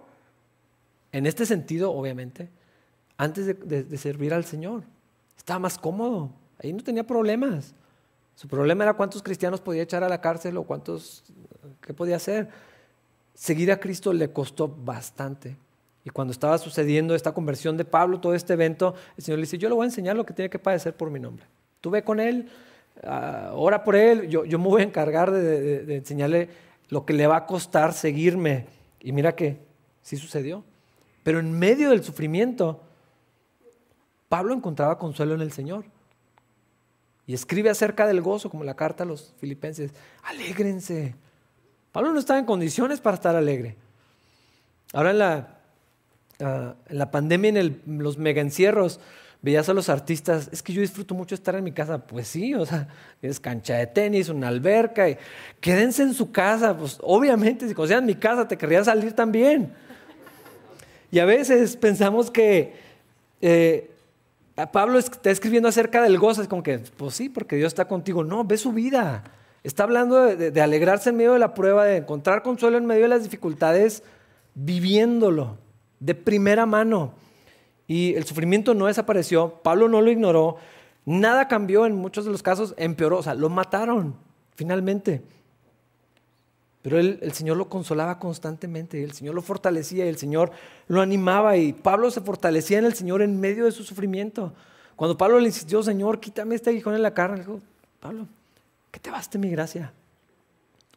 en 1.11 1.25
este 1.25 1.45
sentido, 1.45 1.91
obviamente, 1.91 2.49
antes 3.17 3.45
de, 3.47 3.97
servir 3.97 4.33
al 4.33 4.45
Señor. 4.45 4.83
Estaba 5.37 5.59
más 5.59 5.77
cómodo, 5.77 6.31
ahí 6.61 6.73
no 6.73 6.83
tenía 6.83 7.05
problemas. 7.05 7.73
Su 8.35 8.47
problema 8.47 8.83
era 8.83 8.93
cuántos 8.93 9.21
cristianos 9.21 9.61
podía 9.61 9.83
echar 9.83 10.03
a 10.03 10.09
la 10.09 10.21
cárcel 10.21 10.57
o 10.57 10.63
cuántos, 10.63 11.23
qué 11.81 11.93
podía 11.93 12.17
hacer. 12.17 12.49
Seguir 13.33 13.71
a 13.71 13.79
Cristo 13.79 14.11
le 14.11 14.31
costó 14.31 14.67
bastante. 14.67 15.57
Y 16.03 16.09
cuando 16.09 16.31
estaba 16.31 16.57
sucediendo 16.57 17.15
esta 17.15 17.31
conversión 17.31 17.77
de 17.77 17.85
Pablo, 17.85 18.19
todo 18.19 18.35
este 18.35 18.53
evento, 18.53 18.93
el 19.17 19.23
Señor 19.23 19.39
le 19.39 19.43
dice, 19.43 19.57
yo 19.57 19.69
le 19.69 19.75
voy 19.75 19.83
a 19.83 19.87
enseñar 19.87 20.15
lo 20.15 20.25
que 20.25 20.33
tiene 20.33 20.49
que 20.49 20.59
padecer 20.59 20.95
por 20.95 21.09
mi 21.09 21.19
nombre. 21.19 21.45
Tú 21.79 21.89
ve 21.89 22.03
con 22.03 22.19
él, 22.19 22.49
uh, 23.01 23.53
ora 23.53 23.83
por 23.83 23.95
él, 23.95 24.29
yo, 24.29 24.45
yo, 24.45 24.59
me 24.59 24.67
voy 24.67 24.81
a 24.81 24.85
encargar 24.85 25.31
de, 25.31 25.95
enseñarle 25.95 26.49
lo 26.89 27.05
que 27.05 27.13
le 27.13 27.27
va 27.27 27.37
a 27.37 27.45
costar 27.45 27.93
seguirme. 27.93 28.67
Y 28.99 29.11
mira 29.11 29.35
que 29.35 29.59
sí 30.01 30.17
sucedió. 30.17 30.63
Pero 31.23 31.39
en 31.39 31.57
medio 31.57 31.89
del 31.89 32.03
sufrimiento, 32.03 32.81
Pablo 34.29 34.53
encontraba 34.53 34.97
consuelo 34.97 35.33
en 35.35 35.41
el 35.41 35.51
Señor. 35.51 35.85
Y 37.25 37.33
escribe 37.33 37.69
acerca 37.69 38.05
del 38.05 38.21
gozo, 38.21 38.49
como 38.49 38.63
la 38.63 38.75
carta 38.75 39.03
a 39.03 39.07
los 39.07 39.33
filipenses. 39.39 39.91
Alégrense. 40.23 41.15
Pablo 41.91 42.11
no 42.11 42.19
estaba 42.19 42.39
en 42.39 42.45
condiciones 42.45 42.99
para 42.99 43.15
estar 43.15 43.35
alegre. 43.35 43.77
Ahora 44.93 45.11
en 45.11 45.19
la 45.19 45.63
Ah, 46.39 46.75
la 46.89 47.11
pandemia, 47.11 47.49
en 47.49 47.79
los 47.85 48.17
mega 48.17 48.41
encierros, 48.41 48.99
veías 49.43 49.67
a 49.67 49.73
los 49.73 49.89
artistas, 49.89 50.49
es 50.53 50.63
que 50.63 50.71
yo 50.71 50.81
disfruto 50.81 51.13
mucho 51.13 51.35
estar 51.35 51.53
en 51.53 51.65
mi 51.65 51.73
casa. 51.73 51.99
Pues 51.99 52.29
sí, 52.29 52.55
o 52.55 52.65
sea, 52.65 52.87
es 53.21 53.39
cancha 53.39 53.75
de 53.75 53.85
tenis, 53.85 54.29
una 54.29 54.47
alberca, 54.47 55.05
quédense 55.59 56.01
en 56.01 56.13
su 56.13 56.31
casa. 56.31 56.75
Pues 56.75 56.97
obviamente, 57.01 57.67
si 57.67 57.75
conocieras 57.75 58.05
mi 58.05 58.15
casa, 58.15 58.47
te 58.47 58.57
querrías 58.57 58.85
salir 58.85 59.13
también. 59.13 59.71
Y 61.11 61.19
a 61.19 61.25
veces 61.25 61.75
pensamos 61.75 62.31
que 62.31 62.73
eh, 63.41 63.91
Pablo 64.71 64.97
está 64.97 65.29
escribiendo 65.29 65.67
acerca 65.67 66.01
del 66.01 66.17
gozo, 66.17 66.41
es 66.41 66.47
como 66.47 66.63
que, 66.63 66.79
pues 66.79 67.13
sí, 67.13 67.27
porque 67.27 67.57
Dios 67.57 67.67
está 67.67 67.85
contigo. 67.85 68.23
No, 68.23 68.45
ve 68.45 68.57
su 68.57 68.71
vida. 68.71 69.25
Está 69.61 69.83
hablando 69.83 70.35
de 70.35 70.61
alegrarse 70.61 71.09
en 71.09 71.17
medio 71.17 71.33
de 71.33 71.39
la 71.39 71.53
prueba, 71.53 71.85
de 71.85 71.97
encontrar 71.97 72.43
consuelo 72.43 72.77
en 72.77 72.85
medio 72.85 73.03
de 73.03 73.09
las 73.09 73.23
dificultades, 73.23 74.03
viviéndolo 74.55 75.57
de 75.99 76.15
primera 76.15 76.65
mano. 76.65 77.13
Y 77.87 78.13
el 78.15 78.23
sufrimiento 78.25 78.73
no 78.73 78.87
desapareció, 78.87 79.59
Pablo 79.63 79.89
no 79.89 80.01
lo 80.01 80.09
ignoró, 80.09 80.57
nada 81.05 81.47
cambió 81.47 81.85
en 81.85 81.95
muchos 81.95 82.25
de 82.25 82.31
los 82.31 82.43
casos, 82.43 82.73
empeoró, 82.77 83.19
o 83.19 83.23
sea, 83.23 83.33
lo 83.33 83.49
mataron 83.49 84.15
finalmente. 84.55 85.21
Pero 86.81 86.99
el 86.99 87.31
Señor 87.33 87.57
lo 87.57 87.69
consolaba 87.69 88.19
constantemente, 88.19 89.03
el 89.03 89.13
Señor 89.13 89.35
lo 89.35 89.41
fortalecía, 89.41 90.05
el 90.05 90.17
Señor 90.17 90.51
lo 90.87 91.01
animaba 91.01 91.55
y 91.55 91.71
Pablo 91.71 92.11
se 92.11 92.21
fortalecía 92.21 92.79
en 92.79 92.85
el 92.85 92.93
Señor 92.93 93.21
en 93.21 93.39
medio 93.39 93.65
de 93.65 93.71
su 93.71 93.83
sufrimiento. 93.83 94.53
Cuando 94.95 95.17
Pablo 95.17 95.39
le 95.39 95.47
insistió, 95.47 95.81
Señor, 95.81 96.19
quítame 96.19 96.55
este 96.55 96.71
aguijón 96.71 96.95
en 96.95 97.01
la 97.01 97.13
carne, 97.13 97.39
dijo, 97.39 97.61
Pablo, 97.99 98.27
que 98.91 98.99
te 98.99 99.09
baste 99.09 99.37
mi 99.37 99.49
gracia. 99.49 99.93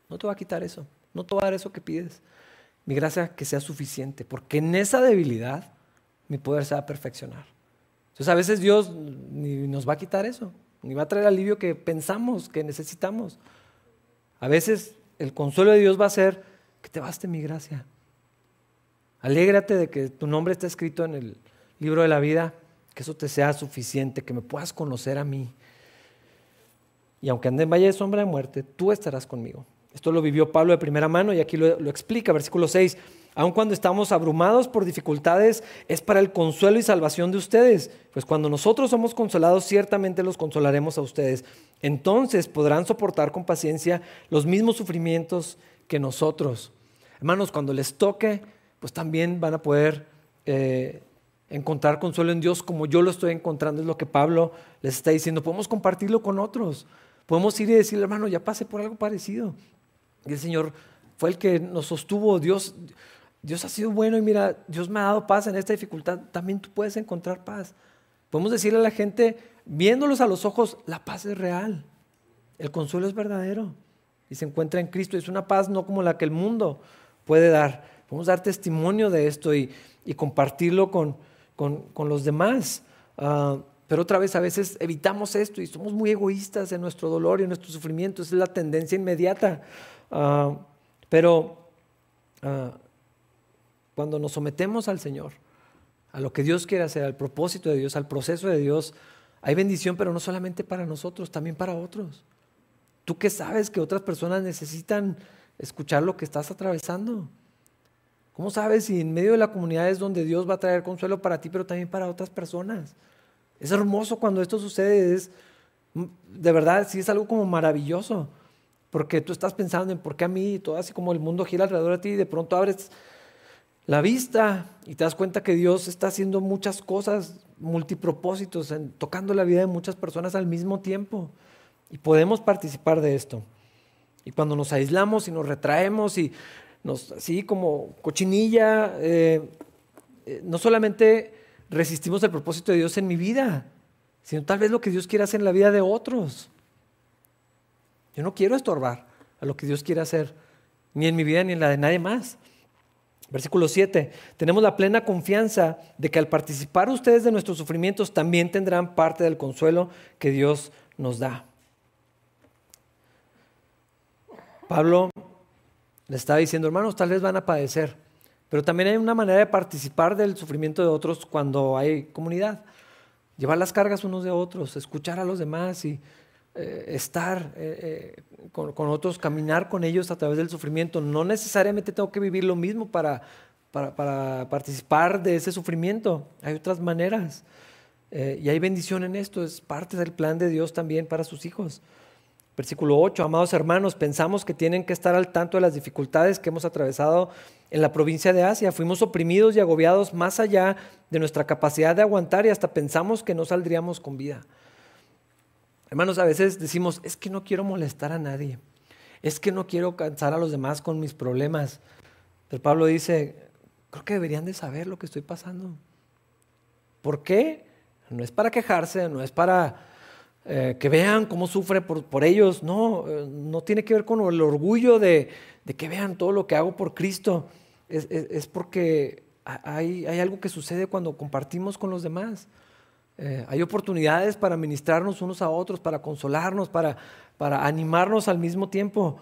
No 0.09 0.19
te 0.19 0.27
va 0.27 0.33
a 0.33 0.37
quitar 0.37 0.63
eso, 0.63 0.87
no 1.15 1.25
te 1.25 1.35
va 1.35 1.43
a 1.43 1.45
dar 1.45 1.55
eso 1.55 1.73
que 1.73 1.81
pides 1.81 2.21
mi 2.87 2.95
gracia 2.95 3.35
que 3.35 3.45
sea 3.45 3.61
suficiente, 3.61 4.25
porque 4.25 4.59
en 4.59 4.75
esa 4.75 5.01
debilidad 5.01 5.73
mi 6.29 6.39
poder 6.39 6.65
se 6.65 6.75
va 6.75 6.81
a 6.81 6.87
perfeccionar. 6.87 7.47
Entonces 8.09 8.29
a 8.29 8.35
veces 8.35 8.61
Dios 8.61 8.91
ni 8.91 9.69
nos 9.69 9.89
va 9.89 9.95
a 9.95 9.99
quitar 9.99 10.25
eso, 10.25 10.53
ni 10.83 10.95
va 10.95 11.03
a 11.03 11.09
traer 11.09 11.27
alivio 11.27 11.59
que 11.59 11.75
pensamos 11.75 12.49
que 12.49 12.65
necesitamos. 12.65 13.39
A 14.41 14.49
veces 14.49 14.95
el 15.19 15.33
consuelo 15.35 15.73
de 15.73 15.81
Dios 15.81 16.01
va 16.01 16.07
a 16.07 16.11
ser 16.11 16.43
que 16.83 16.89
te 16.89 17.01
baste 17.01 17.29
mi 17.29 17.43
gracia. 17.43 17.85
Alégrate 19.21 19.77
de 19.77 19.91
que 19.91 20.09
tu 20.09 20.27
nombre 20.27 20.53
está 20.53 20.67
escrito 20.67 21.05
en 21.05 21.15
el 21.15 21.37
libro 21.79 22.03
de 22.03 22.09
la 22.09 22.21
vida, 22.21 22.55
que 22.95 23.03
eso 23.03 23.15
te 23.15 23.29
sea 23.29 23.53
suficiente, 23.53 24.23
que 24.23 24.33
me 24.33 24.41
puedas 24.41 24.73
conocer 24.73 25.19
a 25.19 25.25
mí. 25.25 25.53
Y 27.21 27.29
aunque 27.29 27.49
ande 27.49 27.65
en 27.65 27.71
valle 27.71 27.87
de 27.87 27.93
sombra 27.93 28.21
de 28.21 28.27
muerte, 28.27 28.63
tú 28.63 28.93
estarás 28.93 29.27
conmigo. 29.27 29.67
Esto 29.95 30.13
lo 30.13 30.23
vivió 30.23 30.53
Pablo 30.53 30.73
de 30.73 30.79
primera 30.79 31.09
mano 31.09 31.33
y 31.33 31.41
aquí 31.41 31.57
lo, 31.57 31.81
lo 31.81 31.91
explica, 31.91 32.33
versículo 32.33 32.69
6. 32.69 32.97
Aun 33.37 33.53
cuando 33.53 33.75
estamos 33.75 34.13
abrumados 34.13 34.67
por 34.67 34.87
dificultades, 34.87 35.63
es 35.89 36.01
para 36.01 36.21
el 36.21 36.33
consuelo 36.33 36.79
y 36.79 36.83
salvación 36.83 37.31
de 37.31 37.37
ustedes. 37.37 37.91
Pues 38.15 38.25
cuando 38.25 38.49
nosotros 38.49 38.89
somos 38.89 39.15
consolados, 39.15 39.67
ciertamente 39.67 40.23
los 40.23 40.39
consolaremos 40.39 40.97
a 40.97 41.03
ustedes. 41.03 41.45
Entonces 41.83 42.49
podrán 42.49 42.87
soportar 42.87 43.33
con 43.33 43.45
paciencia 43.45 44.01
los 44.31 44.47
mismos 44.47 44.79
sufrimientos 44.79 45.59
que 45.87 46.01
nosotros. 46.01 46.73
Hermanos, 47.19 47.53
cuando 47.53 47.75
les 47.75 47.93
toque, 47.99 48.41
pues 48.81 48.95
también 48.95 49.39
van 49.39 49.53
a 49.53 49.63
poder 49.63 50.07
eh, 50.47 51.03
encontrar 51.51 51.99
consuelo 51.99 52.33
en 52.33 52.41
Dios 52.41 52.63
como 52.63 52.87
yo 52.87 53.03
lo 53.03 53.11
estoy 53.11 53.33
encontrando. 53.33 53.83
Es 53.83 53.87
lo 53.87 53.99
que 53.99 54.07
Pablo 54.07 54.53
les 54.81 54.95
está 54.95 55.11
diciendo. 55.11 55.43
Podemos 55.43 55.69
compartirlo 55.69 56.23
con 56.23 56.39
otros. 56.39 56.87
Podemos 57.27 57.61
ir 57.61 57.69
y 57.69 57.75
decirle, 57.75 58.05
hermano, 58.05 58.29
ya 58.29 58.43
pasé 58.43 58.65
por 58.65 58.81
algo 58.81 58.95
parecido. 58.97 59.55
Y 60.25 60.33
el 60.33 60.39
Señor 60.39 60.73
fue 61.19 61.29
el 61.29 61.37
que 61.37 61.61
nos 61.61 61.85
sostuvo. 61.85 62.39
Dios, 62.39 62.75
Dios 63.47 63.65
ha 63.65 63.69
sido 63.69 63.93
bueno 63.93 64.17
y 64.19 64.23
mira, 64.23 64.59
Dios 64.67 64.89
me 64.89 64.99
ha 64.99 65.05
dado 65.05 65.25
paz 65.29 65.47
en 65.47 65.55
esta 65.55 65.73
dificultad. 65.73 66.19
También 66.33 66.59
tú 66.59 66.69
puedes 66.75 66.97
encontrar 66.97 67.45
paz. 67.45 67.77
Podemos 68.29 68.51
decirle 68.51 68.81
a 68.81 68.83
la 68.83 68.91
gente, 68.91 69.39
viéndolos 69.65 70.21
a 70.21 70.27
los 70.27 70.45
ojos, 70.45 70.79
la 70.85 71.05
paz 71.05 71.27
es 71.27 71.39
real. 71.39 71.85
El 72.59 72.73
consuelo 72.73 73.07
es 73.07 73.15
verdadero. 73.15 73.73
Y 74.29 74.35
se 74.35 74.47
encuentra 74.47 74.81
en 74.81 74.89
Cristo. 74.89 75.17
Es 75.17 75.29
una 75.29 75.47
paz 75.47 75.69
no 75.69 75.87
como 75.87 76.03
la 76.03 76.19
que 76.19 76.25
el 76.25 76.33
mundo 76.33 76.81
puede 77.25 77.49
dar. 77.49 77.85
Podemos 78.09 78.27
dar 78.27 78.43
testimonio 78.43 79.11
de 79.11 79.29
esto 79.29 79.55
y, 79.55 79.71
compartirlo 80.17 80.91
con, 80.91 81.17
los 81.97 82.25
demás. 82.25 82.83
Ah, 83.17 83.59
pero 83.87 84.03
otra 84.03 84.19
vez 84.19 84.35
a 84.35 84.41
veces 84.41 84.77
evitamos 84.81 85.37
esto 85.37 85.63
y 85.63 85.69
somos 85.69 85.93
muy 85.93 86.11
egoístas 86.11 86.73
en 86.73 86.81
nuestro 86.81 87.09
dolor 87.09 87.39
y 87.39 87.45
en 87.45 87.51
nuestro 87.51 87.71
sufrimiento. 87.71 88.23
Esa 88.23 88.35
es 88.35 88.41
la 88.41 88.49
tendencia 88.49 88.97
inmediata. 88.97 89.63
Ah, 90.11 90.57
pero 91.09 91.59
ah, 92.43 92.73
cuando 93.97 94.19
nos 94.19 94.33
sometemos 94.33 94.89
al 94.89 95.01
Señor, 95.01 95.33
a 96.13 96.21
lo 96.21 96.31
que 96.31 96.43
Dios 96.43 96.67
quiere 96.67 96.85
hacer, 96.85 97.03
al 97.03 97.17
propósito 97.17 97.71
de 97.71 97.77
Dios, 97.77 97.97
al 97.97 98.07
proceso 98.07 98.47
de 98.47 98.59
Dios, 98.59 98.93
hay 99.41 99.55
bendición, 99.55 99.97
pero 99.97 100.13
no 100.13 100.21
solamente 100.21 100.65
para 100.65 100.85
nosotros, 100.85 101.31
también 101.31 101.57
para 101.57 101.75
otros. 101.75 102.23
Tú 103.07 103.17
que 103.17 103.31
sabes 103.31 103.71
que 103.71 103.81
otras 103.81 104.03
personas 104.03 104.43
necesitan 104.43 105.17
escuchar 105.59 106.03
lo 106.03 106.15
que 106.15 106.27
estás 106.27 106.51
atravesando. 106.51 107.27
¿Cómo 108.35 108.51
sabes 108.51 108.85
si 108.85 109.01
en 109.01 109.15
medio 109.15 109.33
de 109.33 109.39
la 109.39 109.51
comunidad 109.51 109.89
es 109.89 109.99
donde 109.99 110.25
Dios 110.25 110.49
va 110.49 110.55
a 110.55 110.61
traer 110.61 110.83
consuelo 110.83 111.23
para 111.23 111.41
ti, 111.41 111.49
pero 111.49 111.65
también 111.65 111.89
para 111.89 112.07
otras 112.07 112.29
personas? 112.29 112.95
Es 113.59 113.71
hermoso 113.71 114.19
cuando 114.19 114.43
esto 114.43 114.59
sucede, 114.59 115.15
es, 115.15 115.31
de 115.95 116.53
verdad, 116.53 116.87
sí 116.87 116.99
es 116.99 117.09
algo 117.09 117.27
como 117.27 117.47
maravilloso, 117.47 118.29
porque 118.91 119.23
tú 119.23 119.33
estás 119.33 119.55
pensando 119.55 119.91
en 119.91 119.99
por 119.99 120.17
qué 120.17 120.27
a 120.27 120.29
mí 120.29 120.55
y 120.55 120.59
todo 120.59 120.77
así 120.77 120.93
como 120.93 121.13
el 121.13 121.19
mundo 121.19 121.47
gira 121.47 121.65
alrededor 121.65 121.93
de 121.93 121.99
ti 121.99 122.09
y 122.11 122.17
de 122.17 122.27
pronto 122.27 122.57
abres 122.57 122.91
la 123.87 124.01
vista 124.01 124.67
y 124.85 124.95
te 124.95 125.05
das 125.05 125.15
cuenta 125.15 125.43
que 125.43 125.55
Dios 125.55 125.89
está 125.89 126.09
haciendo 126.09 126.41
muchas 126.41 126.83
cosas, 126.83 127.37
multipropósitos, 127.59 128.75
tocando 128.99 129.33
la 129.33 129.45
vida 129.45 129.61
de 129.61 129.67
muchas 129.67 129.97
personas 129.97 130.35
al 130.35 130.47
mismo 130.47 130.81
tiempo. 130.81 131.31
Y 131.91 131.99
podemos 131.99 132.41
participar 132.41 133.01
de 133.01 133.15
esto. 133.15 133.43
Y 134.25 134.33
cuando 134.33 134.57
nos 134.57 134.73
aislamos 134.73 135.29
y 135.29 135.31
nos 135.31 135.47
retraemos 135.47 136.19
y 136.19 136.33
nos, 136.83 137.13
así 137.13 137.45
como 137.45 137.95
cochinilla, 138.03 138.97
eh, 138.99 139.49
eh, 140.27 140.41
no 140.45 140.59
solamente 140.59 141.33
resistimos 141.71 142.23
el 142.25 142.31
propósito 142.31 142.73
de 142.73 142.79
Dios 142.79 142.99
en 142.99 143.07
mi 143.07 143.17
vida, 143.17 143.67
sino 144.23 144.43
tal 144.45 144.59
vez 144.59 144.73
lo 144.73 144.81
que 144.81 144.91
Dios 144.91 145.07
quiere 145.07 145.23
hacer 145.23 145.41
en 145.41 145.45
la 145.45 145.53
vida 145.53 145.71
de 145.71 145.81
otros. 145.81 146.51
Yo 148.17 148.25
no 148.25 148.35
quiero 148.35 148.57
estorbar 148.57 149.07
a 149.41 149.47
lo 149.47 149.57
que 149.57 149.67
Dios 149.67 149.85
quiere 149.85 150.01
hacer, 150.01 150.35
ni 150.95 151.07
en 151.07 151.15
mi 151.15 151.23
vida 151.23 151.45
ni 151.45 151.53
en 151.53 151.61
la 151.61 151.69
de 151.69 151.79
nadie 151.79 152.01
más. 152.01 152.39
Versículo 153.29 153.69
7. 153.69 154.13
Tenemos 154.37 154.63
la 154.63 154.77
plena 154.77 155.05
confianza 155.05 155.79
de 155.99 156.11
que 156.11 156.19
al 156.19 156.29
participar 156.29 156.89
ustedes 156.89 157.25
de 157.25 157.33
nuestros 157.33 157.59
sufrimientos 157.59 158.15
también 158.15 158.51
tendrán 158.51 158.95
parte 158.95 159.25
del 159.25 159.37
consuelo 159.37 159.91
que 160.19 160.31
Dios 160.31 160.73
nos 160.97 161.19
da. 161.19 161.45
Pablo 164.69 165.11
le 166.09 166.17
estaba 166.17 166.39
diciendo, 166.39 166.69
hermanos, 166.69 166.97
tal 166.97 167.11
vez 167.11 167.21
van 167.21 167.37
a 167.37 167.47
padecer, 167.47 167.97
pero 168.49 168.63
también 168.63 168.89
hay 168.89 168.97
una 168.97 169.15
manera 169.15 169.39
de 169.39 169.47
participar 169.47 170.17
del 170.17 170.37
sufrimiento 170.37 170.83
de 170.83 170.89
otros 170.89 171.27
cuando 171.27 171.77
hay 171.77 172.05
comunidad. 172.05 172.63
Llevar 173.39 173.59
las 173.59 173.73
cargas 173.73 174.05
unos 174.05 174.25
de 174.25 174.31
otros, 174.31 174.77
escuchar 174.77 175.19
a 175.19 175.25
los 175.25 175.39
demás 175.39 175.85
y 175.85 176.01
eh, 176.59 176.95
estar 176.95 177.53
eh, 177.57 178.15
eh, 178.17 178.49
con, 178.53 178.89
otros, 178.89 179.19
caminar 179.19 179.69
con 179.69 179.85
ellos 179.85 180.11
a 180.11 180.17
través 180.17 180.39
del 180.39 180.49
sufrimiento. 180.49 181.01
No 181.01 181.25
necesariamente 181.25 181.93
tengo 181.93 182.11
que 182.11 182.21
vivir 182.21 182.45
lo 182.45 182.57
mismo 182.57 182.91
para, 182.91 183.21
participar 183.71 185.23
de 185.23 185.37
ese 185.37 185.53
sufrimiento. 185.53 186.27
Hay 186.43 186.55
otras 186.55 186.81
maneras. 186.81 187.45
y 188.11 188.49
hay 188.49 188.59
bendición 188.59 189.05
en 189.05 189.17
esto, 189.17 189.45
es 189.45 189.61
parte 189.61 189.99
del 189.99 190.13
plan 190.13 190.39
de 190.39 190.49
Dios 190.49 190.73
también 190.73 191.07
para 191.07 191.25
sus 191.25 191.45
hijos. 191.45 191.83
Versículo 192.57 192.99
8, 192.99 193.23
amados 193.23 193.53
hermanos, 193.53 193.95
pensamos 193.95 194.47
que 194.47 194.55
tienen 194.55 194.85
que 194.85 194.95
estar 194.95 195.15
al 195.15 195.31
tanto 195.33 195.59
de 195.59 195.61
las 195.61 195.75
dificultades 195.75 196.39
que 196.39 196.49
hemos 196.49 196.65
atravesado 196.65 197.29
en 197.71 197.83
la 197.83 197.93
provincia 197.93 198.33
de 198.33 198.45
Asia. 198.45 198.73
Fuimos 198.73 199.03
oprimidos 199.03 199.57
y 199.57 199.61
agobiados 199.61 200.15
más 200.15 200.41
allá 200.41 200.77
de 201.11 201.19
nuestra 201.19 201.45
capacidad 201.45 201.95
de 201.95 202.01
aguantar 202.01 202.47
y 202.47 202.49
hasta 202.49 202.73
pensamos 202.73 203.23
que 203.23 203.35
no 203.35 203.45
saldríamos 203.45 204.01
con 204.01 204.17
vida. 204.17 204.47
Hermanos, 205.91 206.19
a 206.19 206.25
veces 206.25 206.59
decimos, 206.59 207.01
es 207.05 207.17
que 207.17 207.31
no 207.31 207.45
quiero 207.45 207.65
molestar 207.65 208.13
a 208.13 208.19
nadie, 208.19 208.59
es 209.23 209.39
que 209.41 209.53
no 209.53 209.67
quiero 209.67 209.97
cansar 209.97 210.35
a 210.35 210.39
los 210.39 210.51
demás 210.51 210.83
con 210.83 211.01
mis 211.01 211.15
problemas. 211.15 211.81
Pero 212.49 212.63
Pablo 212.63 212.87
dice, 212.87 213.37
creo 213.91 214.05
que 214.05 214.15
deberían 214.15 214.45
de 214.45 214.55
saber 214.55 214.87
lo 214.87 214.99
que 214.99 215.07
estoy 215.07 215.23
pasando. 215.23 215.77
¿Por 217.03 217.23
qué? 217.23 217.67
No 218.11 218.23
es 218.23 218.33
para 218.33 218.51
quejarse, 218.51 219.09
no 219.09 219.23
es 219.23 219.33
para 219.33 219.87
eh, 220.45 220.77
que 220.79 220.89
vean 220.89 221.27
cómo 221.27 221.47
sufre 221.47 221.81
por, 221.81 222.25
ellos. 222.25 222.63
No, 222.63 223.05
eh, 223.09 223.27
no 223.29 223.63
tiene 223.63 223.85
que 223.85 223.95
ver 223.95 224.05
con 224.05 224.21
el 224.33 224.41
orgullo 224.41 224.99
de, 224.99 225.29
que 225.77 225.89
vean 225.89 226.17
todo 226.17 226.31
lo 226.33 226.47
que 226.47 226.55
hago 226.55 226.77
por 226.77 226.95
Cristo. 226.95 227.49
Es, 227.89 228.47
porque 228.49 229.25
hay, 229.45 230.07
algo 230.07 230.41
que 230.41 230.49
sucede 230.49 230.87
cuando 230.87 231.17
compartimos 231.17 231.79
con 231.79 231.91
los 231.91 232.03
demás. 232.03 232.49
Eh, 233.19 233.45
hay 233.49 233.63
oportunidades 233.63 234.37
para 234.37 234.57
ministrarnos 234.57 235.23
unos 235.23 235.43
a 235.43 235.49
otros, 235.49 235.81
para 235.81 236.03
consolarnos, 236.03 236.69
para, 236.69 236.97
para 237.39 237.67
animarnos 237.67 238.29
al 238.29 238.39
mismo 238.39 238.69
tiempo, 238.69 239.19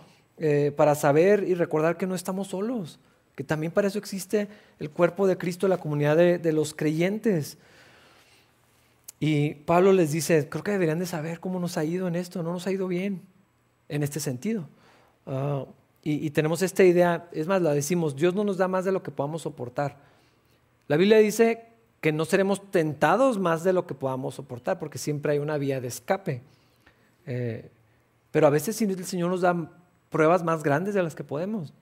para 0.77 0.97
saber 0.97 1.45
y 1.47 1.55
recordar 1.55 1.97
que 1.97 2.09
no 2.09 2.17
estamos 2.17 2.49
solos, 2.49 2.99
que 3.37 3.45
también 3.45 3.71
para 3.71 3.87
eso 3.87 4.01
existe 4.01 4.49
el 4.81 4.91
cuerpo 4.91 5.29
de 5.29 5.39
Cristo, 5.39 5.69
la 5.69 5.79
comunidad 5.79 6.17
de 6.17 6.53
los 6.53 6.75
creyentes. 6.75 7.57
Y 9.21 9.55
Pablo 9.55 9.93
les 9.93 10.13
dice, 10.13 10.49
creo 10.49 10.63
que 10.63 10.73
deberían 10.73 10.99
de 10.99 11.07
saber 11.07 11.41
cómo 11.41 11.61
nos 11.61 11.79
ha 11.79 11.85
ido 11.85 12.09
en 12.09 12.17
esto, 12.17 12.43
no 12.43 12.53
nos 12.53 12.67
ha 12.67 12.73
ido 12.73 12.89
bien 12.89 13.23
en 13.89 14.03
este 14.03 14.21
sentido. 14.21 14.69
Ah, 15.27 15.65
y, 16.03 16.29
tenemos 16.31 16.61
esta 16.61 16.85
idea, 16.85 17.31
es 17.33 17.47
más, 17.47 17.63
la 17.63 17.73
decimos, 17.73 18.15
Dios 18.15 18.35
no 18.35 18.45
nos 18.45 18.59
da 18.59 18.69
más 18.69 18.85
de 18.85 18.93
lo 18.93 19.03
que 19.03 19.11
podamos 19.11 19.41
soportar. 19.41 19.97
La 20.87 20.99
Biblia 20.99 21.17
dice 21.17 21.65
que 22.05 22.13
no 22.13 22.27
seremos 22.27 22.71
tentados 22.71 23.39
más 23.39 23.65
de 23.65 23.73
lo 23.73 23.87
que 23.87 23.95
podamos 23.95 24.35
soportar, 24.35 24.79
porque 24.79 24.99
siempre 24.99 25.33
hay 25.33 25.39
una 25.39 25.57
vía 25.57 25.81
de 25.81 25.89
escape. 25.89 26.43
Eh, 27.25 27.71
pero 28.31 28.47
a 28.47 28.51
veces 28.51 28.79
el 28.83 29.07
Señor 29.07 29.31
nos 29.31 29.41
da 29.41 29.71
pruebas 30.11 30.45
más 30.45 30.63
grandes 30.63 30.93
de 30.93 31.03
las 31.03 31.15
que 31.15 31.25
podemos, 31.25 31.73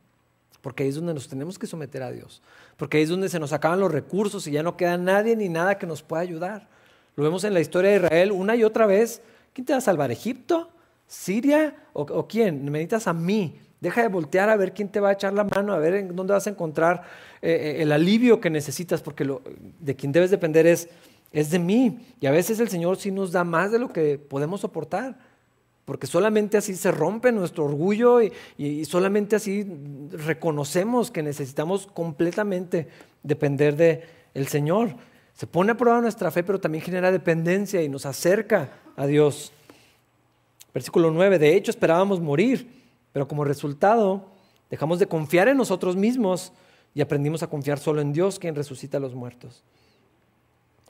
porque 0.61 0.85
ahí 0.85 0.91
es 0.91 0.95
donde 0.95 1.13
nos 1.13 1.27
tenemos 1.27 1.59
que 1.59 1.67
someter 1.67 2.05
a 2.05 2.13
Dios, 2.13 2.41
porque 2.77 2.99
ahí 2.99 3.03
es 3.03 3.09
donde 3.09 3.29
se 3.29 3.41
nos 3.41 3.53
acaban 3.53 3.81
los 3.81 3.91
recursos 3.91 4.47
y 4.47 4.53
ya 4.53 4.63
no 4.63 4.77
queda 4.77 4.97
nadie 4.97 5.35
ni 5.35 5.49
nada 5.49 5.77
que 5.77 5.89
nos 5.89 6.05
pueda 6.05 6.23
ayudar. 6.23 6.69
Lo 7.17 7.25
vemos 7.25 7.43
en 7.43 7.53
la 7.53 7.59
historia 7.59 7.91
de 7.91 7.97
Israel 7.97 8.31
una 8.31 8.55
y 8.55 8.63
otra 8.63 8.87
vez. 8.87 9.23
¿Quién 9.53 9.65
te 9.65 9.73
va 9.73 9.79
a 9.79 9.81
salvar? 9.81 10.13
¿Egipto? 10.13 10.71
¿Siria? 11.09 11.75
¿O, 11.95 12.29
quién? 12.29 12.65
Me 12.67 12.71
necesitas 12.71 13.09
a 13.09 13.13
mí. 13.13 13.59
Deja 13.83 14.03
de 14.03 14.09
voltear 14.09 14.49
a 14.49 14.55
ver 14.57 14.75
quién 14.75 14.89
te 14.89 15.01
va 15.01 15.09
a 15.09 15.13
echar 15.13 15.33
la 15.33 15.43
mano, 15.43 15.73
a 15.73 15.79
ver 15.79 15.95
en 15.95 16.15
dónde 16.15 16.33
vas 16.33 16.47
a 16.47 16.51
encontrar 16.51 17.03
eh, 17.43 17.51
eh, 17.51 17.83
el 17.83 17.91
alivio 17.91 18.41
que 18.41 18.49
necesitas, 18.49 19.03
porque 19.03 19.25
lo, 19.25 19.43
de 19.81 19.97
quien 19.97 20.13
debes 20.13 20.31
depender 20.31 20.69
es, 20.69 20.89
es 21.33 21.51
de 21.51 21.59
mí. 21.59 21.99
Y 22.21 22.27
a 22.27 22.31
veces 22.31 22.61
el 22.61 22.69
Señor 22.69 22.97
sí 22.97 23.11
nos 23.11 23.33
da 23.33 23.43
más 23.43 23.73
de 23.73 23.81
lo 23.81 23.93
que 23.93 24.19
podemos 24.19 24.61
soportar, 24.61 25.19
porque 25.85 26.07
solamente 26.07 26.57
así 26.57 26.77
se 26.77 26.93
rompe 26.93 27.33
nuestro 27.33 27.65
orgullo 27.65 28.21
y, 28.23 28.85
solamente 28.85 29.35
así 29.35 29.67
reconocemos 30.13 31.11
que 31.11 31.25
necesitamos 31.25 31.89
completamente 31.89 32.87
depender 33.25 33.75
del 33.75 34.03
el 34.35 34.47
Señor. 34.47 34.95
Se 35.35 35.49
pone 35.49 35.73
a 35.73 35.77
prueba 35.77 36.01
nuestra 36.01 36.31
fe, 36.31 36.45
pero 36.45 36.61
también 36.61 36.85
genera 36.85 37.11
dependencia 37.11 37.83
y 37.83 37.89
nos 37.89 38.07
acerca 38.07 38.71
a 38.95 39.09
Dios. 39.09 39.53
Versículo 40.73 41.11
9, 41.11 41.41
de 41.41 41.57
hecho 41.57 41.73
esperábamos 41.73 42.21
morir, 42.21 42.82
pero 43.13 43.29
como 43.29 43.45
resultado 43.45 44.27
dejamos 44.71 44.99
de 44.99 45.07
confiar 45.07 45.49
en 45.49 45.57
nosotros 45.57 45.97
mismos 45.97 46.53
y 46.95 47.01
aprendimos 47.01 47.43
a 47.43 47.47
confiar 47.47 47.79
solo 47.79 48.01
en 48.01 48.13
Dios, 48.13 48.39
quien 48.39 48.55
resucita 48.55 48.99
a 48.99 49.01
los 49.01 49.15
muertos. 49.15 49.63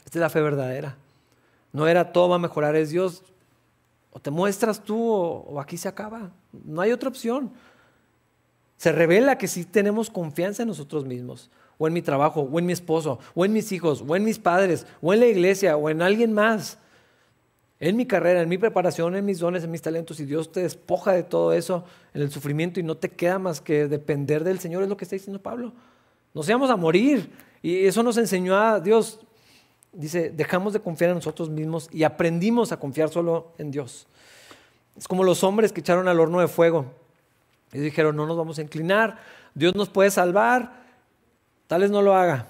Esta 0.05 0.19
es 0.19 0.21
la 0.21 0.31
fe 0.31 0.41
verdadera. 0.41 0.97
No 1.73 1.87
era 1.87 2.13
todo 2.13 2.29
va 2.29 2.37
a 2.37 2.39
mejorar, 2.39 2.77
es 2.77 2.91
Dios. 2.91 3.23
O 4.13 4.21
te 4.21 4.31
muestras 4.31 4.83
tú 4.83 5.01
o, 5.03 5.61
aquí 5.61 5.77
se 5.77 5.89
acaba. 5.89 6.31
No 6.53 6.81
hay 6.81 6.93
otra 6.93 7.09
opción. 7.09 7.53
Se 8.77 8.93
revela 8.93 9.39
que 9.39 9.49
sí 9.49 9.65
tenemos 9.65 10.11
confianza 10.11 10.63
en 10.63 10.69
nosotros 10.69 11.05
mismos, 11.05 11.51
o 11.79 11.87
en 11.87 11.93
mi 11.93 12.03
trabajo, 12.03 12.41
o 12.43 12.59
en 12.59 12.67
mi 12.67 12.73
esposo, 12.73 13.21
o 13.35 13.45
en 13.45 13.53
mis 13.53 13.71
hijos, 13.73 14.05
o 14.07 14.17
en 14.17 14.25
mis 14.25 14.39
padres, 14.39 14.87
o 15.01 15.15
en 15.15 15.21
la 15.21 15.27
iglesia, 15.27 15.77
o 15.77 15.89
en 15.89 16.03
alguien 16.03 16.33
más. 16.33 16.79
En 17.85 17.97
mi 17.97 18.07
carrera, 18.07 18.41
en 18.41 18.49
mi 18.49 18.59
preparación, 18.59 19.17
en 19.17 19.25
mis 19.25 19.41
dones, 19.41 19.65
en 19.65 19.71
mis 19.73 19.83
talentos, 19.83 20.21
y 20.21 20.25
Dios 20.25 20.53
te 20.53 20.61
despoja 20.61 21.15
de 21.15 21.25
todo 21.25 21.53
eso 21.53 21.85
en 22.15 22.23
el 22.23 22.31
sufrimiento 22.31 22.79
y 22.79 22.85
no 22.85 22.97
te 22.97 23.09
queda 23.09 23.41
más 23.41 23.61
que 23.61 23.89
depender 23.89 24.45
del 24.45 24.61
Señor, 24.61 24.85
es 24.85 24.89
lo 24.89 24.97
que 24.97 25.05
está 25.05 25.17
diciendo 25.17 25.43
Pablo. 25.43 25.73
Nos 26.33 26.49
íbamos 26.49 26.71
a 26.71 26.77
morir. 26.77 27.29
Y 27.61 27.85
eso 27.85 28.05
nos 28.05 28.17
enseñó 28.19 28.57
a 28.57 28.79
Dios. 28.79 29.19
Dice, 29.93 30.31
dejamos 30.31 30.75
de 30.75 30.79
confiar 30.79 31.11
en 31.11 31.17
nosotros 31.17 31.51
mismos 31.51 31.89
y 31.91 32.05
aprendimos 32.05 32.71
a 32.71 32.77
confiar 32.77 33.09
solo 33.09 33.53
en 33.59 33.73
Dios. 33.73 34.07
Es 34.97 35.09
como 35.09 35.25
los 35.25 35.43
hombres 35.43 35.73
que 35.73 35.81
echaron 35.81 36.07
al 36.07 36.21
horno 36.21 36.39
de 36.39 36.47
fuego. 36.47 36.87
Y 37.73 37.81
dijeron, 37.81 38.15
no 38.15 38.27
nos 38.27 38.37
vamos 38.37 38.61
a 38.61 38.63
inclinar, 38.63 39.19
Dios 39.55 39.75
nos 39.75 39.89
puede 39.89 40.13
salvar, 40.13 40.85
tal 41.67 41.81
vez 41.81 41.91
no 41.91 42.01
lo 42.01 42.15
haga. 42.15 42.47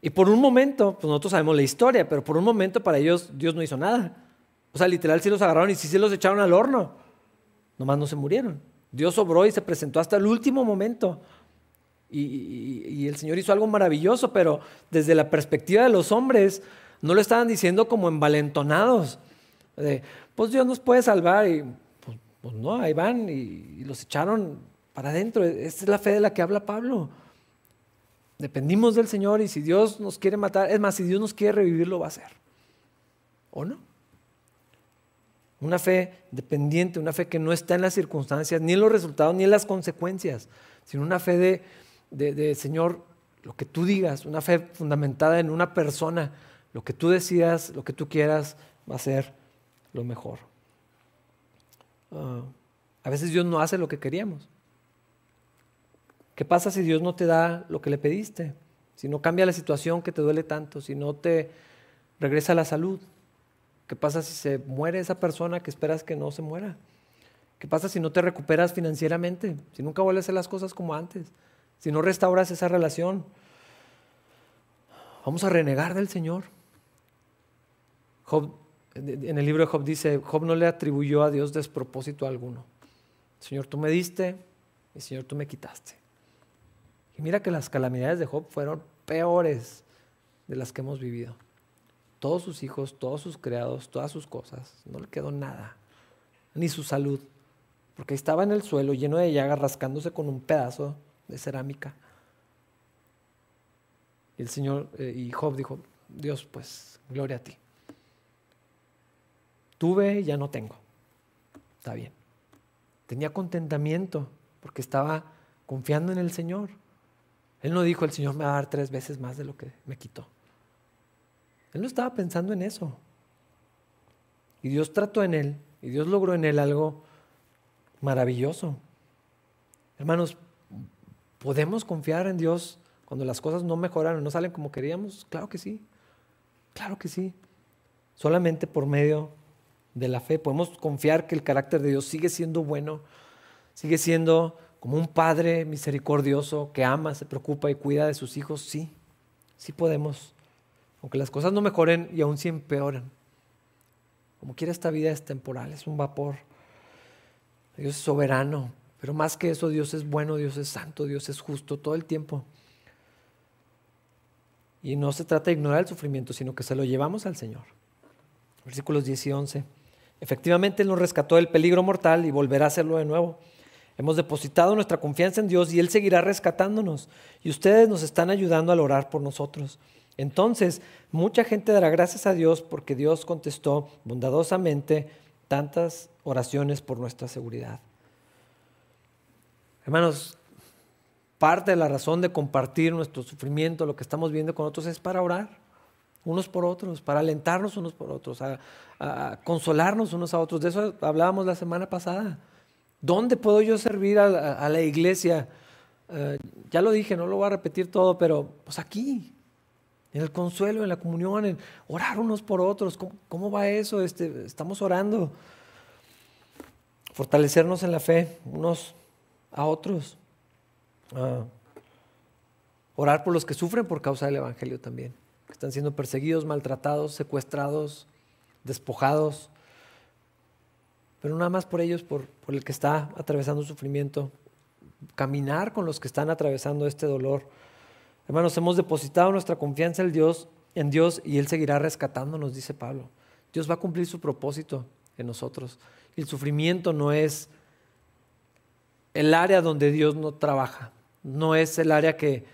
Y 0.00 0.10
por 0.10 0.28
un 0.28 0.40
momento, 0.40 0.94
pues 0.94 1.04
nosotros 1.04 1.30
sabemos 1.30 1.54
la 1.54 1.62
historia, 1.62 2.08
pero 2.08 2.24
por 2.24 2.36
un 2.36 2.42
momento 2.42 2.82
para 2.82 2.98
ellos 2.98 3.30
Dios 3.38 3.54
no 3.54 3.62
hizo 3.62 3.76
nada. 3.76 4.16
O 4.72 4.78
sea, 4.78 4.88
literal 4.88 5.20
sí 5.20 5.28
los 5.28 5.42
agarraron 5.42 5.70
y 5.70 5.74
sí 5.74 5.88
se 5.88 5.98
los 5.98 6.12
echaron 6.12 6.40
al 6.40 6.52
horno. 6.52 6.92
Nomás 7.78 7.98
no 7.98 8.06
se 8.06 8.16
murieron. 8.16 8.60
Dios 8.90 9.16
obró 9.18 9.46
y 9.46 9.52
se 9.52 9.62
presentó 9.62 10.00
hasta 10.00 10.16
el 10.16 10.26
último 10.26 10.64
momento. 10.64 11.20
Y, 12.10 13.08
el 13.08 13.16
Señor 13.16 13.38
hizo 13.38 13.52
algo 13.52 13.66
maravilloso, 13.66 14.32
pero 14.32 14.60
desde 14.90 15.14
la 15.14 15.30
perspectiva 15.30 15.84
de 15.84 15.88
los 15.88 16.12
hombres, 16.12 16.62
no 17.00 17.14
lo 17.14 17.20
estaban 17.20 17.48
diciendo 17.48 17.88
como 17.88 18.08
envalentonados. 18.08 19.18
pues 20.34 20.50
Dios 20.52 20.66
nos 20.66 20.78
puede 20.78 21.02
salvar 21.02 21.48
y 21.48 21.64
pues, 22.00 22.18
pues 22.42 22.54
no, 22.54 22.76
ahí 22.76 22.92
van 22.92 23.28
y, 23.28 23.82
los 23.84 24.02
echaron 24.02 24.58
para 24.92 25.08
adentro. 25.08 25.42
Esta 25.42 25.84
es 25.84 25.88
la 25.88 25.98
fe 25.98 26.10
de 26.10 26.20
la 26.20 26.34
que 26.34 26.42
habla 26.42 26.66
Pablo. 26.66 27.08
Dependimos 28.38 28.94
del 28.94 29.08
Señor 29.08 29.40
y 29.40 29.48
si 29.48 29.62
Dios 29.62 29.98
nos 29.98 30.18
quiere 30.18 30.36
matar, 30.36 30.70
es 30.70 30.80
más, 30.80 30.94
si 30.94 31.04
Dios 31.04 31.20
nos 31.20 31.32
quiere 31.32 31.52
revivir, 31.52 31.88
lo 31.88 31.98
va 31.98 32.06
a 32.06 32.08
hacer. 32.08 32.28
¿O 33.50 33.64
no? 33.64 33.78
Una 35.62 35.78
fe 35.78 36.24
dependiente, 36.32 36.98
una 36.98 37.12
fe 37.12 37.28
que 37.28 37.38
no 37.38 37.52
está 37.52 37.76
en 37.76 37.82
las 37.82 37.94
circunstancias, 37.94 38.60
ni 38.60 38.72
en 38.72 38.80
los 38.80 38.90
resultados, 38.90 39.32
ni 39.34 39.44
en 39.44 39.50
las 39.50 39.64
consecuencias, 39.64 40.48
sino 40.84 41.04
una 41.04 41.20
fe 41.20 41.38
de, 41.38 41.62
de, 42.10 42.54
Señor, 42.56 43.04
lo 43.44 43.54
que 43.54 43.64
tú 43.64 43.84
digas, 43.84 44.26
una 44.26 44.40
fe 44.40 44.58
fundamentada 44.58 45.38
en 45.38 45.50
una 45.50 45.72
persona, 45.72 46.32
lo 46.72 46.82
que 46.82 46.92
tú 46.92 47.10
decidas, 47.10 47.70
lo 47.76 47.84
que 47.84 47.92
tú 47.92 48.08
quieras, 48.08 48.56
va 48.90 48.96
a 48.96 48.98
ser 48.98 49.32
lo 49.92 50.02
mejor. 50.02 50.40
Ah, 52.10 52.42
a 53.04 53.10
veces 53.10 53.30
Dios 53.30 53.46
no 53.46 53.60
hace 53.60 53.78
lo 53.78 53.86
que 53.86 54.00
queríamos. 54.00 54.48
¿Qué 56.34 56.44
pasa 56.44 56.72
si 56.72 56.82
Dios 56.82 57.02
no 57.02 57.14
te 57.14 57.26
da 57.26 57.66
lo 57.68 57.80
que 57.80 57.90
le 57.90 57.98
pediste? 57.98 58.52
Si 58.96 59.08
no 59.08 59.22
cambia 59.22 59.46
la 59.46 59.52
situación 59.52 60.02
que 60.02 60.10
te 60.10 60.22
duele 60.22 60.42
tanto, 60.42 60.80
si 60.80 60.96
no 60.96 61.14
te 61.14 61.50
regresa 62.18 62.52
la 62.52 62.64
salud. 62.64 62.98
¿Qué 63.92 63.96
pasa 63.96 64.22
si 64.22 64.32
se 64.32 64.56
muere 64.56 65.00
esa 65.00 65.20
persona 65.20 65.62
que 65.62 65.68
esperas 65.68 66.02
que 66.02 66.16
no 66.16 66.30
se 66.30 66.40
muera? 66.40 66.78
¿Qué 67.58 67.68
pasa 67.68 67.90
si 67.90 68.00
no 68.00 68.10
te 68.10 68.22
recuperas 68.22 68.72
financieramente? 68.72 69.54
Si 69.74 69.82
nunca 69.82 70.00
vuelves 70.00 70.22
a 70.22 70.24
hacer 70.24 70.34
las 70.34 70.48
cosas 70.48 70.72
como 70.72 70.94
antes 70.94 71.30
si 71.78 71.92
no 71.92 72.00
restauras 72.00 72.50
esa 72.50 72.68
relación, 72.68 73.22
vamos 75.26 75.44
a 75.44 75.50
renegar 75.50 75.92
del 75.92 76.08
Señor. 76.08 76.44
Job, 78.24 78.54
en 78.94 79.36
el 79.36 79.44
libro 79.44 79.66
de 79.66 79.70
Job 79.70 79.84
dice, 79.84 80.22
Job 80.24 80.46
no 80.46 80.54
le 80.54 80.66
atribuyó 80.66 81.22
a 81.22 81.30
Dios 81.30 81.52
despropósito 81.52 82.26
alguno. 82.26 82.64
Señor, 83.40 83.66
tú 83.66 83.76
me 83.76 83.90
diste 83.90 84.36
y 84.94 85.02
Señor, 85.02 85.24
tú 85.24 85.36
me 85.36 85.46
quitaste. 85.46 85.96
Y 87.18 87.20
mira 87.20 87.42
que 87.42 87.50
las 87.50 87.68
calamidades 87.68 88.18
de 88.20 88.24
Job 88.24 88.46
fueron 88.48 88.82
peores 89.04 89.84
de 90.48 90.56
las 90.56 90.72
que 90.72 90.80
hemos 90.80 90.98
vivido. 90.98 91.36
Todos 92.22 92.44
sus 92.44 92.62
hijos, 92.62 93.00
todos 93.00 93.20
sus 93.20 93.36
criados, 93.36 93.88
todas 93.88 94.12
sus 94.12 94.28
cosas, 94.28 94.72
no 94.84 95.00
le 95.00 95.08
quedó 95.08 95.32
nada, 95.32 95.76
ni 96.54 96.68
su 96.68 96.84
salud, 96.84 97.18
porque 97.96 98.14
estaba 98.14 98.44
en 98.44 98.52
el 98.52 98.62
suelo 98.62 98.94
lleno 98.94 99.16
de 99.16 99.32
llagas, 99.32 99.58
rascándose 99.58 100.12
con 100.12 100.28
un 100.28 100.40
pedazo 100.40 100.94
de 101.26 101.36
cerámica. 101.36 101.96
Y 104.38 104.42
el 104.42 104.48
Señor, 104.48 104.88
eh, 104.98 105.12
y 105.16 105.32
Job 105.32 105.56
dijo, 105.56 105.80
Dios, 106.08 106.44
pues, 106.44 107.00
gloria 107.10 107.38
a 107.38 107.40
ti. 107.40 107.56
Tuve 109.76 110.22
ya 110.22 110.36
no 110.36 110.48
tengo. 110.48 110.76
Está 111.80 111.94
bien. 111.94 112.12
Tenía 113.08 113.32
contentamiento 113.32 114.28
porque 114.60 114.80
estaba 114.80 115.24
confiando 115.66 116.12
en 116.12 116.18
el 116.18 116.30
Señor. 116.30 116.70
Él 117.62 117.74
no 117.74 117.82
dijo, 117.82 118.04
el 118.04 118.12
Señor 118.12 118.36
me 118.36 118.44
va 118.44 118.52
a 118.52 118.54
dar 118.54 118.70
tres 118.70 118.92
veces 118.92 119.18
más 119.18 119.36
de 119.36 119.42
lo 119.42 119.56
que 119.56 119.72
me 119.86 119.98
quitó. 119.98 120.28
Él 121.72 121.80
no 121.80 121.86
estaba 121.86 122.14
pensando 122.14 122.52
en 122.52 122.62
eso. 122.62 122.96
Y 124.62 124.68
Dios 124.68 124.92
trató 124.92 125.24
en 125.24 125.34
él, 125.34 125.56
y 125.80 125.88
Dios 125.88 126.06
logró 126.06 126.34
en 126.34 126.44
él 126.44 126.58
algo 126.58 127.02
maravilloso. 128.00 128.76
Hermanos, 129.98 130.36
¿Podemos 131.42 131.84
confiar 131.84 132.28
en 132.28 132.38
Dios 132.38 132.78
cuando 133.04 133.24
las 133.24 133.40
cosas 133.40 133.64
no 133.64 133.76
mejoran 133.76 134.16
o 134.16 134.20
no 134.20 134.30
salen 134.30 134.52
como 134.52 134.70
queríamos? 134.70 135.26
Claro 135.28 135.48
que 135.48 135.58
sí. 135.58 135.80
Claro 136.72 136.96
que 136.96 137.08
sí. 137.08 137.34
Solamente 138.14 138.68
por 138.68 138.86
medio 138.86 139.30
de 139.94 140.06
la 140.06 140.20
fe 140.20 140.38
podemos 140.38 140.68
confiar 140.78 141.26
que 141.26 141.34
el 141.34 141.42
carácter 141.42 141.82
de 141.82 141.90
Dios 141.90 142.04
sigue 142.04 142.28
siendo 142.28 142.62
bueno, 142.62 143.00
sigue 143.74 143.98
siendo 143.98 144.56
como 144.78 144.96
un 144.96 145.08
padre 145.08 145.64
misericordioso 145.64 146.70
que 146.72 146.84
ama, 146.84 147.12
se 147.16 147.26
preocupa 147.26 147.68
y 147.72 147.74
cuida 147.74 148.06
de 148.06 148.14
sus 148.14 148.36
hijos. 148.36 148.60
Sí, 148.60 148.88
sí 149.56 149.72
podemos. 149.72 150.36
Aunque 151.02 151.18
las 151.18 151.30
cosas 151.30 151.52
no 151.52 151.60
mejoren 151.60 152.08
y 152.12 152.22
aún 152.22 152.38
si 152.38 152.48
empeoran. 152.48 153.10
Como 154.40 154.54
quiera 154.54 154.72
esta 154.72 154.90
vida 154.90 155.10
es 155.10 155.24
temporal, 155.24 155.72
es 155.72 155.86
un 155.86 155.96
vapor. 155.96 156.36
Dios 157.76 157.96
es 157.96 158.02
soberano, 158.02 158.72
pero 159.00 159.14
más 159.14 159.36
que 159.36 159.50
eso, 159.50 159.68
Dios 159.68 159.94
es 159.94 160.08
bueno, 160.08 160.36
Dios 160.36 160.56
es 160.56 160.68
santo, 160.68 161.06
Dios 161.06 161.28
es 161.28 161.40
justo 161.40 161.78
todo 161.78 161.94
el 161.94 162.04
tiempo. 162.04 162.44
Y 164.82 164.96
no 164.96 165.12
se 165.12 165.24
trata 165.24 165.46
de 165.46 165.52
ignorar 165.52 165.80
el 165.80 165.86
sufrimiento, 165.86 166.32
sino 166.32 166.54
que 166.54 166.62
se 166.62 166.74
lo 166.74 166.84
llevamos 166.84 167.26
al 167.26 167.36
Señor. 167.36 167.62
Versículos 168.64 169.04
10 169.04 169.26
y 169.26 169.32
11. 169.32 169.64
Efectivamente, 170.20 170.82
Él 170.82 170.88
nos 170.88 170.98
rescató 170.98 171.36
del 171.36 171.48
peligro 171.48 171.82
mortal 171.82 172.24
y 172.26 172.30
volverá 172.30 172.66
a 172.66 172.68
hacerlo 172.68 172.96
de 172.96 173.04
nuevo. 173.04 173.38
Hemos 173.98 174.16
depositado 174.16 174.74
nuestra 174.74 174.98
confianza 174.98 175.40
en 175.40 175.48
Dios 175.48 175.72
y 175.72 175.80
Él 175.80 175.88
seguirá 175.88 176.20
rescatándonos. 176.20 177.08
Y 177.42 177.50
ustedes 177.50 177.88
nos 177.88 178.02
están 178.02 178.30
ayudando 178.30 178.72
al 178.72 178.80
orar 178.80 179.10
por 179.10 179.20
nosotros. 179.20 179.78
Entonces, 180.22 180.82
mucha 181.10 181.42
gente 181.42 181.72
dará 181.72 181.90
gracias 181.90 182.28
a 182.28 182.32
Dios 182.32 182.62
porque 182.62 182.94
Dios 182.94 183.26
contestó 183.26 183.88
bondadosamente 184.04 185.08
tantas 185.48 186.10
oraciones 186.22 186.80
por 186.80 186.96
nuestra 186.98 187.26
seguridad. 187.26 187.80
Hermanos, 189.84 190.38
parte 191.38 191.72
de 191.72 191.76
la 191.76 191.88
razón 191.88 192.20
de 192.20 192.30
compartir 192.30 192.92
nuestro 192.92 193.24
sufrimiento, 193.24 193.84
lo 193.84 193.96
que 193.96 194.04
estamos 194.04 194.30
viendo 194.30 194.54
con 194.54 194.64
otros, 194.64 194.86
es 194.86 195.00
para 195.00 195.20
orar 195.20 195.58
unos 196.24 196.48
por 196.48 196.64
otros, 196.64 197.00
para 197.00 197.18
alentarnos 197.18 197.76
unos 197.76 197.92
por 197.92 198.12
otros, 198.12 198.40
a, 198.42 199.40
consolarnos 199.42 200.12
unos 200.12 200.34
a 200.34 200.38
otros. 200.38 200.60
De 200.60 200.68
eso 200.68 200.94
hablábamos 201.00 201.46
la 201.46 201.56
semana 201.56 201.90
pasada. 201.90 202.38
¿Dónde 203.00 203.36
puedo 203.36 203.60
yo 203.60 203.76
servir 203.76 204.20
a, 204.20 204.68
la 204.68 204.80
iglesia? 204.82 205.48
Eh, 206.10 206.38
ya 206.70 206.80
lo 206.80 206.92
dije, 206.92 207.16
no 207.16 207.26
lo 207.26 207.38
voy 207.38 207.46
a 207.46 207.50
repetir 207.50 207.90
todo, 207.90 208.16
pero 208.18 208.48
pues 208.64 208.78
aquí, 208.78 209.34
en 210.12 210.20
el 210.20 210.30
consuelo, 210.30 210.82
en 210.82 210.88
la 210.88 210.98
comunión, 210.98 211.44
en 211.46 211.58
orar 211.88 212.18
unos 212.18 212.42
por 212.42 212.60
otros. 212.60 212.98
¿Cómo, 213.28 213.50
va 213.50 213.68
eso? 213.68 214.02
Este, 214.02 214.44
estamos 214.44 214.82
orando. 214.82 215.32
Fortalecernos 217.14 217.82
en 217.82 217.92
la 217.92 218.00
fe 218.00 218.38
unos 218.44 218.94
a 219.50 219.64
otros. 219.64 220.18
orar 222.94 223.24
por 223.24 223.32
los 223.32 223.44
que 223.44 223.54
sufren 223.54 223.86
por 223.86 224.02
causa 224.02 224.26
del 224.26 224.36
Evangelio 224.36 224.78
también, 224.78 225.14
que 225.46 225.52
están 225.52 225.72
siendo 225.72 225.92
perseguidos, 225.92 226.44
maltratados, 226.44 227.14
secuestrados, 227.14 228.06
despojados. 228.64 229.48
Pero 231.22 231.36
nada 231.36 231.50
más 231.50 231.64
por 231.64 231.80
ellos, 231.80 232.02
por, 232.02 232.26
por 232.26 232.54
el 232.54 232.64
que 232.64 232.72
está 232.72 233.10
atravesando 233.16 233.62
sufrimiento. 233.62 234.30
Caminar 235.14 235.72
con 235.72 235.86
los 235.86 236.00
que 236.00 236.08
están 236.08 236.30
atravesando 236.30 236.86
este 236.86 237.06
dolor. 237.06 237.44
Hermanos, 238.28 238.56
hemos 238.56 238.76
depositado 238.76 239.32
nuestra 239.32 239.56
confianza 239.56 240.02
en 240.02 240.12
Dios, 240.12 240.48
en 240.74 240.90
Dios 240.90 241.20
y 241.24 241.38
Él 241.38 241.48
seguirá 241.48 241.78
rescatándonos, 241.78 242.54
dice 242.54 242.74
Pablo. 242.74 243.08
Dios 243.52 243.68
va 243.68 243.74
a 243.74 243.78
cumplir 243.78 244.06
su 244.06 244.20
propósito 244.20 244.86
en 245.18 245.26
nosotros. 245.26 245.78
El 246.16 246.26
sufrimiento 246.26 246.92
no 246.92 247.12
es 247.12 247.48
el 249.14 249.34
área 249.34 249.60
donde 249.60 249.90
Dios 249.90 250.16
no 250.16 250.34
trabaja. 250.34 250.92
No 251.22 251.54
es 251.54 251.78
el 251.78 251.92
área 251.92 252.16
que 252.16 252.44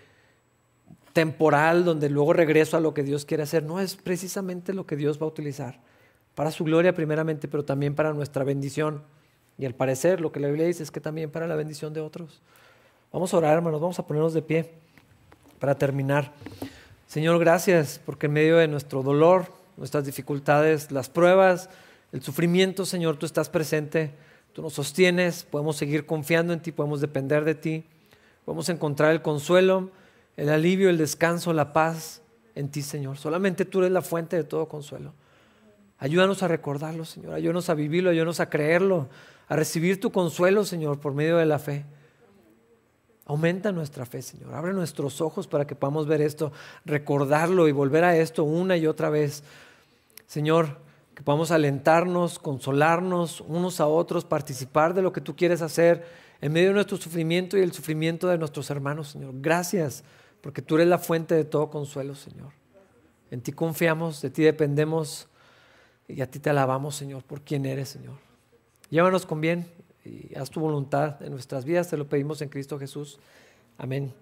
temporal 1.13 1.85
donde 1.85 2.09
luego 2.09 2.33
regreso 2.33 2.77
a 2.77 2.79
lo 2.79 2.93
que 2.93 3.03
Dios 3.03 3.25
quiere 3.25 3.43
hacer. 3.43 3.63
No 3.63 3.79
es 3.79 3.95
precisamente 3.95 4.73
lo 4.73 4.85
que 4.85 4.95
Dios 4.95 5.19
va 5.19 5.25
a 5.25 5.29
utilizar. 5.29 5.79
Para 6.35 6.51
su 6.51 6.63
gloria 6.63 6.93
primeramente, 6.93 7.47
pero 7.47 7.65
también 7.65 7.95
para 7.95 8.13
nuestra 8.13 8.43
bendición. 8.43 9.03
Y 9.57 9.65
al 9.65 9.75
parecer 9.75 10.21
lo 10.21 10.31
que 10.31 10.39
la 10.39 10.47
Biblia 10.47 10.67
dice 10.67 10.83
es 10.83 10.91
que 10.91 11.01
también 11.01 11.31
para 11.31 11.47
la 11.47 11.55
bendición 11.55 11.93
de 11.93 12.01
otros. 12.01 12.41
Vamos 13.11 13.33
a 13.33 13.37
orar, 13.37 13.57
hermanos, 13.57 13.81
vamos 13.81 13.99
a 13.99 14.05
ponernos 14.05 14.33
de 14.33 14.41
pie 14.41 14.71
para 15.59 15.75
terminar. 15.75 16.31
Señor, 17.07 17.39
gracias 17.39 17.99
porque 18.05 18.27
en 18.27 18.33
medio 18.33 18.57
de 18.57 18.67
nuestro 18.67 19.03
dolor, 19.03 19.45
nuestras 19.77 20.05
dificultades, 20.05 20.91
las 20.91 21.09
pruebas, 21.09 21.69
el 22.11 22.21
sufrimiento, 22.21 22.85
Señor, 22.85 23.17
tú 23.17 23.25
estás 23.25 23.49
presente, 23.49 24.11
tú 24.53 24.61
nos 24.61 24.73
sostienes, 24.73 25.43
podemos 25.43 25.75
seguir 25.77 26.05
confiando 26.05 26.53
en 26.53 26.59
ti, 26.59 26.71
podemos 26.71 27.01
depender 27.01 27.45
de 27.45 27.55
ti, 27.55 27.83
podemos 28.45 28.69
encontrar 28.69 29.11
el 29.11 29.21
consuelo, 29.21 29.89
el 30.37 30.49
alivio, 30.49 30.89
el 30.89 30.97
descanso, 30.97 31.53
la 31.53 31.73
paz 31.73 32.21
en 32.55 32.69
ti, 32.69 32.81
Señor. 32.81 33.17
Solamente 33.17 33.65
tú 33.65 33.79
eres 33.79 33.91
la 33.91 34.01
fuente 34.01 34.35
de 34.35 34.43
todo 34.43 34.67
consuelo. 34.67 35.13
Ayúdanos 35.97 36.43
a 36.43 36.47
recordarlo, 36.47 37.05
Señor, 37.05 37.33
ayúdanos 37.33 37.69
a 37.69 37.73
vivirlo, 37.73 38.09
ayúdanos 38.09 38.39
a 38.39 38.49
creerlo, 38.49 39.09
a 39.47 39.55
recibir 39.55 39.99
tu 39.99 40.11
consuelo, 40.11 40.63
Señor, 40.63 40.99
por 40.99 41.13
medio 41.13 41.37
de 41.37 41.45
la 41.45 41.59
fe. 41.59 41.85
Aumenta 43.29 43.71
nuestra 43.71 44.07
fe, 44.07 44.23
Señor. 44.23 44.55
Abre 44.55 44.73
nuestros 44.73 45.21
ojos 45.21 45.45
para 45.45 45.67
que 45.67 45.75
podamos 45.75 46.07
ver 46.07 46.19
esto, 46.19 46.51
recordarlo 46.83 47.67
y 47.67 47.71
volver 47.71 48.03
a 48.03 48.17
esto 48.17 48.43
una 48.43 48.75
y 48.75 48.87
otra 48.87 49.11
vez. 49.11 49.43
Señor, 50.25 50.79
que 51.13 51.21
podamos 51.21 51.51
alentarnos, 51.51 52.39
consolarnos 52.39 53.41
unos 53.41 53.81
a 53.81 53.85
otros, 53.85 54.25
participar 54.25 54.95
de 54.95 55.03
lo 55.03 55.13
que 55.13 55.21
tú 55.21 55.35
quieres 55.35 55.61
hacer 55.61 56.07
en 56.41 56.53
medio 56.53 56.69
de 56.69 56.73
nuestro 56.73 56.97
sufrimiento 56.97 57.55
y 57.55 57.61
el 57.61 57.71
sufrimiento 57.71 58.27
de 58.27 58.39
nuestros 58.39 58.71
hermanos, 58.71 59.09
Señor. 59.09 59.35
Gracias, 59.35 60.03
porque 60.41 60.63
tú 60.63 60.77
eres 60.77 60.87
la 60.87 60.97
fuente 60.97 61.35
de 61.35 61.45
todo 61.45 61.69
consuelo, 61.69 62.15
Señor. 62.15 62.51
En 63.29 63.41
ti 63.41 63.51
confiamos, 63.51 64.23
de 64.23 64.31
ti 64.31 64.41
dependemos 64.41 65.27
y 66.07 66.19
a 66.21 66.31
ti 66.31 66.39
te 66.39 66.49
alabamos, 66.49 66.95
Señor, 66.95 67.21
por 67.21 67.41
quien 67.41 67.67
eres, 67.67 67.89
Señor. 67.89 68.15
Llévanos 68.89 69.27
con 69.27 69.39
bien 69.39 69.67
y 70.09 70.35
haz 70.35 70.49
tu 70.49 70.59
voluntad 70.59 71.21
en 71.21 71.31
nuestras 71.31 71.65
vidas, 71.65 71.89
te 71.89 71.97
lo 71.97 72.07
pedimos 72.07 72.41
en 72.41 72.49
Cristo 72.49 72.79
Jesús. 72.79 73.19
Amén. 73.77 74.13